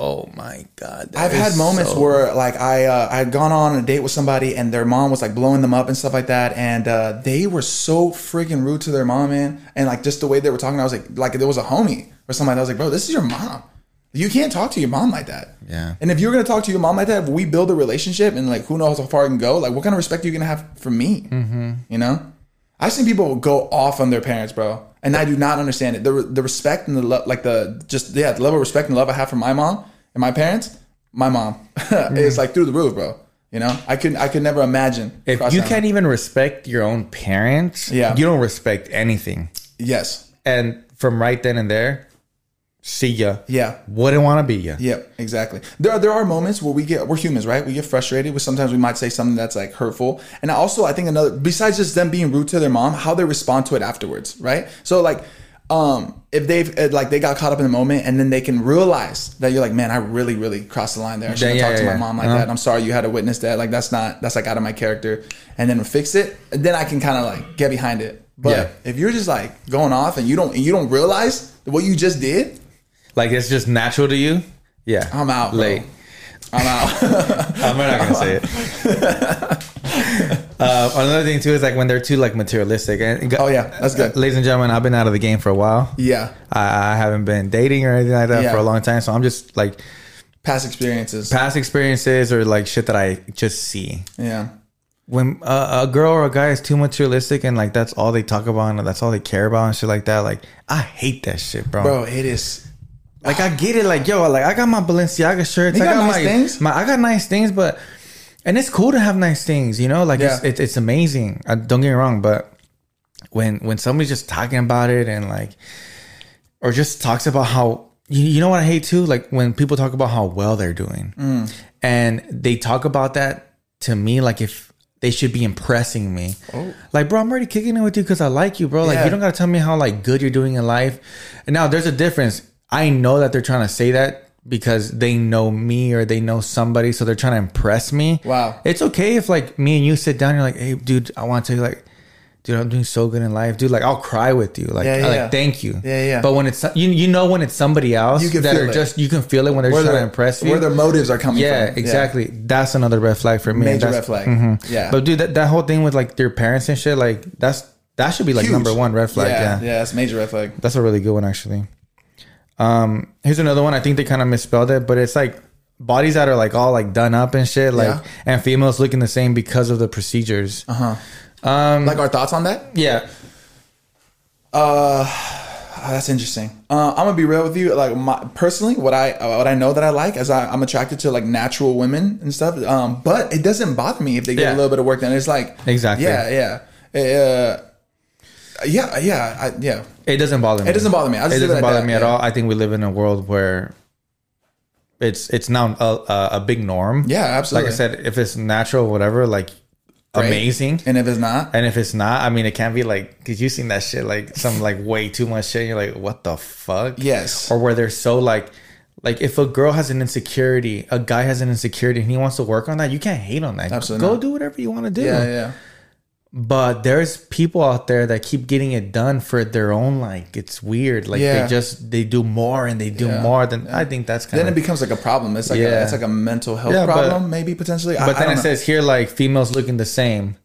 Oh 0.00 0.30
my 0.36 0.64
god, 0.76 1.10
I've 1.16 1.32
had 1.32 1.56
moments 1.56 1.92
so- 1.92 2.00
where 2.00 2.32
like 2.34 2.54
I 2.56 2.84
uh, 2.84 3.08
I 3.10 3.16
had 3.16 3.32
gone 3.32 3.50
on 3.50 3.76
a 3.76 3.82
date 3.82 4.00
with 4.00 4.12
somebody 4.12 4.54
and 4.56 4.72
their 4.72 4.84
mom 4.84 5.10
was 5.10 5.22
like 5.22 5.34
blowing 5.34 5.60
them 5.60 5.74
up 5.74 5.88
and 5.88 5.96
stuff 5.96 6.12
like 6.12 6.28
that, 6.28 6.56
and 6.56 6.86
uh, 6.86 7.20
they 7.24 7.46
were 7.48 7.62
so 7.62 8.10
freaking 8.10 8.62
rude 8.64 8.80
to 8.82 8.90
their 8.92 9.04
mom, 9.04 9.30
man. 9.30 9.60
And 9.74 9.86
like 9.86 10.04
just 10.04 10.20
the 10.20 10.28
way 10.28 10.38
they 10.38 10.50
were 10.50 10.58
talking, 10.58 10.78
I 10.78 10.84
was 10.84 10.92
like, 10.92 11.06
like 11.18 11.32
there 11.32 11.48
was 11.48 11.56
a 11.58 11.64
homie 11.64 12.12
or 12.28 12.32
somebody. 12.32 12.58
I 12.58 12.62
was 12.62 12.68
like, 12.68 12.78
bro, 12.78 12.90
this 12.90 13.08
is 13.08 13.12
your 13.12 13.22
mom. 13.22 13.64
You 14.12 14.28
can't 14.30 14.50
talk 14.52 14.70
to 14.72 14.80
your 14.80 14.88
mom 14.88 15.10
like 15.10 15.26
that. 15.26 15.56
Yeah. 15.68 15.96
And 16.00 16.10
if 16.10 16.18
you're 16.20 16.32
gonna 16.32 16.44
talk 16.44 16.62
to 16.64 16.70
your 16.70 16.80
mom 16.80 16.96
like 16.96 17.08
that, 17.08 17.24
if 17.24 17.28
we 17.28 17.44
build 17.44 17.70
a 17.70 17.74
relationship 17.74 18.34
and 18.34 18.48
like 18.48 18.66
who 18.66 18.78
knows 18.78 18.98
how 18.98 19.04
far 19.04 19.24
it 19.26 19.28
can 19.30 19.38
go, 19.38 19.58
like 19.58 19.72
what 19.72 19.82
kind 19.82 19.94
of 19.94 19.98
respect 19.98 20.24
are 20.24 20.28
you 20.28 20.32
gonna 20.32 20.44
have 20.44 20.78
for 20.78 20.90
me? 20.90 21.22
Mm-hmm. 21.22 21.72
You 21.88 21.98
know, 21.98 22.32
I've 22.80 22.92
seen 22.92 23.06
people 23.06 23.36
go 23.36 23.68
off 23.70 24.00
on 24.00 24.10
their 24.10 24.20
parents, 24.20 24.52
bro, 24.52 24.84
and 25.02 25.16
I 25.16 25.24
do 25.24 25.36
not 25.36 25.58
understand 25.58 25.96
it. 25.96 26.04
The 26.04 26.12
the 26.22 26.42
respect 26.42 26.88
and 26.88 26.96
the 26.96 27.02
lo- 27.02 27.22
like 27.26 27.42
the 27.42 27.82
just 27.86 28.14
yeah 28.14 28.32
the 28.32 28.42
level 28.42 28.56
of 28.58 28.60
respect 28.60 28.88
and 28.88 28.96
love 28.96 29.08
I 29.08 29.12
have 29.14 29.30
for 29.30 29.36
my 29.36 29.52
mom 29.52 29.84
and 30.14 30.20
my 30.20 30.30
parents, 30.32 30.78
my 31.12 31.28
mom 31.28 31.68
is 32.12 32.34
hmm. 32.36 32.40
like 32.40 32.54
through 32.54 32.66
the 32.66 32.72
roof, 32.72 32.94
bro. 32.94 33.18
You 33.50 33.60
know, 33.60 33.74
I 33.88 33.96
could 33.96 34.14
I 34.16 34.28
could 34.28 34.42
never 34.42 34.60
imagine 34.62 35.22
If 35.24 35.40
you 35.52 35.62
can't 35.62 35.70
line. 35.70 35.84
even 35.86 36.06
respect 36.06 36.68
your 36.68 36.82
own 36.82 37.04
parents, 37.06 37.90
Yeah. 37.90 38.14
you 38.14 38.26
don't 38.26 38.40
respect 38.40 38.88
anything. 38.92 39.48
yes, 39.78 40.30
And 40.44 40.84
from 40.96 41.20
right 41.22 41.42
then 41.42 41.56
and 41.56 41.70
there, 41.70 42.07
see 42.88 43.08
ya. 43.08 43.36
yeah. 43.46 43.78
Wouldn't 43.86 44.22
want 44.22 44.38
to 44.40 44.46
be 44.48 44.56
ya. 44.60 44.76
Yep, 44.78 45.12
exactly. 45.18 45.60
There 45.78 45.92
are 45.92 45.98
there 45.98 46.12
are 46.12 46.24
moments 46.24 46.62
where 46.62 46.72
we 46.72 46.84
get 46.84 47.06
we're 47.06 47.16
humans, 47.16 47.46
right? 47.46 47.64
We 47.66 47.74
get 47.74 47.84
frustrated. 47.84 48.32
With 48.32 48.42
sometimes 48.42 48.72
we 48.72 48.78
might 48.78 48.96
say 48.96 49.08
something 49.10 49.36
that's 49.36 49.54
like 49.56 49.72
hurtful, 49.74 50.20
and 50.42 50.50
also 50.50 50.84
I 50.84 50.92
think 50.94 51.08
another 51.08 51.30
besides 51.30 51.76
just 51.76 51.94
them 51.94 52.10
being 52.10 52.32
rude 52.32 52.48
to 52.48 52.58
their 52.60 52.70
mom, 52.70 52.94
how 52.94 53.14
they 53.14 53.24
respond 53.24 53.66
to 53.66 53.74
it 53.76 53.82
afterwards, 53.82 54.36
right? 54.40 54.68
So 54.84 55.02
like, 55.02 55.22
um, 55.70 56.22
if 56.32 56.46
they've 56.46 56.90
like 56.92 57.10
they 57.10 57.20
got 57.20 57.36
caught 57.36 57.52
up 57.52 57.58
in 57.58 57.64
the 57.64 57.68
moment, 57.80 58.06
and 58.06 58.18
then 58.18 58.30
they 58.30 58.40
can 58.40 58.62
realize 58.64 59.34
that 59.40 59.52
you're 59.52 59.60
like, 59.60 59.72
man, 59.74 59.90
I 59.90 59.96
really 59.96 60.34
really 60.34 60.64
crossed 60.64 60.94
the 60.96 61.02
line 61.02 61.20
there. 61.20 61.30
I 61.30 61.34
shouldn't 61.34 61.58
Yeah, 61.58 61.64
have 61.66 61.72
talked 61.74 61.84
yeah, 61.84 61.92
to 61.92 61.98
my 61.98 62.06
mom 62.06 62.16
like 62.16 62.28
Uh-huh. 62.28 62.38
that. 62.38 62.48
I'm 62.50 62.56
sorry 62.56 62.82
you 62.84 62.92
had 62.92 63.02
to 63.02 63.10
witness 63.10 63.38
that. 63.40 63.58
Like 63.58 63.70
that's 63.70 63.92
not 63.92 64.22
that's 64.22 64.34
like 64.36 64.46
out 64.46 64.56
of 64.56 64.62
my 64.62 64.72
character, 64.72 65.24
and 65.58 65.68
then 65.68 65.82
fix 65.84 66.14
it. 66.14 66.36
Then 66.50 66.74
I 66.74 66.84
can 66.84 67.00
kind 67.00 67.18
of 67.18 67.24
like 67.24 67.56
get 67.58 67.70
behind 67.70 68.00
it. 68.00 68.22
But 68.38 68.50
Yeah. 68.56 68.68
if 68.90 68.98
you're 68.98 69.10
just 69.12 69.28
like 69.28 69.66
going 69.68 69.92
off 69.92 70.16
and 70.16 70.26
you 70.26 70.36
don't 70.36 70.54
and 70.54 70.64
you 70.64 70.72
don't 70.72 70.88
realize 70.88 71.52
what 71.64 71.84
you 71.84 71.94
just 71.96 72.20
did, 72.20 72.57
Like 73.18 73.32
it's 73.32 73.50
just 73.50 73.68
natural 73.68 74.08
to 74.08 74.16
you. 74.16 74.42
Yeah, 74.86 75.10
I'm 75.12 75.28
out. 75.28 75.50
Bro. 75.50 75.60
Late. 75.60 75.82
I'm 76.52 76.66
out. 76.66 77.02
I'm 77.66 77.76
not 77.76 77.98
gonna 78.00 78.14
say 78.14 78.36
it. 78.40 78.44
uh, 80.60 80.90
another 80.94 81.24
thing 81.24 81.40
too 81.40 81.50
is 81.50 81.62
like 81.62 81.76
when 81.76 81.86
they're 81.88 82.00
too 82.00 82.16
like 82.16 82.34
materialistic. 82.34 83.00
And 83.00 83.34
Oh, 83.34 83.48
yeah. 83.48 83.78
That's 83.80 83.94
good. 83.94 84.16
ladies 84.16 84.36
and 84.36 84.44
gentlemen. 84.44 84.70
I've 84.70 84.82
been 84.82 84.94
out 84.94 85.06
of 85.06 85.12
the 85.12 85.18
game 85.18 85.38
for 85.38 85.50
a 85.50 85.54
while. 85.54 85.92
yeah. 85.98 86.32
I, 86.50 86.92
I 86.92 86.96
haven't 86.96 87.24
been 87.24 87.50
dating 87.50 87.84
or 87.84 87.94
anything 87.94 88.12
like 88.14 88.28
that 88.28 88.42
Yeah. 88.44 88.52
for 88.52 88.58
a 88.58 88.62
long 88.62 88.80
time, 88.82 89.00
so 89.00 89.12
I'm 89.12 89.22
just 89.22 89.56
like 89.56 89.80
past 90.42 90.66
experiences. 90.66 91.30
past 91.30 91.56
experiences 91.56 92.32
or 92.32 92.44
like 92.44 92.66
shit 92.66 92.86
that 92.86 92.96
I 92.96 93.16
just 93.34 93.62
see. 93.64 94.02
yeah. 94.16 94.48
When 95.06 95.40
uh, 95.42 95.86
a 95.88 95.90
girl 95.90 96.12
or 96.12 96.26
a 96.26 96.30
guy 96.30 96.50
is 96.50 96.60
too 96.60 96.76
materialistic 96.76 97.42
and 97.42 97.56
like 97.56 97.72
that's 97.72 97.94
all 97.94 98.12
they 98.12 98.22
talk 98.22 98.46
about 98.46 98.76
and 98.78 98.86
that's 98.86 99.02
all 99.02 99.10
they 99.10 99.20
care 99.20 99.46
about 99.46 99.64
and 99.66 99.76
shit 99.76 99.88
like 99.88 100.04
that, 100.04 100.18
like 100.20 100.40
I 100.68 100.82
hate 100.82 101.22
that 101.24 101.40
shit, 101.40 101.70
bro. 101.70 101.82
Bro, 101.82 102.04
it 102.04 102.26
is. 102.26 102.67
Like 103.22 103.40
I 103.40 103.48
get 103.54 103.76
it, 103.76 103.84
like 103.84 104.06
yo, 104.06 104.28
like 104.30 104.44
I 104.44 104.54
got 104.54 104.68
my 104.68 104.80
Balenciaga 104.80 105.44
shirts. 105.52 105.76
You 105.78 105.84
I 105.84 105.86
got 105.86 105.94
got 105.94 106.06
nice 106.06 106.14
my, 106.16 106.24
things? 106.24 106.60
my 106.60 106.76
I 106.76 106.86
got 106.86 107.00
nice 107.00 107.26
things, 107.28 107.50
but 107.52 107.78
and 108.44 108.56
it's 108.56 108.70
cool 108.70 108.92
to 108.92 109.00
have 109.00 109.16
nice 109.16 109.44
things, 109.44 109.80
you 109.80 109.88
know. 109.88 110.04
Like 110.04 110.20
it's, 110.20 110.42
Yeah. 110.42 110.48
it's 110.50 110.60
it's 110.60 110.76
amazing. 110.76 111.42
Uh, 111.46 111.56
don't 111.56 111.80
get 111.80 111.88
me 111.88 111.94
wrong, 111.94 112.20
but 112.22 112.52
when 113.30 113.58
when 113.58 113.78
somebody's 113.78 114.08
just 114.08 114.28
talking 114.28 114.58
about 114.58 114.90
it 114.90 115.08
and 115.08 115.28
like, 115.28 115.50
or 116.60 116.72
just 116.72 117.02
talks 117.02 117.26
about 117.26 117.44
how 117.46 117.86
you, 118.08 118.24
you 118.24 118.40
know 118.40 118.48
what 118.48 118.60
I 118.60 118.64
hate 118.64 118.84
too, 118.84 119.04
like 119.04 119.28
when 119.30 119.52
people 119.52 119.76
talk 119.76 119.92
about 119.92 120.10
how 120.10 120.24
well 120.26 120.56
they're 120.56 120.72
doing, 120.72 121.12
Mm. 121.18 121.52
and 121.82 122.22
they 122.30 122.56
talk 122.56 122.84
about 122.84 123.14
that 123.14 123.54
to 123.80 123.96
me 123.96 124.20
like 124.20 124.40
if 124.40 124.72
they 125.00 125.10
should 125.12 125.32
be 125.32 125.44
impressing 125.44 126.12
me. 126.12 126.34
Like, 126.92 127.08
bro, 127.08 127.20
I'm 127.20 127.30
already 127.30 127.46
kicking 127.46 127.76
it 127.76 127.80
with 127.82 127.96
you 127.96 128.02
because 128.02 128.20
I 128.20 128.26
like 128.26 128.58
you, 128.58 128.66
bro. 128.66 128.84
Like, 128.84 128.96
Yeah. 128.96 129.04
you 129.04 129.10
don't 129.10 129.20
gotta 129.20 129.36
tell 129.36 129.46
me 129.46 129.60
how 129.60 129.76
like 129.76 130.02
good 130.02 130.20
you're 130.22 130.30
doing 130.30 130.54
in 130.54 130.66
life. 130.66 130.98
And 131.46 131.54
now 131.54 131.68
there's 131.68 131.86
a 131.86 131.92
difference. 131.92 132.42
I 132.70 132.90
know 132.90 133.20
that 133.20 133.32
they're 133.32 133.42
trying 133.42 133.62
to 133.66 133.72
say 133.72 133.92
that 133.92 134.30
because 134.46 134.90
they 134.92 135.16
know 135.16 135.50
me 135.50 135.92
or 135.94 136.04
they 136.04 136.20
know 136.20 136.40
somebody, 136.40 136.92
so 136.92 137.04
they're 137.04 137.14
trying 137.14 137.32
to 137.34 137.38
impress 137.38 137.92
me. 137.92 138.20
Wow. 138.24 138.60
It's 138.64 138.82
okay 138.82 139.16
if 139.16 139.28
like 139.28 139.58
me 139.58 139.76
and 139.76 139.86
you 139.86 139.96
sit 139.96 140.18
down, 140.18 140.30
and 140.34 140.38
you're 140.38 140.44
like, 140.44 140.56
hey, 140.56 140.74
dude, 140.74 141.10
I 141.16 141.24
want 141.24 141.44
to 141.46 141.52
tell 141.52 141.56
you 141.56 141.62
like. 141.68 141.84
Dude, 142.44 142.56
I'm 142.58 142.70
doing 142.70 142.84
so 142.84 143.08
good 143.08 143.20
in 143.20 143.34
life, 143.34 143.58
dude. 143.58 143.70
Like, 143.70 143.82
I'll 143.82 143.96
cry 144.00 144.32
with 144.32 144.58
you. 144.58 144.66
Like, 144.66 144.86
Yeah, 144.86 144.96
yeah, 144.98 145.06
like 145.06 145.14
yeah. 145.16 145.28
thank 145.28 145.62
you. 145.62 145.82
Yeah, 145.84 146.04
yeah. 146.06 146.22
But 146.22 146.32
when 146.32 146.46
it's 146.46 146.64
you, 146.74 146.88
you 146.88 147.06
know 147.06 147.26
when 147.28 147.42
it's 147.42 147.52
somebody 147.52 147.94
else 147.94 148.22
You 148.22 148.30
can 148.30 148.42
that 148.42 148.54
feel 148.54 148.64
are 148.64 148.70
it. 148.70 148.72
just 148.72 148.96
you 148.96 149.08
can 149.10 149.20
feel 149.20 149.46
it 149.48 149.50
when 149.54 149.64
they're 149.64 149.72
Where 149.72 149.82
trying 149.82 149.96
to 149.96 150.02
impress 150.04 150.42
you. 150.42 150.50
where 150.50 150.58
their 150.60 150.70
motives 150.70 151.10
are 151.10 151.18
coming 151.18 151.42
from. 151.42 151.50
Yeah, 151.50 151.66
from. 151.66 151.78
exactly. 151.78 152.24
That's 152.32 152.74
another 152.74 153.00
red 153.00 153.18
flag 153.18 153.42
for 153.42 153.52
me. 153.52 153.66
Major 153.66 153.90
red 153.90 154.04
flag. 154.06 154.28
mhm. 154.28 154.70
Yeah. 154.70 154.90
But 154.90 155.04
dude, 155.04 155.18
that, 155.18 155.34
that 155.34 155.48
whole 155.48 155.60
thing 155.62 155.82
with 155.82 155.94
like 155.94 156.18
your 156.18 156.30
parents 156.30 156.70
and 156.70 156.78
shit, 156.78 156.96
like 156.96 157.22
that's 157.38 157.68
that 157.96 158.10
should 158.12 158.24
be 158.24 158.32
like 158.32 158.44
Huge. 158.46 158.52
number 158.52 158.72
one 158.72 158.92
red 158.92 159.10
flag. 159.10 159.28
Yeah, 159.28 159.42
Yeah, 159.60 159.66
yeah, 159.66 159.78
that's 159.80 159.92
major 159.92 160.16
red 160.16 160.30
flag. 160.30 160.52
that's 160.58 160.76
a 160.76 160.80
really 160.80 161.00
good 161.00 161.12
one 161.12 161.26
actually. 161.26 161.66
Um, 162.58 163.12
here's 163.22 163.38
another 163.38 163.62
one. 163.62 163.74
I 163.74 163.80
think 163.80 163.96
they 163.96 164.04
kind 164.04 164.20
of 164.22 164.28
misspelled 164.28 164.70
it, 164.70 164.86
but 164.86 164.98
it's 164.98 165.14
like 165.16 165.40
bodies 165.80 166.14
that 166.14 166.28
are 166.28 166.36
like 166.36 166.54
all 166.54 166.72
like 166.72 166.92
done 166.92 167.14
up 167.14 167.34
and 167.34 167.46
shit, 167.46 167.72
like 167.72 167.86
Yeah. 167.88 168.00
and 168.26 168.42
females 168.42 168.80
looking 168.80 168.98
the 168.98 169.06
same 169.08 169.32
because 169.34 169.70
of 169.70 169.78
the 169.78 169.86
procedures. 169.88 170.64
Uh-huh. 170.68 170.96
Um, 171.48 171.86
Like 171.86 171.98
our 171.98 172.08
thoughts 172.08 172.32
on 172.32 172.44
that? 172.44 172.64
yeah, 172.74 173.06
Uh, 174.52 175.04
that's 175.90 176.08
interesting. 176.08 176.50
Uh, 176.70 176.90
I'm 176.90 176.96
gonna 177.06 177.14
be 177.14 177.24
real 177.24 177.44
with 177.44 177.56
you. 177.56 177.74
Like 177.74 177.96
my 177.96 178.26
personally, 178.34 178.74
what 178.74 178.94
I 178.94 179.12
what 179.36 179.46
I 179.46 179.54
know 179.54 179.72
that 179.72 179.84
I 179.84 179.90
like 179.90 180.16
is 180.16 180.30
I, 180.30 180.50
I'm 180.50 180.62
attracted 180.62 180.98
to 181.00 181.10
like 181.10 181.24
natural 181.24 181.74
women 181.78 182.18
and 182.22 182.34
stuff. 182.34 182.56
Um, 182.66 183.00
but 183.04 183.32
it 183.32 183.42
doesn't 183.44 183.74
bother 183.74 184.02
me 184.02 184.16
if 184.16 184.24
they 184.24 184.34
get 184.34 184.42
Yeah. 184.42 184.54
a 184.54 184.56
little 184.56 184.70
bit 184.70 184.78
of 184.78 184.84
work 184.86 185.00
done. 185.02 185.12
It's 185.12 185.28
like 185.28 185.56
Exactly. 185.66 186.06
Yeah, 186.06 186.58
yeah, 186.94 187.00
uh, 187.00 187.60
yeah, 188.66 188.98
yeah, 188.98 189.36
I, 189.40 189.58
yeah. 189.60 189.84
it 190.06 190.16
doesn't 190.16 190.40
bother 190.40 190.64
me. 190.64 190.70
It 190.70 190.72
doesn't 190.72 190.92
bother 190.92 191.10
me. 191.10 191.18
It 191.18 191.28
doesn't 191.28 191.50
at 191.50 191.60
bother 191.62 191.80
that, 191.80 191.86
me 191.86 191.94
at 191.94 192.02
yeah. 192.02 192.08
all. 192.08 192.20
I 192.20 192.30
think 192.30 192.48
we 192.48 192.54
live 192.54 192.72
in 192.72 192.82
a 192.82 192.90
world 192.90 193.28
where 193.28 193.74
it's 195.00 195.30
it's 195.30 195.48
now 195.48 195.76
a, 195.78 195.84
a, 196.12 196.28
a 196.32 196.40
big 196.40 196.62
norm. 196.64 197.04
Yeah, 197.06 197.24
absolutely. 197.24 197.70
Like 197.70 197.74
I 197.74 197.76
said, 197.76 198.06
if 198.06 198.18
it's 198.18 198.36
natural, 198.36 198.90
whatever, 198.90 199.26
like 199.26 199.50
Great. 200.14 200.26
amazing. 200.26 200.80
And 200.86 200.98
if 200.98 201.06
it's 201.06 201.18
not, 201.18 201.54
And 201.54 201.66
if 201.66 201.76
it's 201.76 201.94
not, 201.94 202.22
I 202.22 202.30
mean, 202.30 202.46
it 202.46 202.54
can't 202.54 202.74
be 202.74 202.82
like 202.82 203.18
because 203.18 203.40
you've 203.40 203.52
seen 203.52 203.68
that 203.68 203.82
shit 203.82 204.04
like 204.04 204.36
some 204.36 204.60
like 204.60 204.78
way 204.80 205.08
too 205.08 205.26
much 205.26 205.46
shit. 205.48 205.60
And 205.62 205.68
you're 205.68 205.86
like, 205.86 205.94
what 205.96 206.24
the 206.24 206.36
fuck? 206.36 206.94
yes, 206.98 207.50
Or 207.50 207.58
where 207.58 207.74
they're 207.74 207.90
so 207.90 208.18
like, 208.18 208.50
like 209.02 209.20
if 209.20 209.38
a 209.38 209.46
girl 209.46 209.72
has 209.72 209.90
an 209.90 210.00
insecurity, 210.00 210.86
a 210.90 210.98
guy 210.98 211.22
has 211.22 211.40
an 211.40 211.48
insecurity, 211.48 212.00
and 212.00 212.10
he 212.10 212.16
wants 212.16 212.36
to 212.36 212.42
work 212.42 212.68
on 212.68 212.78
that, 212.78 212.90
you 212.90 212.98
can't 212.98 213.20
hate 213.20 213.44
on 213.44 213.56
that. 213.58 213.70
Absolutely 213.70 214.06
go 214.06 214.14
not. 214.14 214.20
do 214.20 214.30
whatever 214.32 214.60
you 214.60 214.72
want 214.72 214.86
to 214.86 214.90
do. 214.90 215.02
yeah, 215.02 215.24
yeah. 215.24 215.52
But 216.30 216.82
there's 216.82 217.16
people 217.16 217.64
out 217.64 217.86
there 217.86 218.06
that 218.06 218.22
keep 218.22 218.46
getting 218.46 218.72
it 218.72 218.92
done 218.92 219.20
for 219.20 219.44
their 219.44 219.72
own 219.72 219.98
like 219.98 220.36
it's 220.36 220.62
weird. 220.62 221.08
Like 221.08 221.22
Yeah. 221.22 221.42
they 221.42 221.48
just 221.48 221.90
they 221.90 222.04
do 222.04 222.22
more 222.22 222.66
and 222.66 222.78
they 222.78 222.90
do 222.90 223.06
Yeah. 223.06 223.22
more 223.22 223.46
than 223.46 223.66
I 223.68 223.86
think 223.86 224.06
that's 224.06 224.26
kind 224.26 224.38
Then 224.40 224.46
it 224.48 224.54
becomes 224.54 224.82
like 224.82 224.90
a 224.90 224.96
problem. 224.96 225.36
It's 225.38 225.48
like 225.48 225.58
Yeah. 225.58 225.80
a, 225.80 225.82
it's 225.84 225.92
like 225.92 226.02
a 226.02 226.08
mental 226.08 226.56
health 226.56 226.74
Yeah, 226.74 226.84
but- 226.84 227.08
problem, 227.08 227.30
maybe 227.30 227.54
potentially. 227.54 227.96
I- 227.96 228.04
But 228.04 228.16
I 228.16 228.18
then 228.18 228.28
don't 228.28 228.32
it 228.32 228.36
know. 228.36 228.42
says 228.42 228.62
here 228.62 228.82
like 228.82 229.08
females 229.08 229.54
looking 229.56 229.78
the 229.78 229.86
same. 229.86 230.36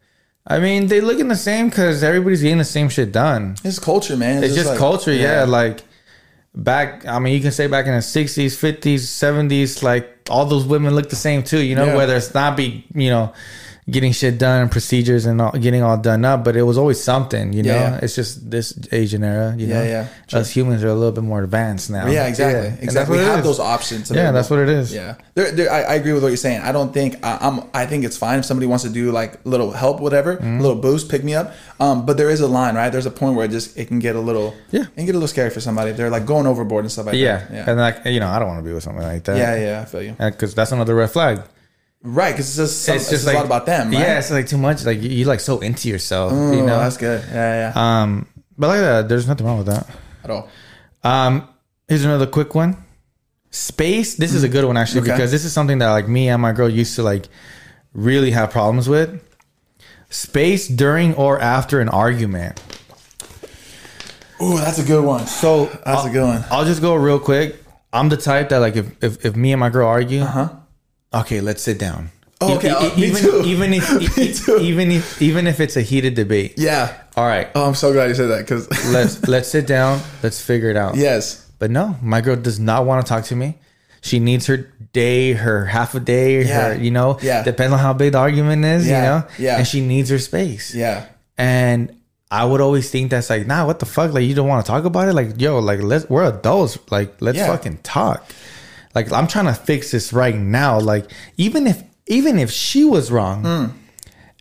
I 0.48 0.60
mean, 0.60 0.88
they 0.88 1.02
looking 1.02 1.28
the 1.28 1.36
same 1.36 1.68
because 1.70 2.02
everybody's 2.02 2.42
getting 2.42 2.58
the 2.60 2.64
same 2.66 2.88
shit 2.88 3.12
done. 3.12 3.56
it's 3.64 3.78
culture, 3.80 4.16
man. 4.16 4.42
It's 4.44 4.56
just 4.56 4.70
like- 4.70 4.78
culture, 4.80 5.14
yeah. 5.14 5.44
Like 5.44 5.84
back, 6.56 7.06
I 7.06 7.20
mean, 7.20 7.34
you 7.34 7.42
can 7.42 7.52
say 7.52 7.68
back 7.68 7.88
in 7.88 7.94
the 7.94 8.02
sixties, 8.02 8.56
fifties, 8.56 9.10
seventies, 9.10 9.84
like 9.84 10.08
all 10.30 10.46
those 10.46 10.64
women 10.66 10.96
look 10.96 11.10
the 11.10 11.16
same 11.18 11.44
too. 11.44 11.60
You 11.62 11.76
know, 11.76 11.98
whether 11.98 12.16
it's 12.16 12.34
not 12.34 12.56
be, 12.56 12.86
you 12.96 13.10
know, 13.10 13.34
getting 13.90 14.12
shit 14.14 14.38
done 14.38 14.62
and 14.62 14.72
procedures 14.72 15.26
and 15.26 15.42
all, 15.42 15.52
getting 15.52 15.84
all 15.84 15.98
done 15.98 16.24
up, 16.26 16.44
but 16.44 16.56
it 16.56 16.64
was 16.64 16.78
always 16.78 17.04
something. 17.04 17.52
You 17.54 17.64
know, 17.64 17.74
Yeah, 17.74 17.90
yeah. 17.92 18.00
it's 18.02 18.16
just 18.16 18.50
this 18.50 18.78
age 18.92 19.14
and 19.14 19.24
era. 19.26 19.54
You 19.58 19.68
Yeah, 19.68 19.74
know, 19.74 19.84
yeah. 20.32 20.38
Us 20.40 20.50
humans 20.50 20.84
are 20.84 20.88
a 20.88 20.94
little 20.94 21.12
bit 21.12 21.24
more 21.24 21.44
advanced 21.44 21.90
now. 21.92 22.08
Yeah, 22.08 22.28
exactly. 22.28 22.68
and 22.68 22.74
that's 22.74 22.84
exactly. 22.84 23.18
We 23.20 23.24
have 23.26 23.40
is. 23.40 23.46
those 23.46 23.60
options. 23.60 24.10
Yeah, 24.10 24.32
that's 24.32 24.50
what 24.50 24.60
it 24.60 24.70
is. 24.70 24.94
Yeah, 24.94 25.16
there, 25.36 25.52
there, 25.52 25.72
I, 25.72 25.82
I 25.84 25.94
agree 25.96 26.14
with 26.14 26.24
what 26.24 26.30
you're 26.30 26.38
saying. 26.38 26.62
I 26.62 26.72
don't 26.72 26.94
think 26.94 27.24
I, 27.26 27.38
I'm. 27.42 27.70
I 27.74 27.86
think 27.86 28.06
it's 28.06 28.18
fine 28.18 28.40
if 28.40 28.46
somebody 28.46 28.68
wants 28.68 28.84
to 28.86 28.90
do 28.90 29.12
like 29.12 29.36
a 29.46 29.50
little 29.50 29.72
help, 29.72 30.00
whatever, 30.00 30.38
Mm-hmm. 30.38 30.60
a 30.60 30.62
little 30.62 30.78
boost, 30.82 31.10
pick 31.10 31.24
me 31.24 31.36
up. 31.36 31.54
Um, 31.80 32.06
but 32.06 32.18
there 32.18 32.30
is 32.30 32.40
a 32.40 32.48
line, 32.48 32.76
right? 32.76 32.90
There's 32.90 33.06
a 33.06 33.12
point 33.12 33.36
where 33.36 33.46
it 33.46 33.52
just 33.52 33.78
it 33.78 33.88
can 33.90 34.00
get 34.00 34.16
a 34.16 34.20
little, 34.22 34.56
Yeah. 34.72 34.86
can 34.96 35.06
get 35.06 35.12
a 35.12 35.20
little 35.20 35.28
scary 35.28 35.50
for 35.50 35.60
somebody. 35.60 35.92
if 35.92 35.98
They're 35.98 36.10
like 36.10 36.26
going 36.26 36.48
overboard 36.48 36.86
and 36.86 36.92
stuff 36.92 37.08
like 37.08 37.16
Yeah. 37.16 37.38
that. 37.40 37.52
Yeah, 37.54 37.70
and 37.70 37.80
like 37.80 38.06
you 38.06 38.20
know, 38.20 38.28
I 38.30 38.40
don't 38.40 38.48
want 38.48 38.60
to 38.60 38.64
be 38.68 38.74
with 38.74 38.84
something 38.84 39.04
like 39.04 39.24
that. 39.26 39.38
yeah, 39.38 39.56
yeah. 39.56 39.82
I 39.82 39.86
feel 39.86 40.02
you. 40.04 40.16
because 40.18 40.56
that's 40.56 40.72
another 40.72 40.96
red 40.96 41.12
flag. 41.12 41.42
Right, 42.06 42.32
because 42.34 42.48
it's 42.50 42.58
just 42.58 42.82
some, 42.86 42.96
it's 42.96 43.04
it's 43.06 43.12
just 43.12 43.24
just 43.24 43.28
like 43.28 43.36
a 43.36 43.40
lot 43.40 43.46
about 43.46 43.66
them. 43.66 43.90
Right? 43.90 44.00
Yeah, 44.00 44.20
it's 44.20 44.30
like 44.30 44.46
too 44.48 44.58
much. 44.58 44.84
Like 44.86 45.02
you- 45.02 45.10
you're 45.10 45.28
like 45.28 45.40
so 45.40 45.60
into 45.62 45.88
yourself. 45.88 46.34
Ooh, 46.34 46.52
you 46.56 46.62
know, 46.66 46.78
that's 46.80 46.98
good. 46.98 47.24
Yeah, 47.32 47.72
yeah. 47.74 48.02
um, 48.02 48.28
but 48.58 48.68
like 48.68 48.80
that, 48.82 49.08
there's 49.10 49.28
nothing 49.28 49.46
wrong 49.48 49.58
with 49.60 49.68
that. 49.68 49.88
At 50.24 50.30
all. 50.30 50.50
Um, 51.04 51.48
here's 51.88 52.04
another 52.04 52.28
quick 52.28 52.56
one. 52.56 52.76
Space. 53.52 54.16
This 54.16 54.34
is 54.34 54.44
a 54.44 54.50
good 54.50 54.66
one 54.66 54.76
actually 54.78 55.02
Okay. 55.02 55.12
because 55.12 55.32
this 55.32 55.46
is 55.46 55.54
something 55.54 55.78
that 55.78 55.92
like 55.92 56.08
me 56.10 56.28
and 56.28 56.42
my 56.42 56.52
girl 56.52 56.68
used 56.68 56.96
to 56.96 57.04
like 57.04 57.28
really 57.94 58.32
have 58.32 58.52
problems 58.52 58.90
with. 58.90 59.24
Space 60.10 60.68
during 60.68 61.14
or 61.16 61.40
after 61.40 61.80
an 61.80 61.88
argument. 61.90 62.62
Ooh, 64.42 64.58
that's 64.58 64.80
a 64.80 64.84
good 64.84 65.06
one. 65.06 65.26
So 65.26 65.66
That's 65.86 66.06
a 66.06 66.10
good 66.10 66.24
one. 66.26 66.44
I'll 66.52 66.66
just 66.66 66.82
go 66.82 66.96
real 66.96 67.20
quick. 67.20 67.64
I'm 67.94 68.10
the 68.10 68.18
type 68.18 68.50
that 68.50 68.58
like 68.58 68.76
if 68.76 69.04
if, 69.04 69.26
if 69.26 69.36
me 69.36 69.54
and 69.54 69.60
my 69.60 69.70
girl 69.70 69.88
argue, 69.88 70.22
Huh? 70.22 70.50
Okay, 71.14 71.42
let's 71.42 71.62
sit 71.62 71.78
down. 71.80 72.10
Oh, 72.42 72.56
okay, 72.58 72.70
E- 72.70 72.72
uh, 72.72 72.96
me 72.98 73.06
even 73.08 73.22
too. 73.22 73.42
even 73.46 73.74
if 73.74 74.18
even 74.62 74.92
if 74.92 75.22
even 75.22 75.48
if 75.48 75.60
it's 75.60 75.78
a 75.78 75.82
heated 75.82 76.16
debate. 76.16 76.56
Yeah. 76.58 76.94
All 77.16 77.26
right, 77.26 77.48
Oh, 77.56 77.68
I'm 77.68 77.76
so 77.76 77.94
glad 77.94 78.10
you 78.10 78.16
said 78.16 78.28
that 78.28 78.40
because 78.40 78.68
let's 78.94 79.26
let's 79.28 79.48
sit 79.50 79.68
down. 79.68 80.02
Let's 80.24 80.42
figure 80.42 80.70
it 80.70 80.76
out. 80.78 80.96
yes, 80.96 81.48
But 81.60 81.72
no, 81.72 81.96
my 82.02 82.22
girl 82.22 82.36
does 82.36 82.60
not 82.60 82.86
want 82.86 83.06
to 83.06 83.10
talk 83.10 83.26
to 83.26 83.36
me. 83.36 83.60
She 84.02 84.20
needs 84.20 84.48
her 84.48 84.58
day, 84.92 85.32
her 85.34 85.66
half 85.66 85.96
a 85.96 86.00
day, 86.02 86.44
Yeah. 86.44 86.74
her, 86.74 86.76
you 86.76 86.92
know, 86.92 87.18
Yeah. 87.22 87.44
depends 87.44 87.72
on 87.72 87.80
how 87.80 87.94
big 87.94 88.12
the 88.12 88.18
argument 88.18 88.66
is, 88.66 88.86
Yeah. 88.88 88.98
you 88.98 89.04
know? 89.08 89.28
Yeah. 89.40 89.58
And 89.60 89.68
she 89.68 89.80
needs 89.80 90.10
her 90.10 90.20
space. 90.20 90.76
yeah, 90.76 91.06
And 91.38 91.96
I 92.30 92.44
would 92.44 92.60
always 92.60 92.90
think 92.90 93.12
that's 93.12 93.30
like, 93.30 93.48
nah, 93.48 93.66
what 93.66 93.80
the 93.80 93.86
fuck? 93.86 94.12
Like, 94.12 94.26
you 94.26 94.34
don't 94.36 94.48
want 94.50 94.66
to 94.66 94.70
talk 94.70 94.84
about 94.86 95.08
it? 95.08 95.14
Like, 95.14 95.40
yo, 95.40 95.60
like, 95.60 95.82
let's, 95.82 96.10
we're 96.10 96.26
adults. 96.26 96.78
Like, 96.92 97.14
let's 97.22 97.38
Yeah. 97.38 97.48
fucking 97.48 97.78
talk. 97.84 98.26
Like, 98.96 99.12
I'm 99.12 99.28
trying 99.28 99.46
to 99.46 99.54
fix 99.54 99.92
this 99.92 100.14
right 100.14 100.36
now. 100.36 100.80
Like, 100.80 101.10
even 101.38 101.68
if, 101.68 101.84
even 102.08 102.38
if 102.38 102.52
she 102.52 102.84
was 102.84 103.12
wrong 103.12 103.42
hmm. 103.44 103.78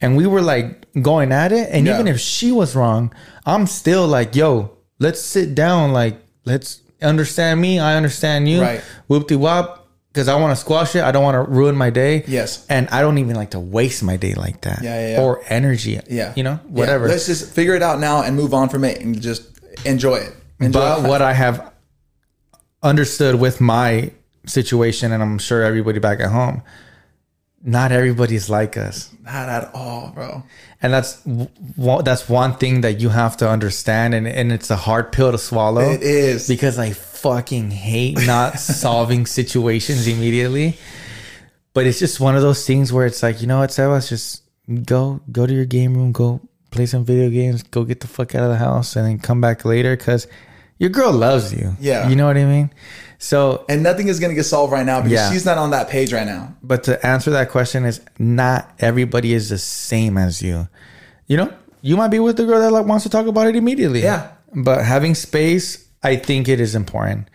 and 0.00 0.16
we 0.16 0.26
were 0.26 0.42
like 0.42 0.86
going 1.00 1.32
at 1.32 1.52
it, 1.52 1.68
and. 1.70 1.86
Yeah. 1.86 1.94
even 1.94 2.08
if 2.08 2.20
she 2.20 2.52
was 2.52 2.76
wrong, 2.76 3.12
I'm 3.46 3.66
still 3.66 4.06
like, 4.06 4.34
yo, 4.34 4.76
let's 4.98 5.20
sit 5.20 5.54
down. 5.54 5.92
Like, 5.92 6.16
let's 6.44 6.80
understand 7.02 7.60
me. 7.60 7.78
I 7.78 7.96
understand 7.96 8.48
you. 8.48 8.62
Right. 8.62 8.80
Whoop 9.08 9.28
de 9.28 9.38
wop. 9.38 9.80
Because 10.08 10.28
I 10.28 10.38
want 10.38 10.54
to 10.54 10.56
squash 10.60 10.94
it. 10.94 11.02
I 11.02 11.10
don't 11.10 11.22
want 11.22 11.36
to 11.36 11.50
ruin 11.50 11.74
my 11.74 11.88
day. 11.88 12.22
Yes. 12.26 12.66
And 12.68 12.86
I 12.90 13.00
don't 13.00 13.16
even 13.16 13.34
like 13.34 13.52
to 13.52 13.60
waste 13.60 14.02
my 14.02 14.18
day 14.18 14.34
like 14.34 14.60
that. 14.60 14.82
Yeah, 14.82 15.00
yeah, 15.00 15.16
yeah. 15.16 15.22
Or 15.22 15.42
energy. 15.48 15.98
yeah. 16.10 16.34
You 16.36 16.42
know, 16.42 16.56
whatever. 16.68 17.08
Let's 17.08 17.24
just 17.24 17.50
figure 17.54 17.74
it 17.74 17.82
out 17.82 17.98
now 17.98 18.22
and 18.22 18.36
move 18.36 18.52
on 18.52 18.68
from 18.68 18.84
it 18.84 19.00
and 19.00 19.18
just 19.22 19.58
enjoy 19.86 20.16
it. 20.16 20.36
Enjoy 20.60 20.80
but 20.80 21.04
it. 21.04 21.08
what 21.08 21.22
I 21.22 21.32
have 21.32 21.72
understood 22.82 23.36
with 23.36 23.58
my 23.58 24.12
situation, 24.46 25.12
and 25.12 25.22
I'm 25.22 25.38
sure 25.38 25.62
everybody 25.62 25.98
back 25.98 26.20
at 26.20 26.30
home, 26.30 26.62
not 27.64 27.92
everybody's 27.92 28.50
like 28.50 28.76
us, 28.76 29.10
Not 29.22 29.48
at 29.48 29.70
all, 29.74 30.10
bro. 30.14 30.42
and 30.82 30.92
that's 30.92 31.22
that's 32.02 32.28
one 32.28 32.56
thing 32.56 32.80
that 32.80 33.00
you 33.00 33.08
have 33.10 33.36
to 33.38 33.48
understand, 33.48 34.14
and 34.14 34.26
and 34.26 34.50
it's 34.52 34.70
a 34.70 34.76
hard 34.76 35.12
pill 35.12 35.30
to 35.32 35.38
swallow. 35.38 35.80
It 35.92 36.02
is. 36.02 36.48
because 36.48 36.78
I 36.78 36.90
fucking 36.90 37.70
hate 37.70 38.18
not 38.26 38.58
solving 38.58 39.26
situations 39.26 40.08
immediately. 40.08 40.76
But 41.74 41.86
it's 41.86 41.98
just 41.98 42.20
one 42.20 42.36
of 42.36 42.42
those 42.42 42.66
things 42.66 42.92
where 42.92 43.06
it's 43.06 43.22
like, 43.22 43.40
you 43.40 43.46
know 43.46 43.60
what, 43.60 43.70
Sebas, 43.70 44.08
just 44.08 44.42
go 44.84 45.20
go 45.30 45.46
to 45.46 45.54
your 45.54 45.64
game 45.64 45.94
room, 45.94 46.12
go 46.12 46.40
play 46.70 46.84
some 46.86 47.04
video 47.04 47.30
games, 47.30 47.62
go 47.62 47.84
get 47.84 48.00
the 48.00 48.06
fuck 48.08 48.34
out 48.34 48.42
of 48.42 48.50
the 48.50 48.58
house, 48.58 48.94
and 48.96 49.06
then 49.06 49.18
come 49.18 49.40
back 49.40 49.64
later 49.64 49.96
because 49.96 50.26
your 50.82 50.90
girl 50.90 51.12
loves 51.12 51.52
you. 51.54 51.76
Yeah. 51.80 52.08
you 52.08 52.16
know 52.16 52.26
what 52.26 52.36
I 52.36 52.44
mean. 52.44 52.68
So, 53.18 53.64
And 53.68 53.82
nothing 53.84 54.08
is 54.08 54.18
gonna 54.18 54.34
get 54.34 54.44
solved 54.54 54.72
right 54.72 54.84
now 54.84 54.98
because 55.00 55.12
Yeah. 55.12 55.30
she's 55.30 55.44
not 55.46 55.56
on 55.56 55.70
that 55.70 55.88
page 55.88 56.12
right 56.12 56.26
now. 56.26 56.54
but 56.62 56.82
to 56.84 56.94
answer 57.06 57.30
that 57.38 57.50
question 57.50 57.84
is 57.84 58.00
not 58.18 58.60
everybody 58.80 59.32
is 59.32 59.48
the 59.48 59.58
same 59.58 60.18
as 60.18 60.42
you. 60.42 60.66
You 61.28 61.36
know, 61.36 61.52
you 61.82 61.96
might 61.96 62.08
be 62.10 62.18
with 62.18 62.36
the 62.36 62.44
girl 62.44 62.60
that 62.60 62.72
like 62.72 62.84
wants 62.86 63.04
to 63.04 63.10
talk 63.10 63.26
about 63.28 63.46
it 63.46 63.54
immediately. 63.54 64.02
Yeah. 64.02 64.22
But 64.54 64.84
having 64.84 65.14
space, 65.14 65.84
I 66.02 66.16
think 66.16 66.48
it 66.48 66.58
is 66.60 66.74
important. 66.74 67.28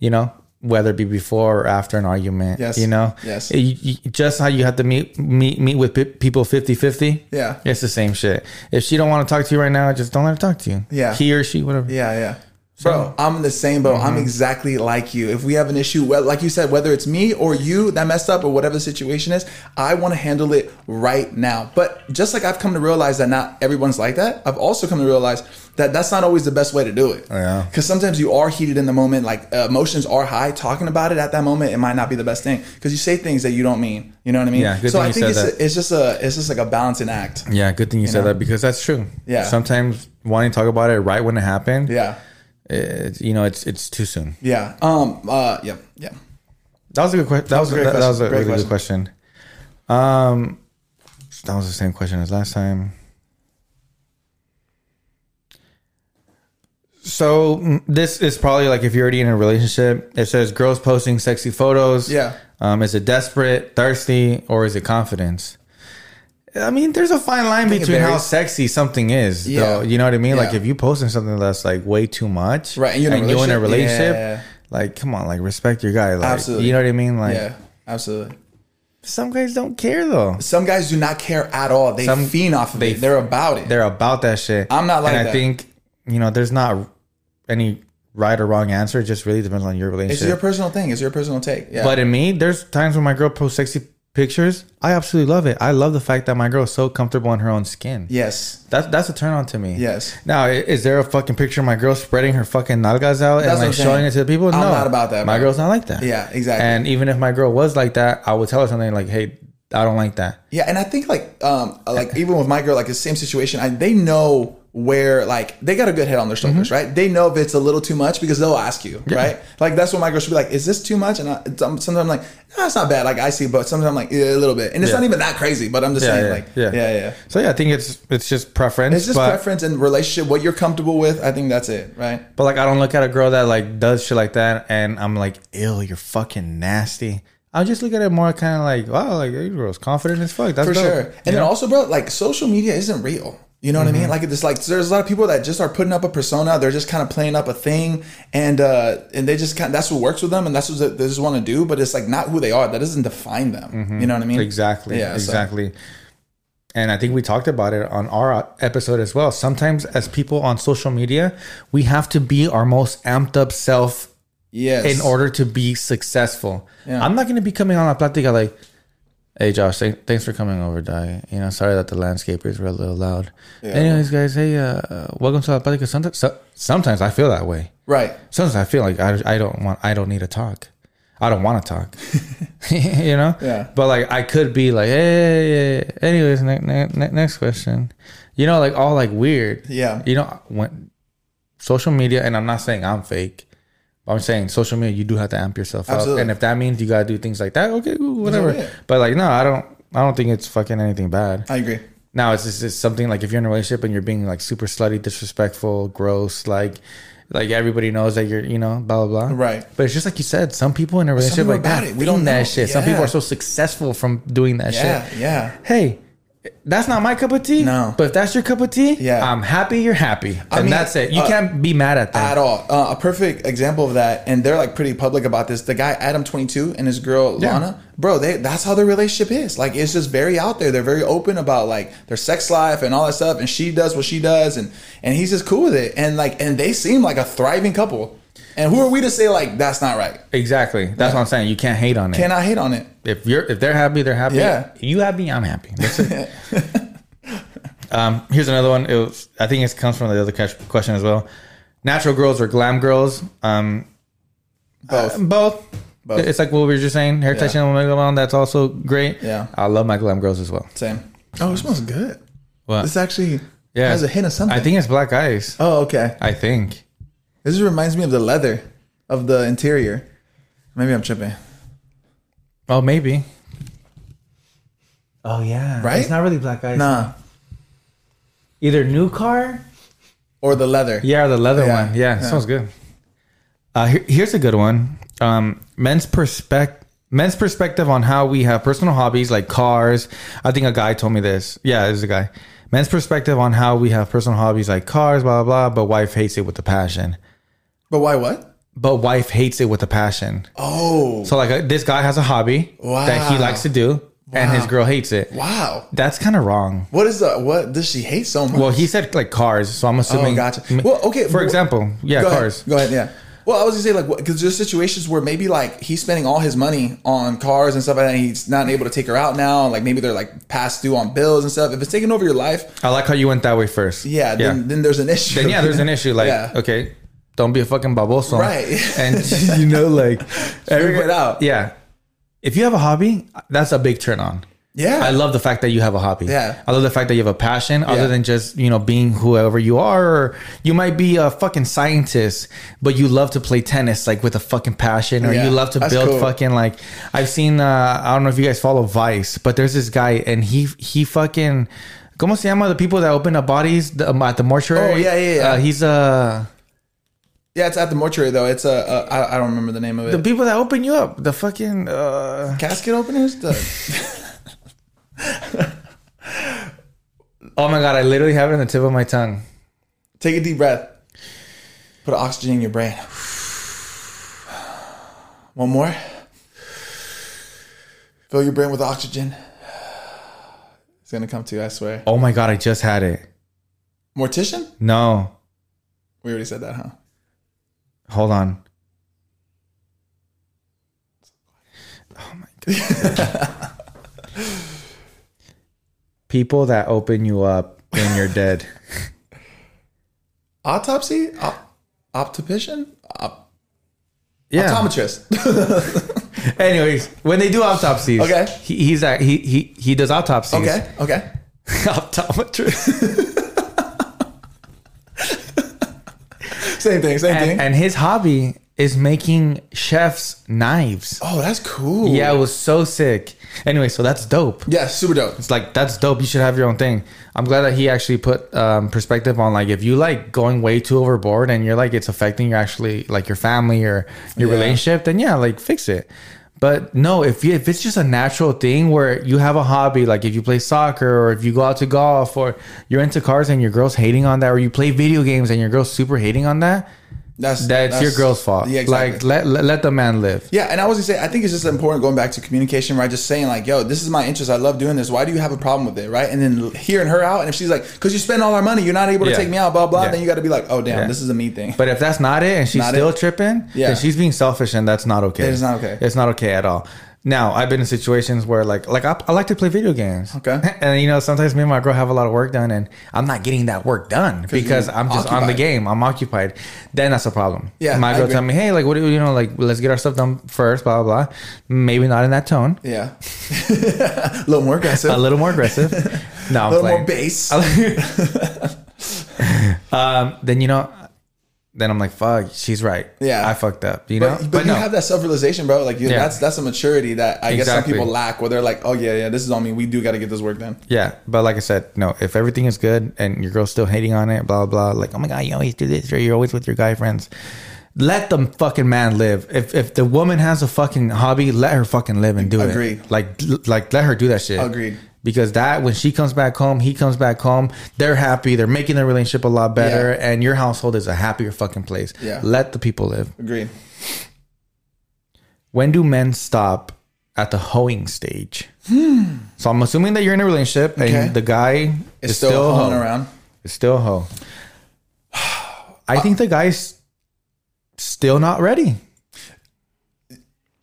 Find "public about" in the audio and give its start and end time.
224.94-225.48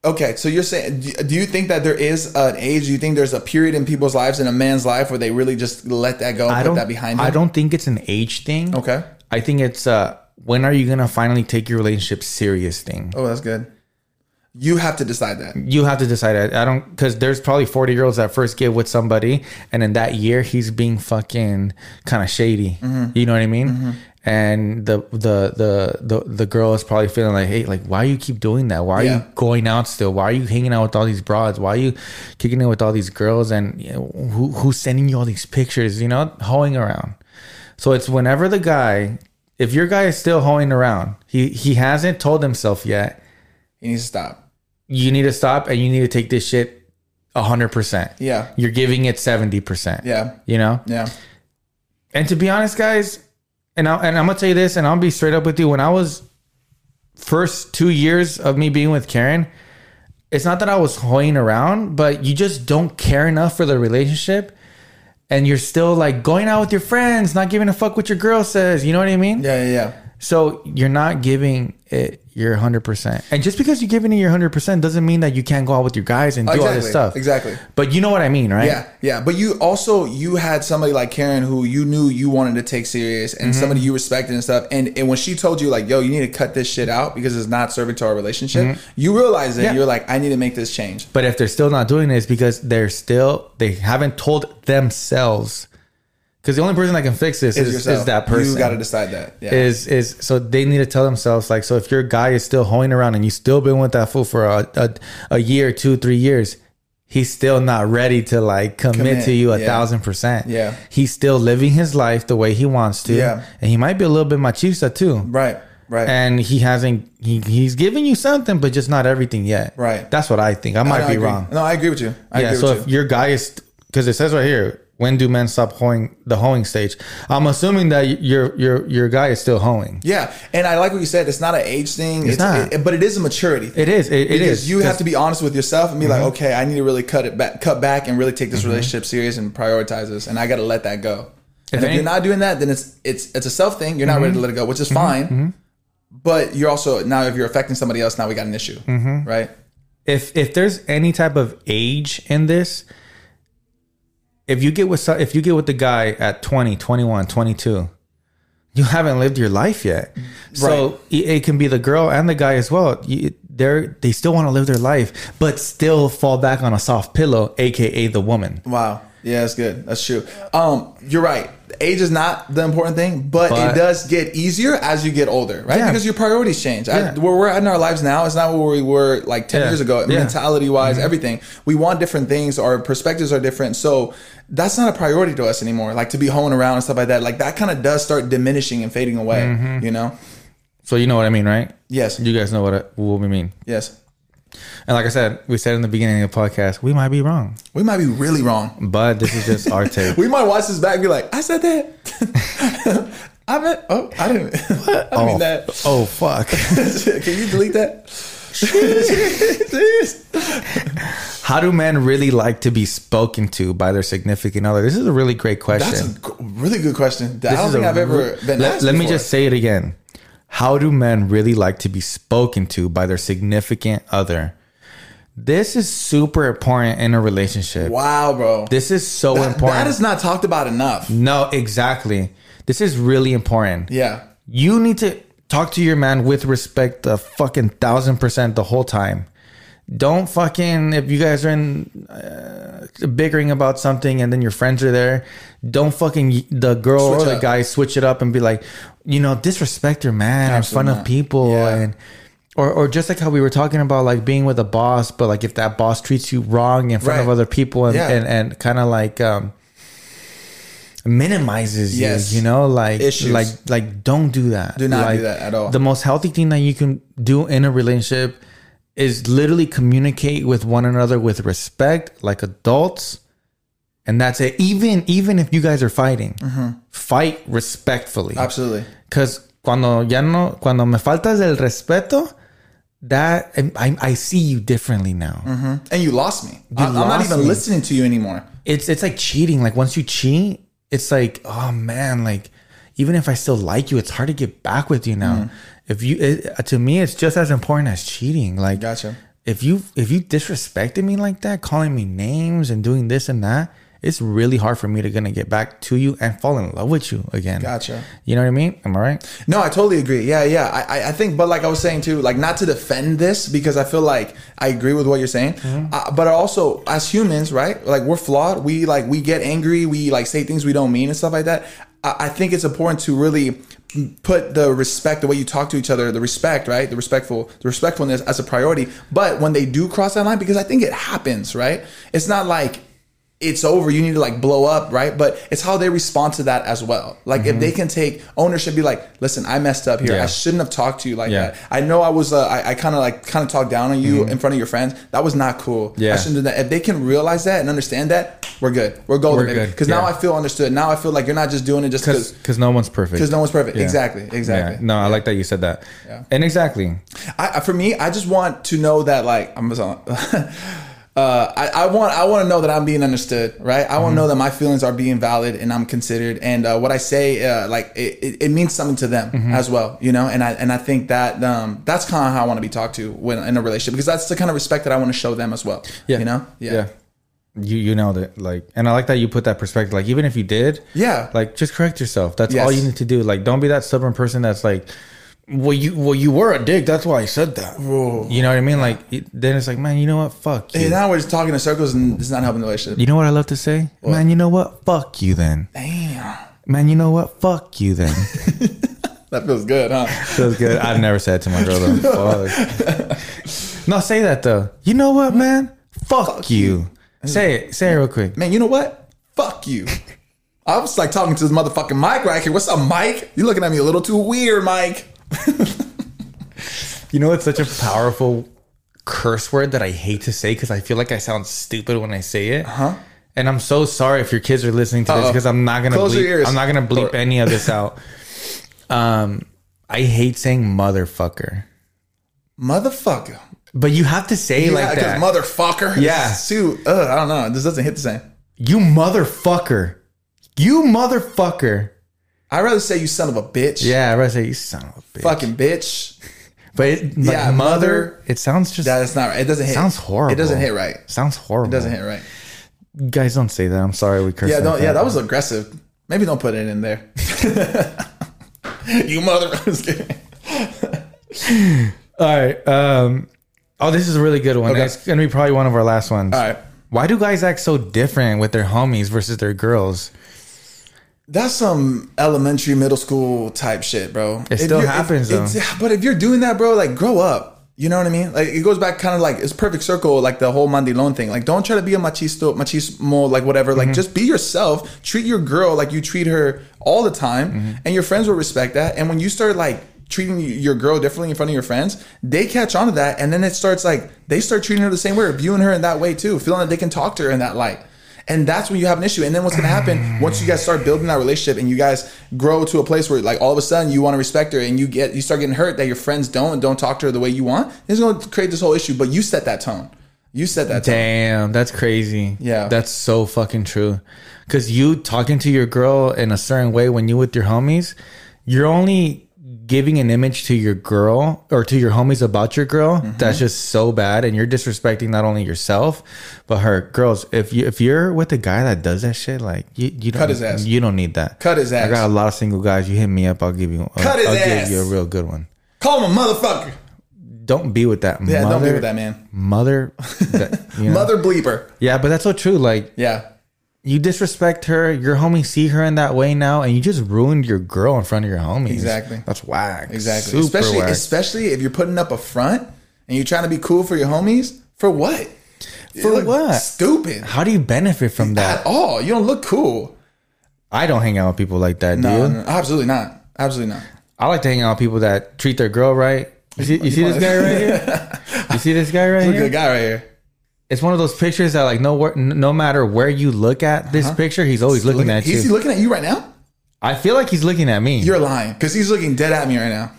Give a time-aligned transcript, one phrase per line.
[0.04, 2.86] Okay, so you're saying, do you think that there is an age?
[2.86, 5.30] Do you think there's a period in people's lives, in a man's life, where they
[5.30, 7.26] really just let that go and I put that behind them?
[7.26, 8.76] I don't think it's an age thing.
[8.76, 9.04] Okay.
[9.30, 13.14] I think it's uh when are you gonna finally take your relationship serious thing.
[13.16, 13.72] Oh, that's good.
[14.54, 15.56] You have to decide that.
[15.56, 16.52] You have to decide.
[16.52, 19.84] I, I don't because there's probably 40 year olds that first get with somebody, and
[19.84, 21.74] in that year he's being fucking
[22.06, 22.80] kind of shady.
[22.82, 23.18] Mm-hmm.
[23.18, 23.96] You know what I mean?
[24.24, 28.06] And the, the the the the girl is probably feeling like, hey, like why are
[28.08, 28.86] you keep doing that?
[28.86, 29.16] Why are Yeah.
[29.18, 30.14] you going out still?
[30.14, 31.60] Why are you hanging out with all these broads?
[31.60, 31.94] Why are you
[32.38, 33.50] kicking it with all these girls?
[33.50, 36.00] And you know, who who's sending you all these pictures?
[36.02, 37.16] You know, hoeing around.
[37.78, 39.18] So it's whenever the guy,
[39.58, 43.24] if your guy is still hoeing around, he he hasn't told himself yet
[43.80, 44.52] He needs to stop.
[44.88, 46.78] you need to stop and you need to take this shit
[47.36, 48.14] 100%.
[48.20, 48.50] Yeah.
[48.56, 50.06] You're giving it 70%.
[50.06, 50.34] Yeah.
[50.46, 50.80] You know?
[50.86, 51.08] Yeah.
[52.14, 53.20] And to be honest, guys,
[53.76, 55.70] and, I, and I'm to tell you this and I'll be straight up with you.
[55.70, 56.24] When I was
[57.16, 59.48] first two years of me being with Karen,
[60.32, 63.78] it's not that I was hoeing around, but you just don't care enough for the
[63.78, 64.58] relationship.
[65.30, 68.18] And you're still like going out with your friends, not giving a fuck what your
[68.18, 68.86] girl says.
[68.86, 69.44] You know what I mean?
[69.44, 70.01] Yeah, yeah, yeah.
[70.24, 73.26] So you're not giving it your 100%.
[73.32, 75.84] And just because you're giving it your 100% doesn't mean that you can't go out
[75.84, 77.18] with your guys and do all this stuff.
[77.18, 77.58] exactly.
[77.76, 78.68] But you know what I mean, right?
[78.68, 79.20] Yeah, yeah.
[79.20, 82.86] But you also you had somebody like Karen who you knew you wanted to take
[82.86, 83.60] serious and Mm-hmm.
[83.60, 84.68] somebody you respected and stuff.
[84.72, 87.16] And and when she told you like, yo, you need to cut this shit out
[87.16, 89.74] because it's not serving to our relationship, you realize that Mm-hmm.
[89.74, 89.74] Yeah.
[89.80, 91.12] you're like, I need to make this change.
[91.12, 95.68] But if they're still not doing this because they're still they haven't told themselves
[96.42, 98.54] because the only person that can fix this Is is, is that person.
[98.54, 99.36] You got to decide that.
[99.42, 99.54] Yeah.
[99.54, 102.64] Is is so they need to tell themselves like so if your guy is still
[102.64, 104.90] hoeing around and you still been with that fool for a a,
[105.32, 106.58] a year, two, three years,
[107.06, 109.66] he's still not ready to like commit, Commit, to you a yeah.
[109.68, 110.48] thousand percent.
[110.48, 110.76] Yeah.
[110.90, 113.14] he's still living his life the way he wants to.
[113.14, 113.46] Yeah.
[113.62, 115.18] and he might be a little bit machista too.
[115.20, 115.58] right.
[115.90, 116.08] Right.
[116.08, 119.74] And he hasn't he he's giving you something, but just not everything yet.
[119.76, 120.10] Right.
[120.10, 120.78] That's what I think.
[120.78, 121.26] I I might know, I be agree.
[121.26, 121.48] wrong.
[121.52, 122.16] No, I agree with you.
[122.32, 122.48] I yeah.
[122.48, 122.94] agree So with if you.
[122.94, 126.64] your guy is because it says right here, when do men stop hoeing the hoeing
[126.66, 126.96] stage?
[127.28, 130.00] I'm assuming that your your your guy is still hoeing.
[130.04, 131.28] Yeah, and I like what you said.
[131.28, 132.28] It's not an age thing.
[132.28, 132.72] It's, not.
[132.74, 133.70] it- but it is a maturity.
[133.70, 133.82] thing.
[133.82, 134.10] It is.
[134.10, 134.70] It, it is.
[134.70, 136.24] you have to be honest with yourself and be Mm-hmm.
[136.24, 138.64] like, okay, I need to really cut it back, cut back, and really take this
[138.64, 141.32] relationship serious and prioritize this, and I got to let that go.
[141.74, 143.98] and if any- you're not doing that, then it's it's it's a self thing.
[143.98, 144.24] You're not Mm-hmm.
[144.24, 145.54] ready to let it go, which is fine.
[146.12, 149.28] But you're also now if you're affecting somebody else, now we got an issue, Mm-hmm.
[149.28, 149.50] right?
[150.06, 152.86] if if there's any type of age in this
[154.52, 157.90] if you get with if you get with the guy at 20 21 22
[158.74, 160.16] you haven't lived your life yet.
[160.54, 163.04] So it, can be the girl and the guy as well.
[163.50, 167.14] They're they still want to live their life but still fall back on a soft
[167.14, 168.62] pillow aka the woman.
[168.66, 169.02] Wow.
[169.24, 169.86] Yeah, that's good.
[169.86, 170.26] That's true.
[170.54, 171.50] Um, you're right.
[171.80, 175.28] Age is not the important thing, but, But- it does get easier as you get
[175.28, 175.78] older, right?
[175.78, 175.88] Yeah.
[175.88, 176.90] Because your priorities change.
[176.90, 179.62] I- where we're at in our lives now is not where we were like 10
[179.62, 179.68] Yeah.
[179.70, 180.06] years ago, Yeah.
[180.08, 180.14] Mm-hmm.
[180.16, 181.40] mentality wise, everything.
[181.66, 182.58] We want different things.
[182.60, 183.76] Our perspectives are different.
[183.76, 184.14] So
[184.50, 185.94] that's not a priority to us anymore.
[185.94, 187.22] Like to be hoeing around and stuff like that.
[187.24, 189.86] Like that kind of does start diminishing and fading away, Mm-hmm.
[189.86, 190.18] you know?
[190.84, 192.20] so you know what i mean right Yes.
[192.20, 193.96] you guys know what, I, what we mean Yes.
[194.88, 197.22] And like i said we said in the beginning of the podcast we might be
[197.22, 198.90] wrong We might be really wrong.
[198.92, 201.42] but this is just our take We might watch this back and be like, I
[201.42, 203.12] said that.
[203.48, 205.82] I meant, oh, I didn't, I didn't mean oh, that.
[205.86, 208.10] oh fuck Can you delete that?
[211.44, 214.82] How do men really like to be spoken to by their significant other?
[214.82, 216.14] This is a really great question.
[216.14, 217.42] That's a really good question.
[217.44, 219.96] I don't think I've ever re- been Let, asked let me just say it again.
[220.56, 224.54] How do men really like to be spoken to by their significant other?
[225.38, 227.90] This is super important in a relationship.
[227.92, 228.68] Wow, bro.
[228.70, 229.80] This is so That- important.
[229.86, 231.10] that is not talked about enough.
[231.10, 232.32] no, exactly.
[232.66, 233.90] This is really important.
[233.92, 234.20] Yeah.
[234.48, 238.84] You need to talk to your man with respect a fucking thousand percent the whole
[238.84, 239.26] time.
[239.96, 244.84] Don't fucking if you guys are in uh, bickering about something and then your friends
[244.84, 245.26] are there.
[245.70, 247.42] Don't fucking the girl Switch or the up.
[247.42, 248.64] guy switch it up and be like,
[249.06, 251.76] you know, disrespect your man Absolutely in front of people Yeah.
[251.76, 251.96] and.
[252.58, 255.28] Or, or just like how we were talking about like being with a boss, but
[255.28, 258.10] like if that boss treats you wrong in front of other people and, Yeah.
[258.10, 259.54] and, and kind of like um
[261.06, 262.32] minimizes Yes.
[262.32, 263.32] you, you know, like Issues.
[263.32, 264.78] like like don't do that.
[264.78, 265.70] Do not do that at all.
[265.70, 268.36] The most healthy thing that you can do in a relationship
[268.96, 273.20] is literally communicate with one another with respect, like adults,
[274.06, 274.56] and that's it.
[274.60, 276.36] Even even if you guys are fighting,
[276.90, 278.36] fight respectfully.
[278.36, 278.44] Mm-hmm.
[278.44, 278.86] Absolutely.
[279.10, 282.34] Because cuando ya no, cuando me faltas el respeto,
[283.04, 285.42] that I, I see you differently now.
[285.92, 286.60] And you lost me.
[286.78, 287.46] I, am not even me.
[287.46, 288.44] listening to you anymore.
[288.66, 289.62] it's it's like cheating.
[289.62, 292.50] Like once you cheat, it's like oh man, like
[293.02, 295.36] even if I still like you, it's hard to get back with you now.
[295.36, 295.92] Mm-hmm.
[295.92, 298.56] If you it, to me, it's just as important as cheating.
[298.56, 299.16] Like Gotcha.
[299.46, 303.44] if you if you disrespected me like that, calling me names and doing this and
[303.44, 306.72] that, it's really hard for me to gonna get back to you and fall in
[306.72, 307.62] love with you again.
[307.62, 308.04] Gotcha.
[308.26, 308.80] You know what I mean?
[308.86, 309.44] Am I right?
[309.48, 310.24] No, I totally agree.
[310.24, 310.68] Yeah, yeah.
[310.70, 313.50] I, I- I think, but like I was saying too, like not to defend this
[313.50, 315.54] because I feel like I agree with what you're saying.
[315.54, 315.94] Mm-hmm.
[315.94, 317.78] Uh, but also, as humans, right?
[317.86, 318.64] Like we're flawed.
[318.64, 319.86] We like we get angry.
[319.86, 321.66] We like say things we don't mean and stuff like that.
[322.04, 323.62] I, think it's important to really
[324.24, 326.90] put the respect, the way you talk to each other, the respect, right?
[326.90, 328.88] The respectful, the respectfulness as a priority.
[329.12, 331.84] But when they do cross that line, because I think it happens, right?
[332.12, 332.80] It's not like
[333.42, 333.90] it's over.
[333.90, 335.18] You need to like blow up, right?
[335.18, 337.18] But it's how they respond to that as well.
[337.26, 340.10] Like if they can take ownership, be like, listen, I messed up here.
[340.10, 340.16] Mm-hmm.
[340.18, 340.24] Yeah.
[340.24, 341.52] I shouldn't have talked to you like Yeah.
[341.52, 341.58] that.
[341.72, 344.02] I know I was, uh, I, I kind of like kind of talked down on
[344.02, 344.94] you in front of your friends.
[345.12, 345.90] That was not cool.
[345.90, 346.02] Mm-hmm.
[346.02, 346.14] Yeah.
[346.14, 346.60] I shouldn't do that.
[346.60, 349.02] If they can realize that and understand that, we're good.
[349.08, 349.48] We're golden.
[349.48, 350.72] Because now I feel understood.
[350.72, 353.14] Now I feel like you're not just doing it just because because no one's perfect.
[353.14, 353.76] because no one's perfect.
[353.76, 353.84] Yeah.
[353.84, 354.30] Exactly.
[354.32, 354.76] Exactly.
[354.76, 354.80] Yeah.
[354.82, 355.84] No, I like that you said that.
[356.06, 356.24] Yeah.
[356.30, 356.96] And exactly.
[357.40, 359.72] I, for me, I just want to know that like I'm.
[361.22, 363.86] Uh, I, I want I want to know that I'm being understood, right?
[363.90, 366.80] I want to know that my feelings are being valid and I'm considered, and uh,
[366.80, 370.12] what I say, uh, like it, it, it means something to them as well, you
[370.12, 370.28] know.
[370.28, 372.70] And I and I think that um, that's kind of how I want to be
[372.70, 375.10] talked to when in a relationship because that's the kind of respect that I want
[375.10, 375.84] to show them as well.
[376.08, 376.20] Yeah.
[376.20, 376.46] you know.
[376.60, 376.88] Yeah.
[377.60, 378.38] You you nailed it.
[378.38, 379.94] Like, and I like that you put that perspective.
[379.94, 381.30] Like, even if you did, Yeah.
[381.34, 382.38] like just correct yourself.
[382.38, 382.64] That's Yes.
[382.66, 383.24] all you need to do.
[383.24, 384.88] Like, don't be that stubborn person that's like,
[385.48, 386.86] well, you well you were a dick.
[386.86, 387.80] That's why I said that.
[387.80, 388.80] You know what I mean?
[388.80, 390.34] Like, it, then it's like, man, you know what?
[390.34, 390.82] Fuck you.
[390.82, 393.00] And now we're just talking in circles and it's not helping the relationship.
[393.00, 393.90] You know what I love to say?
[394.02, 394.86] Man, you know what?
[394.86, 395.68] Fuck you then.
[395.74, 397.42] Damn, Man, you know what?
[397.42, 398.14] Fuck you then.
[399.32, 400.06] that feels good, huh?
[400.06, 400.78] Feels good.
[400.78, 402.48] I've never said to my girl though.
[402.48, 403.88] Fuck.
[403.88, 404.70] no, say that though.
[404.84, 405.72] You know what, man?
[406.06, 406.90] Fuck, you.
[407.26, 407.76] Say it.
[407.76, 408.38] Say it real quick.
[408.38, 409.10] Man, you know what?
[409.36, 409.86] Fuck you.
[410.66, 412.52] I was like talking to this motherfucking Mike right here.
[412.52, 413.32] What's up, Mike?
[413.36, 415.08] You looking at me a little too weird, Mike.
[417.12, 418.48] You know, it's such a powerful
[419.04, 422.14] curse word that I hate to say because I feel like I sound stupid when
[422.14, 422.66] I say it.
[422.66, 422.96] Huh?
[423.36, 425.30] And I'm so sorry if your kids are listening to this Uh-oh.
[425.32, 426.48] because I'm not gonna Close your bleep, ears.
[426.48, 427.98] I'm not gonna bleep any of this out.
[428.90, 429.46] Um,
[429.90, 431.66] I hate saying motherfucker,
[432.60, 433.38] Motherfucker.
[433.74, 435.20] but you have to say Yeah, like that.
[435.22, 435.98] motherfucker.
[436.02, 436.32] Yeah.
[436.32, 436.78] Sue.
[436.88, 437.50] I don't know.
[437.50, 438.22] This doesn't hit the same.
[438.56, 439.96] you motherfucker.
[440.58, 441.91] You motherfucker.
[442.52, 443.84] I'd rather say you son of a bitch.
[443.84, 445.22] Yeah, I'd rather say you son of a bitch.
[445.24, 446.18] Fucking bitch.
[446.74, 449.42] But it, Yeah, mother, mother- it sounds just That is not right.
[449.42, 449.74] It doesn't hit.
[449.74, 450.32] sounds horrible.
[450.32, 450.96] It doesn't hit right.
[451.06, 451.68] Sounds horrible.
[451.68, 452.22] It doesn't hit right.
[453.10, 453.78] Guys, don't say that.
[453.78, 454.54] I'm sorry we cursed.
[454.54, 455.78] Yeah, don't, yeah, that was aggressive.
[456.08, 457.10] Maybe don't put it in there.
[459.06, 459.48] you mother.
[459.54, 460.18] I'm just kidding.
[462.20, 462.68] All right.
[462.68, 463.28] Um.
[463.80, 464.72] Oh, this is a really good one.
[464.72, 464.84] Okay.
[464.86, 466.34] It's gonna be probably one of our last ones.
[466.34, 466.58] All right.
[466.90, 470.12] Why do guys act so different with their homies versus their girls?
[471.32, 474.44] That's some elementary, middle school type shit, bro.
[474.52, 475.48] It still happens, though.
[475.80, 477.48] But if you're doing that, bro, like grow up.
[477.78, 478.32] You know what I mean?
[478.34, 481.30] Like it goes back kind of like it's perfect circle, like the whole mandilon thing.
[481.30, 483.72] Like don't try to be a machisto, machismo, like whatever.
[483.72, 483.80] Mm-hmm.
[483.88, 485.02] Like just be yourself.
[485.02, 487.72] Treat your girl like you treat her all the time, Mm-hmm.
[487.86, 488.98] and your friends will respect that.
[488.98, 492.46] And when you start like treating your girl differently in front of your friends, they
[492.46, 495.16] catch on to that, and then it starts like they start treating her the same
[495.16, 497.32] way, or viewing her in that way too, feeling that they can talk to her
[497.32, 497.80] in that light.
[498.28, 499.24] And that's when you have an issue.
[499.24, 502.14] And then what's gonna happen once you guys start building that relationship and you guys
[502.38, 504.60] grow to a place where like all of a sudden you want to respect her
[504.60, 507.08] and you get you start getting hurt that your friends don't and don't talk to
[507.08, 508.94] her the way you want, it's gonna create this whole issue.
[508.94, 509.90] But you set that tone.
[510.34, 510.96] You set that tone.
[510.96, 512.38] Damn, that's crazy.
[512.40, 512.68] Yeah.
[512.70, 514.00] that's so fucking true.
[514.46, 517.96] Because you talking to your girl in a certain way when you with your homies,
[518.46, 519.28] you're only
[519.68, 523.18] giving an image to your girl or to your homies about your girl Mm-hmm.
[523.18, 526.04] that's just so bad, and you're disrespecting not only yourself
[526.48, 526.90] but her.
[526.94, 530.12] Girls, if you if you're with a guy that does that shit, like you you
[530.12, 530.66] don't Cut his ass.
[530.66, 531.40] You don't need that.
[531.40, 532.90] Cut his ass I got a lot of single guys.
[532.90, 533.82] You hit me up, I'll give you.
[533.82, 534.70] I'll, Cut his I'll ass.
[534.70, 535.48] give you a real good one.
[535.80, 536.72] Call him a motherfucker.
[537.46, 538.20] Don't be with that.
[538.26, 539.28] Yeah, mother, don't be with that man.
[539.32, 539.94] Mother,
[540.32, 540.94] that, you know?
[540.94, 541.70] Mother bleeper.
[541.80, 542.58] Yeah, but that's so true.
[542.58, 543.30] Like Yeah.
[543.84, 547.46] You disrespect her, your homies see her in that way now, and you just ruined
[547.46, 548.70] your girl in front of your homies.
[548.72, 549.24] Exactly.
[549.26, 549.90] That's whack.
[549.92, 550.32] Exactly.
[550.32, 550.90] Super especially whack.
[550.92, 552.62] especially if you're putting up a front
[553.08, 554.60] and you're trying to be cool for your homies.
[554.76, 555.28] For what?
[555.94, 556.54] You For what?
[556.56, 557.24] Stupid.
[557.24, 558.60] How do you benefit from that?
[558.62, 559.02] At all.
[559.02, 559.98] You don't look cool.
[560.72, 562.38] I don't hang out with people like that, No, dude.
[562.38, 563.26] no, absolutely not.
[563.38, 563.84] Absolutely not.
[564.18, 566.30] I like to hang out with people that treat their girl right.
[566.56, 568.12] You see, you see this guy right here?
[568.52, 569.44] You see this guy right Look here?
[569.44, 570.11] good guy right here.
[570.72, 574.10] It's one of those pictures that, like, no, no matter where you look at this
[574.12, 575.36] picture, he's always looking Look- at you.
[575.36, 576.34] Is he looking at you right now?
[576.82, 578.00] I feel like he's looking at me.
[578.00, 579.92] You're lying because he's looking dead at me right now.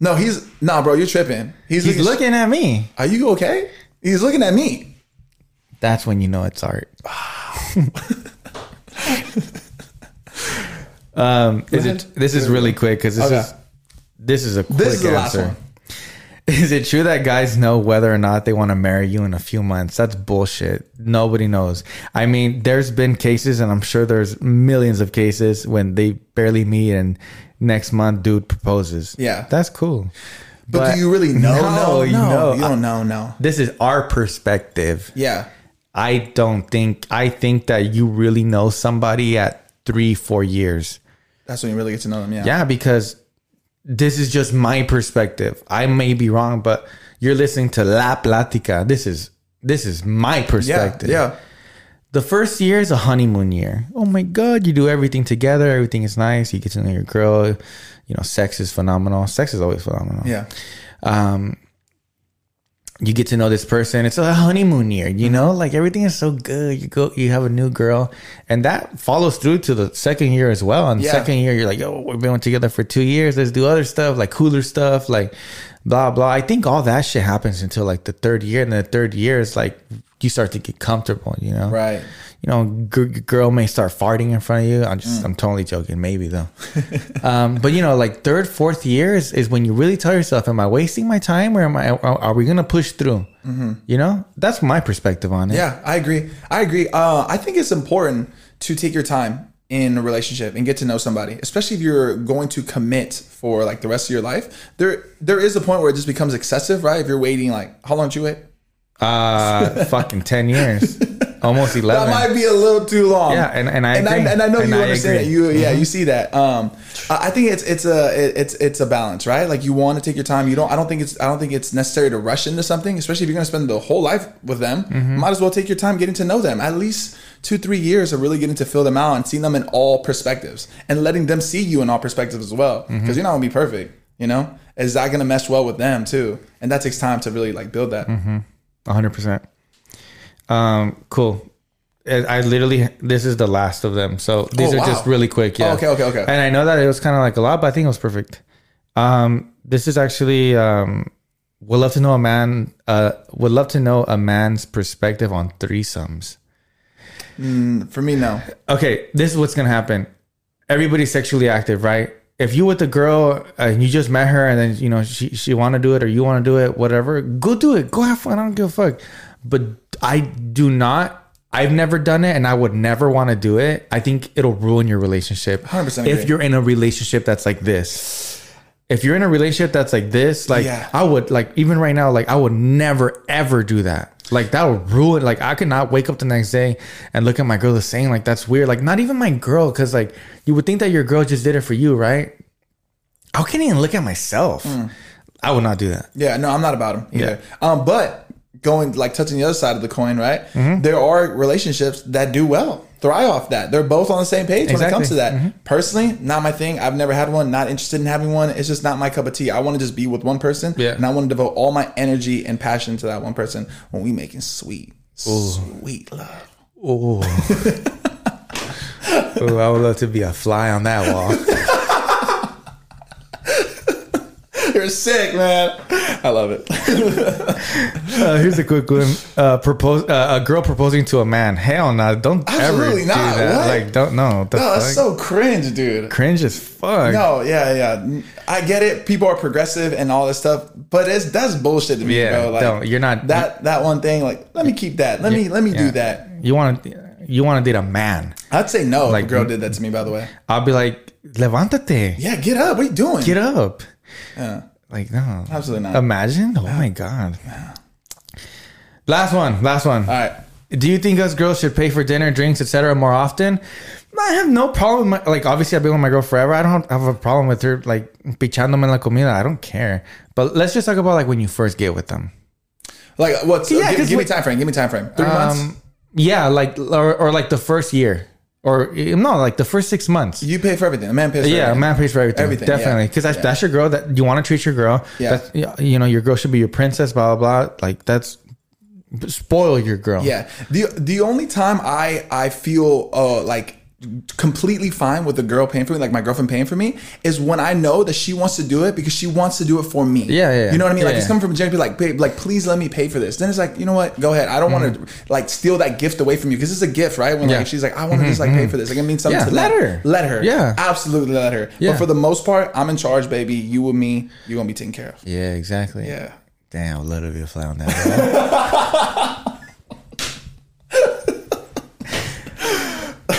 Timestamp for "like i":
182.10-182.34, 185.22-185.54, 307.82-308.06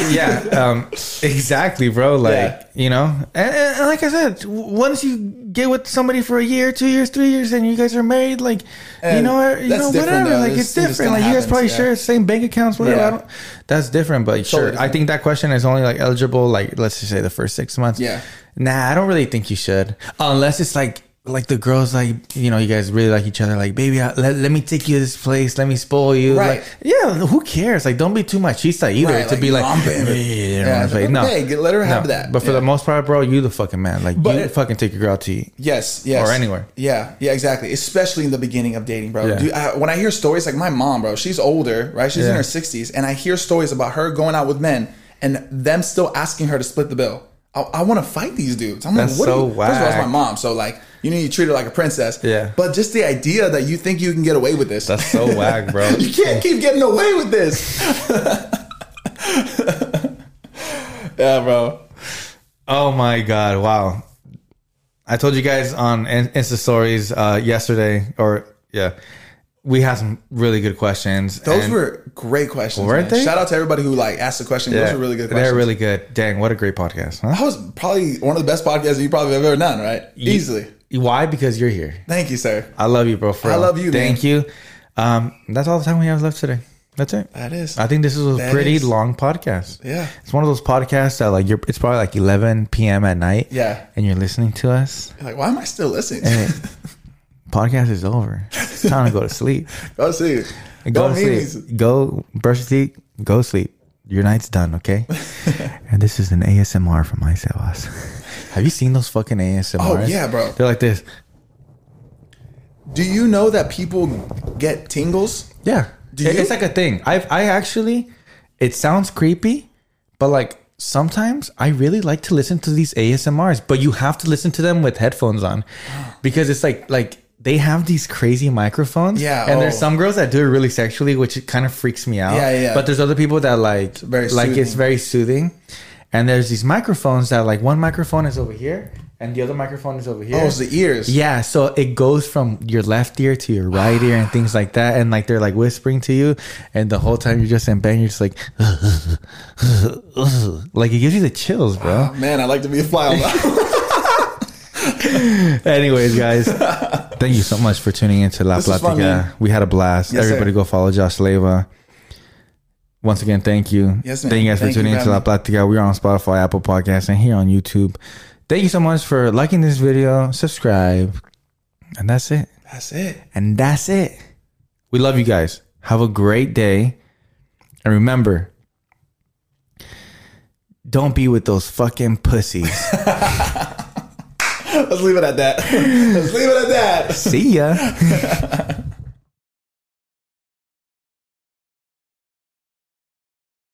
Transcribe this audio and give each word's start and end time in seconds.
yeah, 0.12 0.40
um, 0.52 0.88
exactly, 1.24 1.90
bro. 1.90 2.18
Like 2.18 2.34
Yeah. 2.34 2.64
you 2.76 2.90
know, 2.90 3.06
and, 3.34 3.56
and 3.56 3.88
like 3.88 4.04
I 4.04 4.10
said, 4.10 4.44
once 4.46 5.04
you 5.04 5.18
get 5.52 5.70
with 5.70 5.88
somebody 5.88 6.22
for 6.22 6.38
a 6.38 6.44
year, 6.44 6.72
two 6.72 6.88
years, 6.88 7.10
three 7.10 7.30
years, 7.30 7.54
and 7.54 7.66
you 7.66 7.76
guys 7.78 7.96
are 7.96 8.04
married, 8.04 8.42
like 8.42 8.62
you 9.04 9.22
know, 9.22 9.56
you 9.58 9.70
know, 9.70 9.90
whatever. 9.90 10.30
though. 10.30 10.40
Like 10.40 10.54
This 10.54 10.76
it's 10.78 10.88
different. 10.88 11.12
Like 11.14 11.22
kinda 11.22 11.30
you 11.30 11.34
guys 11.36 11.48
probably 11.48 11.68
happens, 11.68 11.78
share 11.78 11.90
the 11.92 11.96
same 11.96 12.26
bank 12.26 12.44
accounts, 12.44 12.78
whatever. 12.80 13.00
Yeah. 13.00 13.08
I 13.08 13.10
don't, 13.12 13.26
that's 13.68 13.90
different, 13.90 14.26
but 14.26 14.46
sure. 14.46 14.78
I 14.78 14.90
think 14.90 15.08
that 15.08 15.22
question 15.24 15.52
is 15.52 15.66
only 15.66 15.82
like 15.82 16.00
eligible, 16.00 16.48
like 16.48 16.78
let's 16.78 17.00
just 17.00 17.12
say 17.12 17.22
the 17.22 17.30
first 17.30 17.56
six 17.56 17.78
months. 17.78 18.00
Yeah. 18.00 18.22
Nah, 18.58 18.90
I 18.90 18.96
don't 18.96 19.08
really 19.08 19.26
think 19.26 19.50
you 19.50 19.56
should, 19.56 19.96
unless 20.20 20.60
it's 20.60 20.76
like 20.76 21.02
like 21.28 21.48
the 21.48 21.58
girls 21.58 21.94
like 21.94 22.16
you 22.36 22.52
know 22.52 22.58
you 22.60 22.68
guys 22.68 22.92
really 22.92 23.10
like 23.10 23.26
each 23.26 23.42
other 23.42 23.56
like 23.58 23.74
baby 23.74 24.00
I, 24.00 24.14
let, 24.14 24.36
let 24.36 24.52
me 24.52 24.62
take 24.62 24.88
you 24.88 24.98
to 24.98 25.00
this 25.00 25.18
place 25.22 25.58
let 25.58 25.68
me 25.68 25.76
spoil 25.76 26.16
you 26.16 26.38
Right. 26.38 26.60
like 26.60 26.64
yeah 26.84 27.14
who 27.16 27.42
cares 27.42 27.84
like 27.84 27.98
don't 27.98 28.14
be 28.14 28.24
too 28.24 28.38
machista 28.38 28.94
either 28.94 29.12
Right, 29.14 29.24
to 29.28 29.34
like, 29.34 29.42
be 29.42 29.50
like. 29.50 29.64
"Yeah, 29.86 30.04
Yeah, 30.06 30.82
like, 30.92 31.10
okay, 31.10 31.56
let 31.56 31.74
her 31.74 31.84
have 31.84 32.04
No. 32.04 32.08
that. 32.10 32.32
but 32.32 32.42
for 32.42 32.50
Yeah. 32.50 32.54
the 32.60 32.62
most 32.62 32.86
part 32.86 33.06
bro 33.08 33.22
you 33.22 33.42
the 33.42 33.50
fucking 33.50 33.82
man 33.82 34.04
like 34.04 34.22
But 34.22 34.36
you 34.36 34.42
it- 34.42 34.52
fucking 34.52 34.76
take 34.76 34.92
your 34.94 35.02
girl 35.02 35.18
to 35.18 35.32
eat 35.34 35.54
Yes, 35.58 36.04
yes. 36.06 36.28
Or 36.28 36.32
anywhere. 36.32 36.68
Yeah, 36.76 37.14
yeah, 37.20 37.32
exactly. 37.32 37.74
Especially 37.74 38.26
in 38.26 38.32
the 38.32 38.38
beginning 38.38 38.76
of 38.76 38.86
dating, 38.86 39.12
bro. 39.12 39.26
Yeah. 39.26 39.36
Dude, 39.40 39.52
I, 39.54 39.76
when 39.78 39.90
I 39.90 39.96
hear 39.96 40.12
stories 40.12 40.46
like 40.46 40.56
my 40.56 40.70
mom, 40.70 41.02
bro, 41.02 41.16
she's 41.16 41.40
older, 41.40 41.92
right? 41.96 42.12
She's 42.12 42.26
in 42.26 42.36
her 42.36 42.42
60s, 42.44 42.92
and 42.94 43.06
I 43.06 43.14
hear 43.14 43.36
stories 43.38 43.72
about 43.72 43.94
her 43.94 44.12
going 44.12 44.36
out 44.36 44.48
with 44.48 44.60
men 44.60 44.88
and 45.22 45.48
them 45.52 45.82
still 45.82 46.12
asking 46.16 46.48
her 46.50 46.58
to 46.58 46.64
split 46.64 46.90
the 46.90 46.96
bill. 46.96 47.24
I, 47.56 47.62
I 47.62 47.82
want 47.84 48.00
to 48.00 48.06
fight 48.06 48.36
these 48.36 48.56
dudes. 48.56 48.86
I'm 48.86 48.96
That's 48.96 49.14
like, 49.14 49.20
what 49.20 49.26
so 49.34 49.48
you, 49.48 49.54
First 49.56 49.72
of 49.72 49.82
all, 49.82 49.88
it's 49.88 49.98
my 49.98 50.06
mom, 50.08 50.38
so 50.38 50.54
like, 50.54 50.82
you 51.06 51.12
need 51.12 51.22
to 51.22 51.30
treat 51.30 51.46
her 51.46 51.54
like 51.54 51.68
a 51.68 51.72
princess. 51.72 52.20
Yeah. 52.24 52.52
But 52.58 52.74
just 52.74 52.92
the 52.92 53.04
idea 53.04 53.48
that 53.48 53.62
you 53.64 53.78
think 53.78 54.02
you 54.02 54.12
can 54.12 54.24
get 54.24 54.36
away 54.36 54.56
with 54.56 54.70
this. 54.70 54.88
that's 54.88 55.06
so 55.06 55.28
whack 55.38 55.72
bro 55.72 55.88
you 55.90 56.12
can't 56.12 56.42
keep 56.42 56.62
getting 56.62 56.82
away 56.82 57.14
with 57.14 57.30
this. 57.30 57.80
yeah, 61.20 61.42
bro. 61.42 61.82
Oh 62.68 62.92
my 62.92 63.22
god! 63.22 63.62
Wow. 63.62 64.04
I 65.06 65.18
told 65.18 65.36
you 65.36 65.44
guys 65.44 65.74
on 65.76 66.08
In- 66.08 66.30
Insta 66.30 66.58
stories 66.58 67.12
uh, 67.12 67.40
yesterday, 67.44 68.12
or 68.18 68.48
yeah, 68.72 68.98
we 69.64 69.82
had 69.82 70.00
some 70.00 70.24
really 70.32 70.60
good 70.60 70.80
questions. 70.80 71.40
Those 71.42 71.70
were 71.70 72.02
great 72.16 72.50
questions. 72.50 72.88
Weren't 72.88 73.12
man. 73.12 73.20
they? 73.20 73.24
Shout 73.24 73.38
out 73.38 73.50
to 73.50 73.56
everybody 73.56 73.84
who 73.84 73.94
like 73.94 74.18
asked 74.18 74.40
the 74.40 74.46
question. 74.46 74.74
yeah, 74.74 74.86
Those 74.86 74.94
were 74.94 75.00
really 75.00 75.18
good 75.18 75.30
questions. 75.30 75.48
They're 75.48 75.56
really 75.56 75.76
good. 75.76 76.12
Dang, 76.16 76.40
what 76.40 76.52
a 76.52 76.56
great 76.56 76.76
podcast! 76.76 77.22
Huh? 77.22 77.30
That 77.30 77.42
was 77.42 77.72
probably 77.74 78.18
one 78.18 78.36
of 78.36 78.42
the 78.42 78.48
best 78.52 78.66
podcasts 78.66 79.00
you 79.00 79.10
probably 79.12 79.34
have 79.34 79.44
ever 79.46 79.56
done, 79.56 79.80
right? 79.80 80.02
Easily. 80.16 80.72
Why? 80.96 81.26
Because 81.26 81.60
you're 81.60 81.70
here. 81.70 81.96
Thank 82.08 82.30
you, 82.32 82.38
sir. 82.38 82.66
I 82.78 82.86
love 82.86 83.08
you, 83.08 83.18
bro. 83.18 83.34
For 83.34 83.52
I 83.52 83.56
love 83.56 83.78
you, 83.78 83.92
Thank 83.92 84.24
you. 84.24 84.46
Um, 84.98 85.34
that's 85.50 85.68
all 85.68 85.80
the 85.80 85.86
time 85.86 86.00
we 86.00 86.06
have 86.08 86.22
left 86.22 86.38
today. 86.38 86.60
That's 86.96 87.14
it. 87.14 87.32
That 87.34 87.52
is. 87.52 87.78
I 87.78 87.88
think 87.88 88.04
this 88.04 88.16
is 88.16 88.26
a 88.26 88.38
That 88.38 88.54
pretty 88.54 88.76
is. 88.76 88.84
long 88.86 89.16
podcast. 89.16 89.84
Yeah. 89.84 90.08
It's 90.24 90.32
one 90.32 90.44
of 90.44 90.48
those 90.48 90.62
podcasts 90.62 91.20
that 91.20 91.28
like 91.28 91.48
you're. 91.50 91.60
It's 91.68 91.78
probably 91.78 91.98
like 91.98 92.16
11 92.16 92.68
p.m. 92.68 93.04
at 93.04 93.18
night. 93.18 93.48
Yeah. 93.52 93.86
And 93.98 94.06
you're 94.06 94.16
listening 94.16 94.54
to 94.54 94.72
us. 94.72 95.14
You're 95.20 95.32
like, 95.32 95.38
why 95.38 95.50
am 95.50 95.58
I 95.58 95.66
still 95.66 95.90
listening? 95.90 96.24
Hey, 96.24 96.48
podcast 97.50 97.90
is 97.90 98.06
over. 98.06 98.48
It's 98.54 98.84
time 98.84 99.06
to 99.08 99.12
go 99.12 99.20
to 99.22 99.30
sleep. 99.30 99.68
Go 99.98 100.12
see. 100.12 100.44
Go 100.86 100.92
Go 100.92 101.14
to 101.14 101.46
sleep. 101.46 101.76
Go 101.78 102.24
brush 102.34 102.60
your 102.72 102.88
teeth. 102.88 102.98
Go 103.24 103.42
sleep. 103.42 103.72
Your 104.08 104.24
night's 104.24 104.48
done, 104.50 104.76
okay? 104.76 105.06
and 105.92 106.02
this 106.02 106.20
is 106.20 106.32
an 106.32 106.44
ASMR 106.44 107.06
from 107.06 107.20
myself. 107.22 107.88
Have 108.56 108.64
you 108.64 108.70
seen 108.70 108.94
those 108.94 109.10
fucking 109.10 109.38
ASMRs? 109.38 109.80
Oh, 109.82 110.06
yeah, 110.06 110.28
bro. 110.28 110.50
They're 110.54 110.66
like 110.66 110.80
this. 110.80 111.04
Do 112.94 113.04
you 113.04 113.28
know 113.28 113.50
that 113.50 113.70
people 113.70 114.08
get 114.58 114.90
tingles? 114.90 115.54
Yeah. 115.66 115.88
Do 116.14 116.26
It- 116.26 116.36
you? 116.36 116.42
It's 116.42 116.50
like 116.50 116.62
a 116.62 116.70
thing. 116.70 117.02
I 117.06 117.16
I 117.30 117.44
actually 117.46 118.08
it 118.60 118.74
sounds 118.74 119.12
creepy, 119.12 119.70
but 120.20 120.30
like 120.30 120.56
sometimes 120.78 121.52
I 121.58 121.68
really 121.68 122.00
like 122.00 122.22
to 122.30 122.34
listen 122.34 122.60
to 122.60 122.72
these 122.72 122.94
ASMRs, 122.94 123.60
but 123.68 123.82
you 123.82 123.92
have 123.92 124.18
to 124.20 124.30
listen 124.30 124.52
to 124.52 124.62
them 124.62 124.82
with 124.82 124.98
headphones 124.98 125.44
on 125.44 125.66
because 126.22 126.50
it's 126.50 126.64
like 126.64 126.90
like 126.90 127.18
they 127.38 127.58
have 127.58 127.86
these 127.86 128.08
crazy 128.08 128.50
microphones. 128.50 129.22
Yeah, 129.22 129.52
And 129.52 129.62
there's 129.62 129.76
oh. 129.76 129.86
some 129.86 129.98
girls 129.98 130.16
that 130.16 130.32
do 130.32 130.40
it 130.40 130.50
really 130.50 130.70
sexually, 130.70 131.18
which 131.18 131.36
it 131.36 131.46
kind 131.46 131.66
of 131.66 131.74
freaks 131.74 132.08
me 132.08 132.22
out. 132.22 132.36
Yeah, 132.36 132.52
yeah, 132.52 132.62
yeah. 132.62 132.74
But 132.74 132.86
there's 132.86 133.02
other 133.02 133.16
people 133.16 133.42
that 133.42 133.60
like 133.60 133.98
very 133.98 134.30
like 134.30 134.52
it's 134.56 134.76
very 134.76 134.98
soothing. 134.98 135.52
And 136.16 136.30
there's 136.30 136.50
these 136.50 136.64
microphones 136.64 137.30
that 137.30 137.42
like 137.46 137.62
one 137.62 137.80
microphone 137.80 138.26
is 138.26 138.38
over 138.38 138.54
here 138.54 138.92
and 139.20 139.34
the 139.34 139.42
other 139.42 139.54
microphone 139.54 139.98
is 139.98 140.08
over 140.08 140.24
here. 140.24 140.38
Oh, 140.42 140.48
it's 140.48 140.58
the 140.58 140.70
ears. 140.78 141.14
Yeah, 141.14 141.42
so 141.42 141.68
it 141.76 141.96
goes 141.96 142.28
from 142.28 142.60
your 142.66 142.82
left 142.84 143.20
ear 143.20 143.36
to 143.36 143.54
your 143.54 143.70
right 143.70 144.02
ear 144.02 144.18
and 144.18 144.30
things 144.30 144.54
like 144.54 144.74
that, 144.74 145.00
and 145.00 145.10
like 145.10 145.28
they're 145.28 145.40
like 145.40 145.56
whispering 145.56 146.02
to 146.02 146.14
you, 146.14 146.36
and 146.74 146.90
the 146.90 147.00
whole 147.00 147.18
time 147.18 147.40
you're 147.40 147.48
just 147.48 147.68
in 147.68 147.80
bed, 147.80 148.00
you're 148.00 148.10
just 148.10 148.22
like, 148.22 148.38
like 150.74 150.92
it 150.92 151.00
gives 151.00 151.16
you 151.16 151.22
the 151.22 151.30
chills, 151.34 151.78
bro. 151.78 152.10
Ah, 152.12 152.14
man, 152.18 152.42
I'd 152.42 152.46
like 152.46 152.64
to 152.64 152.70
be 152.70 152.80
a 152.80 152.84
fly 152.84 153.08
on 153.08 153.20
that. 153.20 153.62
Anyways, 155.66 156.18
guys, 156.18 156.48
thank 157.18 157.36
you 157.36 157.42
so 157.42 157.58
much 157.58 157.80
for 157.80 157.92
tuning 157.92 158.20
into 158.22 158.44
La 158.44 158.58
This 158.58 158.68
was 158.68 158.82
fun, 158.82 158.98
Platica. 158.98 159.34
we 159.40 159.50
had 159.50 159.64
a 159.64 159.66
blast. 159.68 160.14
Yes, 160.14 160.26
Everybody, 160.26 160.52
sir. 160.52 160.56
go 160.56 160.64
follow 160.66 160.92
Josh 160.92 161.18
Leyva. 161.18 161.68
Once 163.06 163.22
again, 163.22 163.40
thank 163.40 163.72
you. 163.72 164.02
Yes, 164.04 164.24
man. 164.24 164.32
Thank 164.32 164.44
you 164.46 164.50
guys 164.50 164.58
for 164.58 164.66
Thank 164.66 164.78
you 164.78 164.82
tuning 164.82 164.94
for 164.96 165.00
into 165.02 165.12
La 165.12 165.20
Platica. 165.20 165.70
We 165.70 165.78
are 165.78 165.86
on 165.86 165.94
Spotify, 165.94 166.44
Apple 166.44 166.60
Podcasts, 166.60 167.08
and 167.08 167.20
here 167.20 167.36
on 167.36 167.48
YouTube. 167.48 167.98
Thank 168.50 168.64
you 168.64 168.70
so 168.70 168.80
much 168.80 169.06
for 169.06 169.32
liking 169.32 169.62
this 169.62 169.78
video, 169.78 170.32
subscribe, 170.32 171.16
and 172.00 172.10
that's 172.10 172.32
it. 172.32 172.50
That's 172.64 172.92
it. 172.94 173.22
And 173.36 173.56
that's 173.60 173.90
it. 173.90 174.20
We 174.90 174.98
love 174.98 175.20
you 175.20 175.24
guys. 175.24 175.62
Have 175.82 176.02
a 176.02 176.08
great 176.08 176.56
day. 176.56 176.98
And 177.84 177.94
remember, 177.94 178.52
don't 180.90 181.14
be 181.14 181.28
with 181.28 181.46
those 181.46 181.70
fucking 181.70 182.18
pussies. 182.18 182.64
Let's 184.74 185.02
leave 185.02 185.18
it 185.18 185.24
at 185.24 185.38
that. 185.38 185.58
Let's 185.72 186.34
leave 186.34 186.50
it 186.50 186.58
at 186.58 186.70
that. 186.70 187.12
See 187.14 187.54
ya. 187.54 188.72